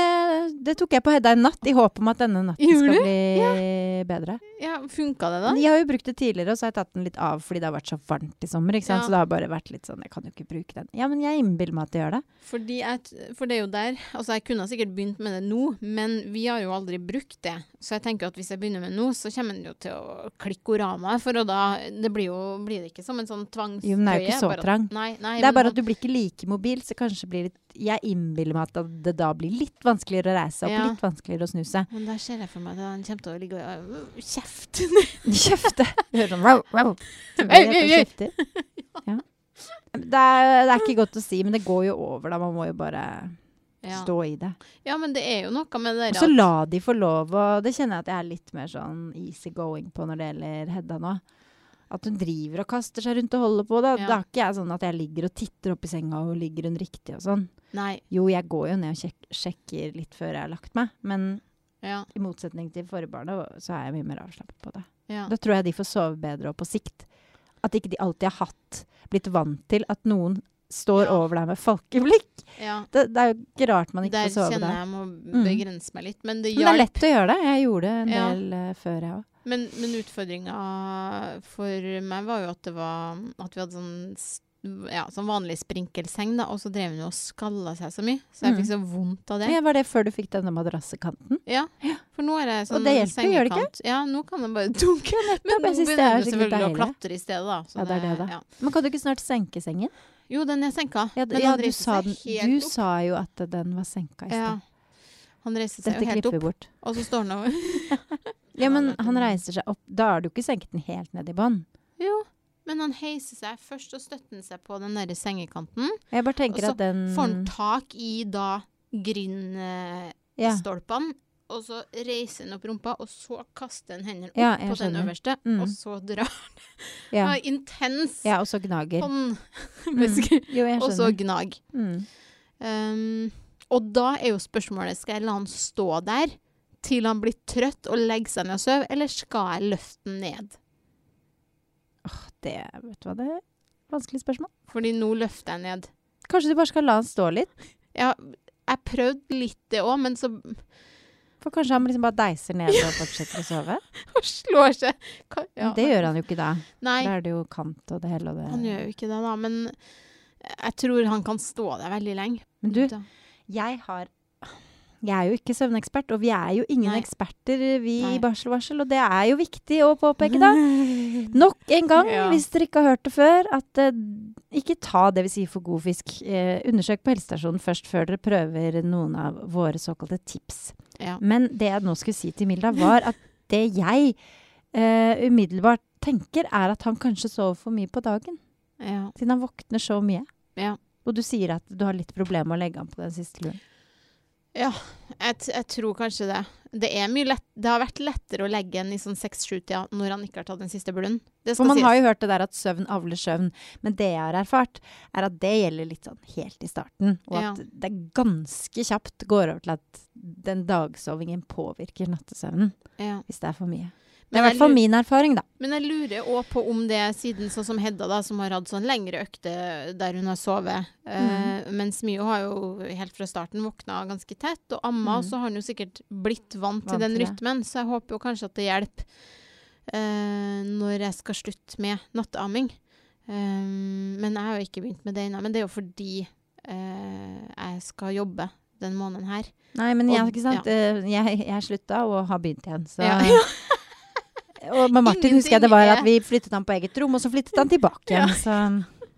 det 0.65 0.75
tok 0.79 0.91
jeg 0.97 1.03
på 1.05 1.13
Hedda 1.15 1.31
en 1.37 1.45
natt, 1.45 1.59
i 1.69 1.71
håp 1.75 1.99
om 2.03 2.09
at 2.11 2.19
denne 2.19 2.41
natten 2.49 2.67
skal 2.79 2.97
bli 2.99 3.13
bli 3.43 4.03
bedre. 4.07 4.33
Ja, 4.59 4.77
Funka 4.91 5.29
det, 5.31 5.39
da? 5.43 5.51
Jeg 5.59 5.71
har 5.71 5.79
jo 5.79 5.85
brukt 5.87 6.07
det 6.07 6.13
tidligere, 6.19 6.51
og 6.53 6.59
så 6.59 6.65
har 6.67 6.71
jeg 6.73 6.77
tatt 6.79 6.89
den 6.95 7.05
litt 7.07 7.17
av 7.19 7.39
fordi 7.43 7.61
det 7.63 7.67
har 7.69 7.75
vært 7.75 7.91
så 7.93 7.97
varmt 8.09 8.43
i 8.43 8.49
sommer. 8.51 8.75
ikke 8.75 8.87
sant? 8.89 9.01
Ja. 9.03 9.05
Så 9.07 9.13
det 9.13 9.19
har 9.21 9.29
bare 9.31 9.47
vært 9.51 9.71
litt 9.71 9.87
sånn 9.87 10.03
Jeg 10.03 10.11
kan 10.11 10.23
jo 10.27 10.31
ikke 10.33 10.47
bruke 10.49 10.75
den. 10.77 10.87
Ja, 10.95 11.07
men 11.11 11.21
jeg 11.23 11.39
innbiller 11.39 11.75
meg 11.77 11.87
at 11.87 11.93
det 11.95 12.01
gjør 12.01 12.15
det. 12.17 12.21
Fordi 12.49 12.77
jeg, 12.81 13.31
for 13.39 13.47
det 13.47 13.55
er 13.57 13.61
jo 13.63 13.69
der 13.73 13.99
Altså, 14.13 14.35
jeg 14.37 14.43
kunne 14.49 14.67
sikkert 14.71 14.93
begynt 14.97 15.19
med 15.23 15.37
det 15.37 15.43
nå, 15.47 15.61
men 15.81 16.17
vi 16.35 16.45
har 16.51 16.59
jo 16.63 16.73
aldri 16.75 16.99
brukt 16.99 17.39
det. 17.47 17.55
Så 17.83 17.95
jeg 17.97 18.03
tenker 18.09 18.27
at 18.31 18.39
hvis 18.39 18.51
jeg 18.53 18.59
begynner 18.61 18.83
med 18.83 18.95
nå, 18.95 19.09
så 19.15 19.31
kommer 19.35 19.55
den 19.57 19.67
jo 19.71 19.75
til 19.83 19.95
å 19.95 20.29
klikke 20.43 20.75
orama. 20.77 21.15
For 21.23 21.39
å 21.39 21.45
da 21.47 21.61
Det 21.87 22.11
blir 22.13 22.27
jo 22.31 22.39
blir 22.67 22.83
det 22.83 22.91
ikke 22.93 23.03
som 23.07 23.19
en 23.23 23.27
sånn 23.29 23.47
tvangstrøye. 23.51 23.91
Jo, 23.95 23.97
men 23.99 24.05
den 24.07 24.13
er 24.15 24.19
jo 24.21 24.27
ikke 24.27 24.43
så 24.43 24.51
at- 24.57 24.63
trang. 24.67 24.87
Nei, 24.91 25.09
nei, 25.23 25.37
Det 25.39 25.47
er 25.47 25.51
men 25.51 25.59
bare 25.59 25.71
at 25.73 25.75
du 25.79 25.83
blir 25.83 25.95
ikke 25.99 26.11
like 26.13 26.47
mobil, 26.47 26.79
så 26.83 26.95
kanskje 26.95 27.29
blir 27.31 27.43
litt 27.49 27.59
Jeg 27.73 27.97
innbiller 28.05 28.53
meg 28.53 28.69
at 28.69 28.85
det 29.01 29.15
da 29.17 29.31
blir 29.33 29.49
litt 29.53 29.85
vanskeligere 29.85 30.33
å 30.33 30.37
reise 30.41 30.65
opp, 30.67 30.71
Ja. 30.73 30.87
litt 30.89 31.01
vanskeligere 31.03 31.47
å 31.47 31.51
snu 31.51 31.63
seg. 31.67 31.85
Men 31.93 32.05
da 32.09 32.17
ser 32.21 32.41
jeg 32.43 32.49
for 32.49 32.59
meg 32.65 32.77
at 32.79 32.83
han 32.87 33.03
kommer 33.03 33.23
til 33.27 33.33
å 33.33 33.39
ligge 33.41 33.59
og 33.61 33.93
øh, 33.99 34.23
kjefte. 34.23 34.87
Kjefte! 35.43 35.85
Du 36.11 36.17
hører 36.19 36.33
sånn 36.35 36.43
wow, 36.45 36.63
wow. 36.73 36.95
Ei. 37.49 38.05
Ja. 39.07 39.17
Det, 39.93 40.17
er, 40.17 40.65
det 40.65 40.73
er 40.73 40.81
ikke 40.81 40.95
godt 41.03 41.17
å 41.19 41.21
si, 41.23 41.43
men 41.45 41.53
det 41.53 41.63
går 41.65 41.87
jo 41.91 41.95
over, 42.01 42.29
da. 42.33 42.39
Man 42.41 42.53
må 42.57 42.65
jo 42.69 42.73
bare 42.77 43.03
Ja. 43.83 43.97
Stå 44.01 44.15
i 44.25 44.35
det. 44.39 44.53
ja, 44.87 44.95
men 44.97 45.11
det 45.13 45.21
er 45.27 45.41
jo 45.43 45.49
noe 45.51 45.79
med 45.83 45.97
det 45.99 46.05
der 46.13 46.15
Og 46.15 46.21
så 46.23 46.29
la 46.31 46.65
de 46.71 46.79
få 46.79 46.93
lov, 46.95 47.33
og 47.35 47.63
det 47.65 47.73
kjenner 47.75 47.99
jeg 47.99 48.05
at 48.05 48.11
jeg 48.13 48.19
er 48.21 48.29
litt 48.29 48.53
mer 48.55 48.69
sånn 48.71 49.01
easy 49.19 49.51
going 49.51 49.89
på 49.91 50.05
når 50.07 50.21
det 50.21 50.27
gjelder 50.31 50.71
Hedda 50.77 50.99
nå. 51.03 51.11
At 51.93 52.07
hun 52.07 52.15
driver 52.17 52.63
og 52.63 52.69
kaster 52.71 53.03
seg 53.05 53.17
rundt 53.19 53.35
og 53.37 53.43
holder 53.43 53.67
på. 53.69 53.81
Da, 53.83 53.91
Ja. 53.99 54.07
da 54.07 54.15
er 54.21 54.23
ikke 54.23 54.39
jeg 54.41 54.55
sånn 54.57 54.71
at 54.73 54.81
jeg 54.87 54.95
ligger 54.97 55.25
og 55.27 55.33
titter 55.35 55.75
opp 55.75 55.83
i 55.85 55.91
senga 55.91 56.21
og 56.23 56.37
ligger 56.39 56.69
hun 56.69 56.77
riktig 56.79 57.17
og 57.19 57.21
sånn. 57.27 57.43
Nei. 57.73 57.99
Jo, 58.13 58.27
jeg 58.29 58.47
går 58.47 58.69
jo 58.69 58.75
ned 58.77 58.91
og 58.93 58.99
sjek 59.01 59.15
sjekker 59.33 59.95
litt 59.97 60.13
før 60.13 60.33
jeg 60.33 60.41
har 60.41 60.49
lagt 60.49 60.75
meg, 60.75 60.89
men 61.01 61.41
Ja. 61.81 62.03
i 62.15 62.19
motsetning 62.19 62.71
til 62.71 62.85
forrige 62.85 63.09
barna, 63.11 63.47
så 63.57 63.73
er 63.73 63.85
jeg 63.91 63.93
mye 63.97 64.07
mer 64.13 64.21
avslappet 64.23 64.55
på 64.61 64.71
det. 64.73 64.83
ja. 65.09 65.27
Da 65.27 65.35
tror 65.35 65.55
jeg 65.55 65.65
de 65.65 65.71
får 65.73 65.85
sove 65.89 66.15
bedre 66.21 66.49
og 66.49 66.57
på 66.57 66.65
sikt. 66.65 67.05
At 67.63 67.71
ikke 67.73 67.89
de 67.89 67.97
alltid 67.99 68.29
har 68.31 68.45
hatt, 68.47 68.85
blitt 69.09 69.27
vant 69.31 69.67
til 69.69 69.83
at 69.89 69.99
noen 70.05 70.41
står 70.69 71.05
Ja. 71.05 71.11
over 71.17 71.35
deg 71.35 71.47
med 71.47 71.57
folkeblikk. 71.57 72.43
ja. 72.59 72.85
Det, 72.91 73.13
det 73.13 73.17
er 73.21 73.33
jo 73.33 73.39
ikke 73.57 73.67
rart 73.69 73.93
man 73.93 74.03
ikke 74.05 74.11
Der 74.11 74.29
får 74.29 74.33
sove 74.33 74.51
kjenner 74.51 74.67
der. 74.67 74.79
jeg 74.79 74.87
må 74.87 75.03
Mm. 75.33 75.43
begrense 75.43 75.91
meg 75.93 76.03
litt. 76.03 76.23
Men 76.23 76.41
det 76.41 76.55
Men 76.55 76.65
det 76.65 76.73
er 76.73 76.77
lett 76.77 76.93
å 77.03 77.11
gjøre 77.13 77.27
det. 77.27 77.43
Jeg 77.43 77.65
gjorde 77.65 77.81
det 77.81 78.01
en 78.01 78.07
Ja. 78.09 78.29
del 78.33 78.53
uh, 78.53 78.73
før, 78.73 79.01
jeg 79.01 79.11
òg. 79.11 79.23
Men, 79.45 79.59
men 79.81 79.89
utfordringa 79.99 81.41
for 81.43 82.01
meg 82.01 82.25
var 82.25 82.39
jo 82.45 82.49
at 82.49 82.61
det 82.63 82.73
var 82.73 83.17
At 83.39 83.53
vi 83.55 83.59
hadde 83.61 83.73
sånn 83.73 84.17
ja, 84.63 85.03
sånn 85.11 85.25
vanlig 85.27 85.57
sprinkelseng, 85.59 86.37
da, 86.39 86.45
og 86.47 86.59
så 86.61 86.69
drev 86.71 86.93
hun 86.95 87.01
og 87.09 87.13
skalla 87.13 87.73
seg 87.75 87.91
så 87.91 88.03
mye. 88.05 88.21
Så 88.31 88.45
jeg 88.47 88.53
Mm. 88.53 88.57
fikk 88.61 88.67
så 88.69 88.77
vondt 88.79 89.31
av 89.35 89.39
det. 89.41 89.49
Ja, 89.51 89.59
var 89.61 89.73
det 89.73 89.85
før 89.85 90.05
du 90.05 90.11
fikk 90.11 90.29
denne 90.31 90.53
madrassekanten? 90.55 91.39
Ja, 91.45 91.65
for 92.15 92.23
nå 92.23 92.37
er 92.41 92.45
det 92.47 92.67
sånn 92.69 92.77
Og 92.79 92.83
det 92.87 92.93
hjelper, 92.95 93.27
gjør 93.33 93.49
det 93.49 93.57
ikke? 93.59 93.81
Ja, 93.85 94.05
nå 94.05 94.23
kan 94.25 94.41
den 94.41 94.53
bare 94.53 94.69
dunke. 94.83 95.13
Men 95.19 95.35
nå 95.35 95.43
det 95.43 95.53
er 95.53 95.59
begynner 95.67 96.23
du 96.23 96.31
selvfølgelig 96.31 96.69
å 96.69 96.75
klatre 96.77 97.11
i 97.11 97.19
stedet, 97.19 97.45
da. 97.45 97.59
Så 97.67 97.75
Ja, 97.79 97.85
det 97.85 97.97
er 97.97 98.01
det, 98.07 98.17
da. 98.17 98.27
Ja. 98.37 98.41
Men 98.61 98.71
kan 98.71 98.83
du 98.83 98.89
ikke 98.89 99.01
snart 99.03 99.19
senke 99.19 99.61
sengen? 99.61 99.89
Jo, 100.29 100.45
den 100.45 100.63
er 100.63 100.71
senka. 100.71 101.09
Ja, 101.15 101.25
d- 101.25 101.33
men 101.35 101.41
ja 101.43 101.57
du, 101.57 101.71
sa 101.71 102.01
den, 102.01 102.15
du 102.15 102.59
sa 102.61 102.99
jo 103.03 103.15
at 103.19 103.35
den 103.49 103.75
var 103.75 103.83
senka 103.83 104.25
i 104.25 104.29
sted. 104.29 104.39
Ja. 104.39 104.59
Han 105.43 105.55
reiser 105.59 105.83
seg 105.83 105.93
Dette 105.99 106.05
jo 106.05 106.13
helt 106.13 106.25
opp, 106.31 106.39
bort. 106.41 106.67
og 106.81 106.95
så 106.95 107.03
står 107.03 107.27
han 107.27 107.31
over. 107.35 107.51
Ja, 108.55 108.69
men 108.69 108.93
han 108.99 109.15
reiser 109.17 109.51
seg 109.59 109.63
opp. 109.67 109.79
Da 109.89 110.11
har 110.13 110.21
du 110.21 110.29
ikke 110.29 110.43
senket 110.45 110.69
den 110.71 110.79
helt 110.87 111.11
ned 111.13 111.27
i 111.27 111.33
bånn. 111.33 111.65
Jo, 111.99 112.23
men 112.65 112.79
han 112.79 112.93
heiser 112.93 113.35
seg. 113.39 113.59
Først 113.59 113.93
og 113.97 114.01
støtter 114.01 114.41
seg 114.45 114.61
på 114.63 114.77
den 114.79 114.93
derre 114.95 115.15
sengekanten. 115.15 115.89
Jeg 116.11 116.23
bare 116.23 116.33
tenker 116.39 116.69
Og 116.69 116.77
så 116.77 116.93
Får 117.15 117.21
han 117.21 117.45
tak 117.45 117.95
i 117.95 118.23
da 118.23 118.61
grindstolpene, 118.93 121.13
ja. 121.13 121.19
og 121.53 121.61
så 121.65 121.79
reiser 122.07 122.45
han 122.47 122.55
opp 122.57 122.65
rumpa, 122.69 122.93
og 123.03 123.09
så 123.11 123.41
kaster 123.57 123.97
han 123.97 124.05
hendene 124.07 124.29
opp 124.31 124.37
Ja, 124.39 124.53
på 124.57 124.67
på 124.73 124.77
den 124.83 124.95
øverste, 125.01 125.35
Mm. 125.45 125.59
og 125.61 125.67
så 125.69 125.97
drar 126.05 126.31
Ja. 127.11 127.25
han. 127.27 127.39
Intens 127.43 128.23
ja, 128.25 128.39
og 128.39 128.47
så 128.47 128.59
gnager. 128.61 129.01
hånd. 129.01 129.37
Mm. 129.85 129.99
Jo, 130.55 130.65
Og 130.81 130.91
så 130.91 131.11
gnag. 131.15 131.59
Mm. 131.73 132.05
Um, 132.63 133.31
og 133.69 133.93
da 133.93 134.15
er 134.15 134.29
jo 134.29 134.37
spørsmålet 134.39 134.97
skal 134.97 135.13
jeg 135.15 135.23
la 135.25 135.33
han 135.33 135.45
stå 135.45 136.03
der 136.05 136.27
til 136.81 137.03
han 137.05 137.19
blir 137.21 137.33
trøtt 137.47 137.87
og 137.91 137.97
legger 137.97 138.29
seg 138.29 138.45
ned 138.47 138.53
og 138.53 138.59
sover, 138.59 138.85
eller 138.89 139.07
skal 139.07 139.59
jeg 139.59 139.69
løfte 139.73 140.09
han 140.09 140.19
ned? 140.21 140.49
Det, 142.43 142.57
vet 142.83 142.99
du 142.99 143.07
hva, 143.09 143.15
det 143.19 143.27
er 143.31 143.41
vanskelig 143.93 144.19
spørsmål. 144.23 144.49
Fordi 144.73 144.91
nå 144.97 145.11
løfter 145.15 145.55
jeg 145.55 145.63
ned. 145.63 145.85
Kanskje 146.31 146.51
du 146.51 146.57
bare 146.59 146.71
skal 146.71 146.83
la 146.87 146.97
han 146.99 147.07
stå 147.07 147.29
litt? 147.35 147.67
Ja, 147.95 148.09
jeg 148.67 148.81
prøvde 148.89 149.37
litt 149.37 149.59
det 149.71 149.81
òg, 149.83 149.97
men 150.01 150.15
så 150.19 150.29
For 151.43 151.51
kanskje 151.51 151.75
han 151.75 151.83
liksom 151.87 152.03
bare 152.05 152.15
deiser 152.15 152.55
ned 152.55 152.71
og 152.71 152.93
fortsetter 152.95 153.41
å 153.41 153.43
sove? 153.47 153.75
og 154.17 154.23
slår 154.27 154.75
seg 154.79 155.07
Ka- 155.31 155.43
ja, 155.59 155.73
det 155.75 155.87
gjør 155.89 156.07
han 156.07 156.19
jo 156.19 156.23
ikke 156.23 156.37
da. 156.39 156.49
Nei, 156.87 157.01
Da 157.03 157.17
er 157.17 157.23
det 157.25 157.33
jo 157.35 157.41
kant 157.51 157.91
og 157.95 158.01
det 158.03 158.11
hele 158.13 158.31
og 158.31 158.39
det. 158.39 158.49
han 158.53 158.63
gjør 158.67 158.81
jo 158.85 158.93
ikke 158.95 159.09
det, 159.11 159.21
da. 159.27 159.33
Men 159.43 159.57
jeg 160.53 160.75
tror 160.83 161.09
han 161.11 161.23
kan 161.27 161.39
stå 161.43 161.67
der 161.83 161.91
veldig 161.97 162.15
lenge. 162.19 162.45
Men 162.63 162.75
du, 162.75 162.81
jeg 163.51 163.79
har 163.87 164.07
Jeg 165.03 165.11
er 165.17 165.27
jo 165.27 165.35
ikke 165.35 165.53
søvnekspert, 165.57 166.11
og 166.15 166.21
vi 166.21 166.29
er 166.31 166.51
jo 166.61 166.63
ingen 166.71 166.91
Nei. 166.93 166.99
eksperter, 167.01 167.59
vi 167.83 167.97
Nei. 168.05 168.13
i 168.15 168.19
barselvarsel, 168.23 168.79
og 168.85 168.87
det 168.87 169.01
er 169.03 169.25
jo 169.27 169.35
viktig 169.35 169.81
å 169.83 169.89
påpeke, 169.99 170.39
da. 170.39 170.53
Nok 171.43 171.73
en 171.75 171.89
gang, 171.91 172.07
Ja. 172.07 172.29
hvis 172.31 172.45
dere 172.53 172.67
ikke 172.69 172.79
har 172.85 172.93
hørt 172.95 173.03
det 173.03 173.11
før, 173.11 173.49
at 173.57 173.81
eh, 173.83 173.91
ikke 174.61 174.77
ta 174.79 175.09
det 175.11 175.25
vi 175.27 175.33
sier 175.33 175.49
for 175.51 175.59
god 175.65 175.81
fisk. 175.83 176.13
Eh, 176.23 176.61
undersøk 176.71 177.03
på 177.03 177.11
helsestasjonen 177.11 177.59
først 177.59 177.89
før 177.91 178.07
dere 178.07 178.21
prøver 178.23 178.79
noen 178.87 179.17
av 179.19 179.41
våre 179.51 179.81
såkalte 179.81 180.21
tips. 180.23 180.71
Ja. 181.03 181.17
Men 181.19 181.49
det 181.51 181.67
jeg 181.73 181.83
nå 181.83 181.97
skulle 181.99 182.15
si 182.15 182.31
til 182.31 182.47
Milda, 182.47 182.71
var 182.71 183.03
at 183.11 183.19
det 183.51 183.65
jeg 183.75 184.13
eh, 184.73 185.25
umiddelbart 185.27 185.83
tenker, 186.03 186.47
er 186.51 186.73
at 186.77 186.87
han 186.87 186.95
kanskje 186.95 187.27
sover 187.33 187.59
for 187.59 187.75
mye 187.75 187.91
på 187.91 187.99
dagen. 188.03 188.39
ja. 188.79 189.09
Siden 189.19 189.35
han 189.35 189.43
våkner 189.43 189.79
så 189.83 189.99
mye. 190.03 190.23
Ja. 190.55 190.77
Og 191.03 191.15
du 191.17 191.21
sier 191.25 191.57
at 191.57 191.63
du 191.67 191.83
har 191.83 191.93
litt 191.97 192.13
problemer 192.15 192.47
med 192.53 192.55
å 192.57 192.63
legge 192.63 192.79
an 192.79 192.87
på 192.87 193.01
den 193.03 193.11
siste 193.11 193.43
luren. 193.43 193.59
Ja, 194.53 194.69
jeg, 195.19 195.39
jeg 195.49 195.65
tror 195.67 195.95
kanskje 195.97 196.27
det. 196.29 196.41
Det, 196.73 196.89
er 196.97 197.09
lett, 197.25 197.43
det 197.53 197.69
har 197.69 197.81
vært 197.83 197.99
lettere 198.01 198.45
å 198.45 198.49
legge 198.49 198.79
en 198.81 198.91
i 198.93 198.97
sånn 199.01 199.17
seks-sju-tida 199.17 199.83
når 199.93 200.13
han 200.15 200.23
ikke 200.25 200.41
har 200.41 200.47
tatt 200.47 200.61
den 200.63 200.71
siste 200.71 200.93
blund. 200.93 201.21
Det 201.45 201.53
For 201.57 201.69
man 201.69 201.77
sies. 201.77 201.85
har 201.85 201.95
jo 201.99 202.05
hørt 202.07 202.21
det 202.23 202.29
der 202.31 202.43
at 202.47 202.55
søvn 202.57 202.87
avler 202.89 203.19
søvn, 203.19 203.51
men 203.85 203.95
det 203.99 204.07
jeg 204.11 204.21
har 204.23 204.37
erfart, 204.39 204.79
er 205.13 205.27
at 205.27 205.37
det 205.41 205.51
gjelder 205.59 205.89
litt 205.89 206.09
sånn 206.09 206.17
helt 206.35 206.65
i 206.65 206.69
starten. 206.71 207.19
Og 207.29 207.37
Ja. 207.37 207.51
at 207.51 207.61
det 207.85 207.91
ganske 208.17 208.85
kjapt 208.89 209.27
går 209.29 209.51
over 209.53 209.59
til 209.67 209.75
at 209.75 210.01
den 210.15 210.65
dagsovingen 210.69 211.43
påvirker 211.45 212.09
nattesøvnen. 212.09 212.73
ja. 212.97 213.21
Hvis 213.29 213.39
det 213.41 213.49
er 213.49 213.53
for 213.57 213.69
mye. 213.69 213.91
Det 214.33 214.39
er 214.39 214.43
i 214.43 214.47
hvert 214.49 214.61
fall 214.63 214.73
min 214.73 214.97
erfaring, 214.97 215.35
da. 215.37 215.43
men 215.61 215.75
jeg 215.77 215.85
lurer 215.85 216.29
òg 216.33 216.47
på 216.49 216.63
om 216.71 216.81
det, 216.89 217.01
siden 217.15 217.51
sånn 217.53 217.67
som 217.67 217.81
Hedda, 217.81 218.07
da, 218.09 218.21
som 218.25 218.41
har 218.41 218.55
hatt 218.57 218.71
sånn 218.71 218.87
lengre 218.89 219.21
økter 219.27 219.93
der 219.99 220.17
hun 220.17 220.31
har 220.31 220.39
sovet, 220.39 220.89
eh, 221.05 221.69
mens 221.69 222.01
Mio 222.07 222.25
har 222.27 222.47
jo 222.47 222.57
helt 222.89 223.13
fra 223.15 223.29
starten 223.29 223.61
våkna 223.63 224.01
ganske 224.09 224.35
tett, 224.35 224.65
og 224.73 224.81
amma, 224.81 225.19
mm. 225.21 225.29
så 225.29 225.37
har 225.37 225.51
han 225.51 225.61
jo 225.61 225.65
sikkert 225.65 226.01
blitt 226.09 226.57
vant, 226.57 226.85
til 226.89 226.99
den 226.99 227.15
til 227.15 227.27
rytmen, 227.27 227.63
så 227.67 227.83
jeg 227.83 227.91
håper 227.93 228.17
jo 228.17 228.23
kanskje 228.25 228.49
at 228.49 228.57
det 228.57 228.67
hjelper 228.67 229.07
eh, 229.91 230.61
når 230.67 231.07
jeg 231.07 231.17
skal 231.19 231.39
slutte 231.39 231.81
med 231.83 232.03
natteamming. 232.17 232.71
Eh, 233.27 233.67
men 234.19 234.29
jeg 234.29 234.47
har 234.47 234.57
jo 234.59 234.67
ikke 234.67 234.83
begynt 234.83 235.05
med 235.07 235.17
det 235.17 235.27
ennå. 235.27 235.41
Men 235.43 235.53
det 235.53 235.61
er 235.61 235.67
jo 235.67 235.73
fordi 235.73 236.23
eh, 236.23 237.39
jeg 237.49 237.83
skal 237.85 238.15
jobbe 238.17 238.49
den 238.83 238.97
måneden 238.99 239.29
her. 239.29 239.47
Nei, 239.79 239.93
men 239.97 240.11
jeg, 240.11 240.21
Og- 240.21 240.33
ikke 240.33 240.43
sant? 240.43 240.67
Ja. 240.67 240.99
jeg, 241.07 241.45
jeg 241.47 241.63
slutta 241.63 242.03
og 242.05 242.27
har 242.27 242.41
begynt 242.43 242.67
igjen, 242.67 242.87
så 242.89 243.07
Ja. 243.07 243.19
Og 244.71 244.91
med 244.91 245.03
Martin 245.03 245.33
Ingenting 245.33 245.37
husker 245.41 245.57
jeg 245.57 245.61
det 245.65 245.69
var 245.73 245.89
at 245.97 246.03
vi 246.05 246.17
flyttet 246.23 246.53
han 246.55 246.63
på 246.65 246.73
eget 246.77 246.97
rom, 247.01 247.15
og 247.17 247.21
så 247.23 247.29
flyttet 247.33 247.57
han 247.59 247.69
tilbake 247.71 248.13
igjen. 248.13 248.35
Så 248.39 248.57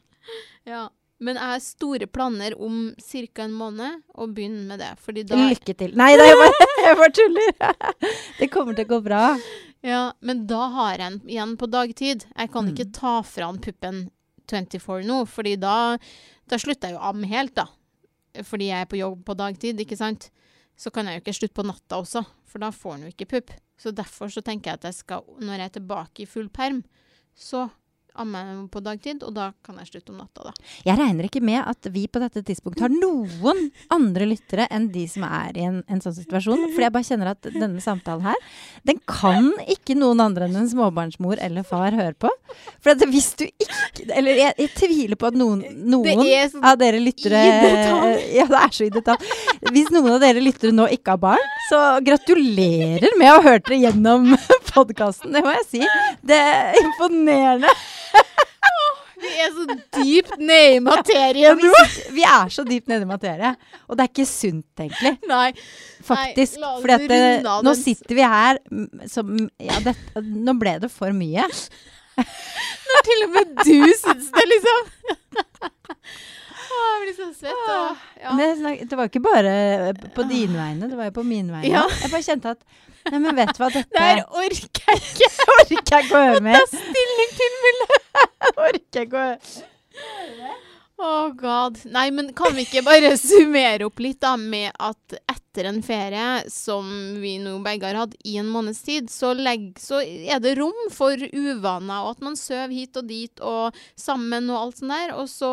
Ja. 0.66 0.88
Men 1.24 1.38
jeg 1.40 1.48
har 1.48 1.62
store 1.64 2.08
planer 2.12 2.56
om 2.60 2.90
ca. 3.00 3.44
en 3.46 3.54
måned 3.56 4.02
å 4.20 4.26
begynne 4.28 4.66
med 4.68 4.82
det. 4.84 4.90
Fordi 5.00 5.24
da 5.24 5.38
lykke 5.38 5.76
til. 5.80 5.94
Nei, 5.96 6.10
da, 6.20 6.26
jeg 6.28 6.36
bare, 6.42 6.66
jeg 6.90 6.98
bare 7.00 7.14
tuller! 7.16 7.54
Det 8.42 8.50
kommer 8.52 8.76
til 8.76 8.84
å 8.84 8.90
gå 8.90 9.00
bra. 9.06 9.22
Ja, 9.86 10.02
men 10.26 10.44
da 10.50 10.66
har 10.74 10.90
jeg 10.98 11.00
den 11.06 11.16
igjen 11.30 11.54
på 11.62 11.70
dagtid. 11.72 12.26
Jeg 12.36 12.52
kan 12.52 12.66
Mm. 12.68 12.74
ikke 12.74 12.92
ta 12.98 13.14
fra 13.24 13.46
han 13.48 13.62
puppen 13.64 14.10
24 14.52 15.06
nå, 15.08 15.22
fordi 15.30 15.56
da, 15.62 15.96
da 16.52 16.58
slutter 16.60 16.90
jeg 16.92 16.98
jo 16.98 17.00
å 17.00 17.10
amme 17.14 17.30
helt, 17.32 17.56
da. 17.56 17.68
Fordi 18.44 18.68
jeg 18.74 18.82
er 18.84 18.92
på 18.92 19.00
jobb 19.00 19.24
på 19.26 19.38
dagtid, 19.40 19.80
ikke 19.80 19.96
sant. 19.98 20.28
Så 20.76 20.92
kan 20.92 21.08
jeg 21.08 21.18
jo 21.18 21.24
ikke 21.24 21.38
slutte 21.38 21.56
på 21.56 21.66
natta 21.68 22.00
også, 22.02 22.26
for 22.46 22.64
da 22.64 22.72
får 22.76 22.98
han 22.98 23.06
jo 23.06 23.14
ikke 23.14 23.30
pupp. 23.32 23.54
Så 23.80 23.92
derfor 23.96 24.32
så 24.32 24.44
tenker 24.44 24.72
jeg 24.72 24.82
at 24.82 24.88
jeg 24.90 25.00
skal, 25.00 25.26
når 25.40 25.60
jeg 25.60 25.70
er 25.70 25.76
tilbake 25.80 26.24
i 26.24 26.30
full 26.30 26.50
perm, 26.50 26.84
så 27.36 27.68
ammer 28.22 28.48
jeg 28.50 28.58
på 28.74 28.82
dagtid, 28.86 29.24
og 29.28 29.34
da 29.36 29.50
kan 29.66 29.80
jeg 29.82 29.90
slutte 29.92 30.14
om 30.14 30.20
natta, 30.22 30.50
da. 30.50 30.54
Jeg 30.88 31.00
regner 31.00 31.28
ikke 31.28 31.42
med 31.46 31.62
at 31.62 31.90
vi 31.94 32.06
på 32.12 32.22
dette 32.24 32.44
tidspunktet 32.46 32.86
har 32.86 32.94
noen 32.94 33.66
andre 33.94 34.28
lyttere 34.30 34.68
enn 34.74 34.88
de 34.94 35.06
som 35.12 35.26
er 35.28 35.58
i 35.60 35.66
en, 35.68 35.82
en 35.92 36.02
sånn 36.04 36.16
situasjon. 36.18 36.68
For 36.76 36.86
jeg 36.86 36.94
bare 36.96 37.08
kjenner 37.08 37.32
at 37.34 37.50
denne 37.54 37.84
samtalen 37.84 38.26
her, 38.30 38.40
den 38.88 39.02
kan 39.10 39.52
ikke 39.72 39.98
noen 40.00 40.24
andre 40.24 40.48
enn 40.50 40.60
en 40.64 40.70
småbarnsmor 40.72 41.42
eller 41.44 41.66
far 41.68 41.96
høre 41.96 42.16
på. 42.20 42.32
For 42.84 42.94
at 42.94 43.04
hvis 43.10 43.32
du 43.40 43.46
ikke 43.48 44.06
Eller 44.16 44.38
jeg, 44.38 44.54
jeg 44.60 44.70
tviler 44.76 45.18
på 45.20 45.28
at 45.30 45.36
noen, 45.40 45.62
noen 45.90 46.22
av 46.64 46.78
dere 46.80 47.00
lyttere. 47.02 47.42
Ja, 48.36 48.46
det 48.50 48.60
er 48.60 48.74
så 48.76 48.86
i 48.86 48.92
detalj. 48.94 49.24
Hvis 49.72 49.90
noen 49.94 50.16
av 50.16 50.22
dere 50.24 50.42
lyttere 50.44 50.74
nå 50.76 50.88
ikke 50.94 51.16
har 51.16 51.22
barn, 51.22 51.46
så 51.70 51.80
gratulerer 52.06 53.16
med 53.20 53.32
å 53.32 53.38
ha 53.40 53.44
hørt 53.46 53.68
dere 53.70 53.80
gjennom 53.88 54.34
podkasten. 54.74 55.34
Det 55.36 55.44
må 55.46 55.54
jeg 55.56 55.66
si. 55.70 55.84
Det 56.26 56.38
er 56.38 56.80
imponerende. 56.82 57.72
Vi 59.16 59.32
er 59.42 59.52
så 59.56 59.66
dypt 59.96 60.36
nede 60.42 60.76
i 60.76 60.80
materien 60.84 61.60
nå! 61.60 61.72
vi 62.14 62.24
er 62.28 62.52
så 62.52 62.66
dypt 62.68 62.90
nede 62.92 63.08
i 63.08 63.10
materien. 63.10 63.56
Og 63.88 63.98
det 63.98 64.06
er 64.06 64.12
ikke 64.12 64.28
sunt, 64.28 64.68
egentlig. 64.80 65.16
Nei. 65.30 65.50
Faktisk. 66.06 66.60
Nei, 66.62 66.74
at 66.94 67.06
det, 67.10 67.22
nå 67.66 67.74
sitter 67.80 68.18
vi 68.20 68.28
her 68.36 68.60
som 69.10 69.32
Ja, 69.62 69.80
det, 69.86 69.96
nå 70.20 70.56
ble 70.60 70.78
det 70.84 70.92
for 70.94 71.16
mye. 71.16 71.48
Når 72.92 73.08
til 73.10 73.26
og 73.26 73.34
med 73.34 73.56
du 73.64 73.78
syns 74.00 74.30
det, 74.36 74.46
liksom. 74.52 74.92
Å, 76.76 76.78
jeg 76.86 77.02
blir 77.02 77.16
så 77.18 77.28
svett. 77.36 77.68
Og, 77.72 78.08
ja. 78.22 78.36
Men 78.38 78.64
det 78.88 78.98
var 79.00 79.10
ikke 79.10 79.24
bare 79.24 79.54
på 80.16 80.26
dine 80.30 80.60
vegne, 80.60 80.90
det 80.92 81.00
var 81.00 81.10
jo 81.10 81.16
på 81.18 81.26
mine 81.28 81.56
vegne. 81.56 81.72
Ja. 81.72 81.86
Jeg 82.04 82.12
bare 82.14 82.26
kjente 82.26 82.58
at 82.58 82.84
Nei, 83.06 83.20
men 83.22 83.36
vet 83.38 83.52
du 83.54 83.60
hva, 83.62 83.68
dette 83.70 83.94
Det 83.94 84.02
her 84.02 84.24
orker 84.34 84.88
jeg 84.90 85.02
ikke. 85.04 85.28
orker 85.60 85.76
jeg 85.78 86.08
ikke 86.08 86.18
å 86.18 86.24
høre 86.24 86.42
mer. 86.48 86.64
Stilling 86.72 87.36
til 87.38 87.60
Mulle. 87.66 88.00
Orker 88.56 89.08
ikke 89.08 89.26
å. 89.26 90.56
Oh 90.98 91.34
god. 91.36 91.82
Nei, 91.92 92.08
men 92.12 92.32
kan 92.34 92.54
vi 92.56 92.64
ikke 92.64 92.86
bare 92.86 93.18
summere 93.20 93.88
opp 93.90 94.00
litt 94.00 94.22
da 94.24 94.36
med 94.40 94.72
at 94.80 95.18
etter 95.28 95.68
en 95.68 95.82
ferie 95.84 96.46
som 96.52 96.88
vi 97.20 97.34
nå 97.44 97.58
begge 97.64 97.90
har 97.90 98.00
hatt 98.00 98.16
i 98.24 98.38
en 98.40 98.48
måneds 98.52 98.80
tid, 98.88 99.12
så, 99.12 99.34
legg, 99.36 99.74
så 99.80 100.00
er 100.04 100.40
det 100.44 100.56
rom 100.60 100.88
for 100.96 101.20
uvaner, 101.20 102.00
og 102.00 102.16
at 102.16 102.24
man 102.24 102.40
sover 102.40 102.72
hit 102.72 102.96
og 103.00 103.12
dit 103.12 103.44
og 103.44 103.76
sammen 104.00 104.48
og 104.52 104.62
alt 104.62 104.80
sånt 104.80 104.96
der. 104.96 105.16
Og 105.20 105.28
så 105.32 105.52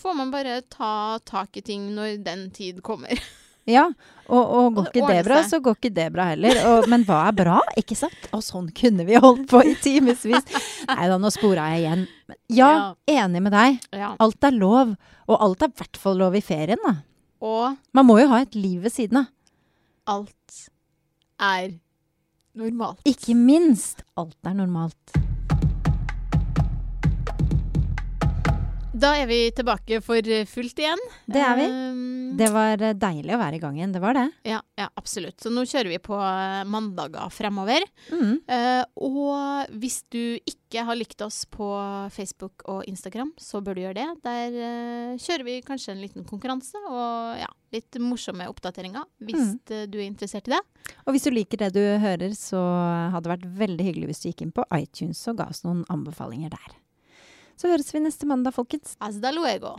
får 0.00 0.18
man 0.22 0.34
bare 0.34 0.60
ta 0.66 1.18
tak 1.26 1.58
i 1.58 1.66
ting 1.70 1.92
når 1.94 2.18
den 2.26 2.48
tid 2.54 2.82
kommer. 2.86 3.14
Ja, 3.68 3.84
og, 4.28 4.38
og 4.42 4.74
går 4.76 4.82
Og 4.82 4.86
ikke 4.88 5.08
det 5.10 5.24
bra, 5.26 5.38
så 5.48 5.58
går 5.64 5.76
ikke 5.76 5.90
det 5.96 6.06
bra 6.14 6.24
heller. 6.30 6.58
Og, 6.70 6.86
men 6.88 7.04
hva 7.08 7.18
er 7.28 7.36
bra, 7.36 7.58
ikke 7.80 7.96
sant? 7.98 8.28
Og 8.36 8.40
sånn 8.44 8.70
kunne 8.76 9.04
vi 9.08 9.16
holdt 9.20 9.44
på 9.50 9.60
i 9.64 9.74
timevis. 9.84 10.24
Nei 10.88 11.08
da, 11.10 11.18
nå 11.20 11.30
spora 11.34 11.68
jeg 11.74 11.84
igjen. 11.84 12.06
Ja, 12.52 12.68
Ja, 12.72 12.86
enig 13.24 13.42
med 13.44 13.52
deg. 13.56 13.78
Ja. 13.96 14.14
Alt 14.24 14.48
er 14.48 14.56
lov. 14.56 14.94
Og 15.28 15.36
alt 15.44 15.64
er 15.66 15.72
i 15.72 15.78
hvert 15.82 16.00
fall 16.00 16.16
lov 16.20 16.36
i 16.38 16.44
ferien, 16.44 16.80
da. 16.84 16.94
Og 17.44 17.76
Man 17.94 18.08
må 18.08 18.16
jo 18.18 18.30
ha 18.32 18.40
et 18.42 18.56
liv 18.58 18.80
ved 18.82 18.92
siden 18.96 19.20
av. 19.22 19.28
alt 20.08 20.62
er 21.38 21.76
normalt. 22.58 22.98
Ikke 23.06 23.36
minst. 23.36 24.00
Alt 24.18 24.34
er 24.48 24.56
normalt. 24.58 25.12
Da 28.98 29.12
er 29.20 29.28
vi 29.30 29.36
tilbake 29.54 30.00
for 30.02 30.26
fullt 30.50 30.80
igjen. 30.82 31.02
Det 31.30 31.42
er 31.44 31.54
vi. 31.58 31.66
Um, 31.70 32.36
Det 32.38 32.48
var 32.52 32.80
eh, 32.82 32.94
deilig 32.98 33.34
å 33.34 33.38
være 33.40 33.56
i 33.56 33.60
gang 33.62 33.76
igjen. 33.78 33.92
Det 33.94 34.00
var 34.02 34.16
det. 34.18 34.24
ja, 34.48 34.58
ja, 34.78 34.88
absolutt. 34.98 35.36
Så 35.42 35.52
nå 35.54 35.62
kjører 35.68 35.90
vi 35.92 35.98
på 36.02 36.16
eh, 36.18 36.64
mandager 36.68 37.30
fremover. 37.32 37.84
Mm. 38.10 38.32
Uh, 38.50 38.82
og 39.06 39.70
hvis 39.80 40.00
du 40.12 40.38
ikke 40.42 40.82
har 40.84 40.98
likt 40.98 41.22
oss 41.24 41.44
på 41.48 41.68
Facebook 42.14 42.66
og 42.68 42.82
Instagram, 42.90 43.30
så 43.40 43.62
bør 43.64 43.78
du 43.78 43.84
gjøre 43.86 44.00
det. 44.00 44.08
Der 44.26 44.58
uh, 44.58 45.14
kjører 45.22 45.46
vi 45.46 45.56
kanskje 45.66 45.94
en 45.94 46.02
liten 46.02 46.26
konkurranse 46.28 46.82
og 46.90 47.38
ja, 47.40 47.48
litt 47.74 48.00
morsomme 48.02 48.48
oppdateringer, 48.50 49.06
hvis 49.22 49.38
Mm. 49.38 49.86
du 49.92 49.98
er 50.00 50.06
interessert 50.08 50.48
i 50.50 50.56
det. 50.56 50.60
Og 51.06 51.14
hvis 51.14 51.24
du 51.24 51.30
liker 51.30 51.60
det 51.62 51.70
du 51.76 51.80
hører, 52.02 52.34
så 52.36 52.58
hadde 53.14 53.24
det 53.28 53.34
vært 53.36 53.48
veldig 53.62 53.84
hyggelig 53.86 54.10
hvis 54.10 54.22
du 54.24 54.28
gikk 54.32 54.42
inn 54.46 54.52
på 54.56 54.64
iTunes 54.76 55.20
og 55.30 55.38
ga 55.40 55.46
oss 55.52 55.62
noen 55.64 55.84
anbefalinger 55.92 56.50
der. 56.52 56.76
Så 57.58 57.66
høres 57.66 57.90
vi 57.94 57.98
neste 57.98 58.26
mandag, 58.26 58.54
folkens. 58.54 58.96
Altså, 59.00 59.18
Hasta 59.18 59.30
luego. 59.34 59.76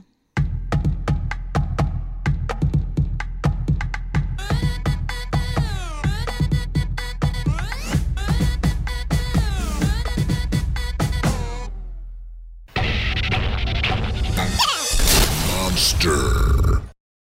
Monster. 15.47 16.48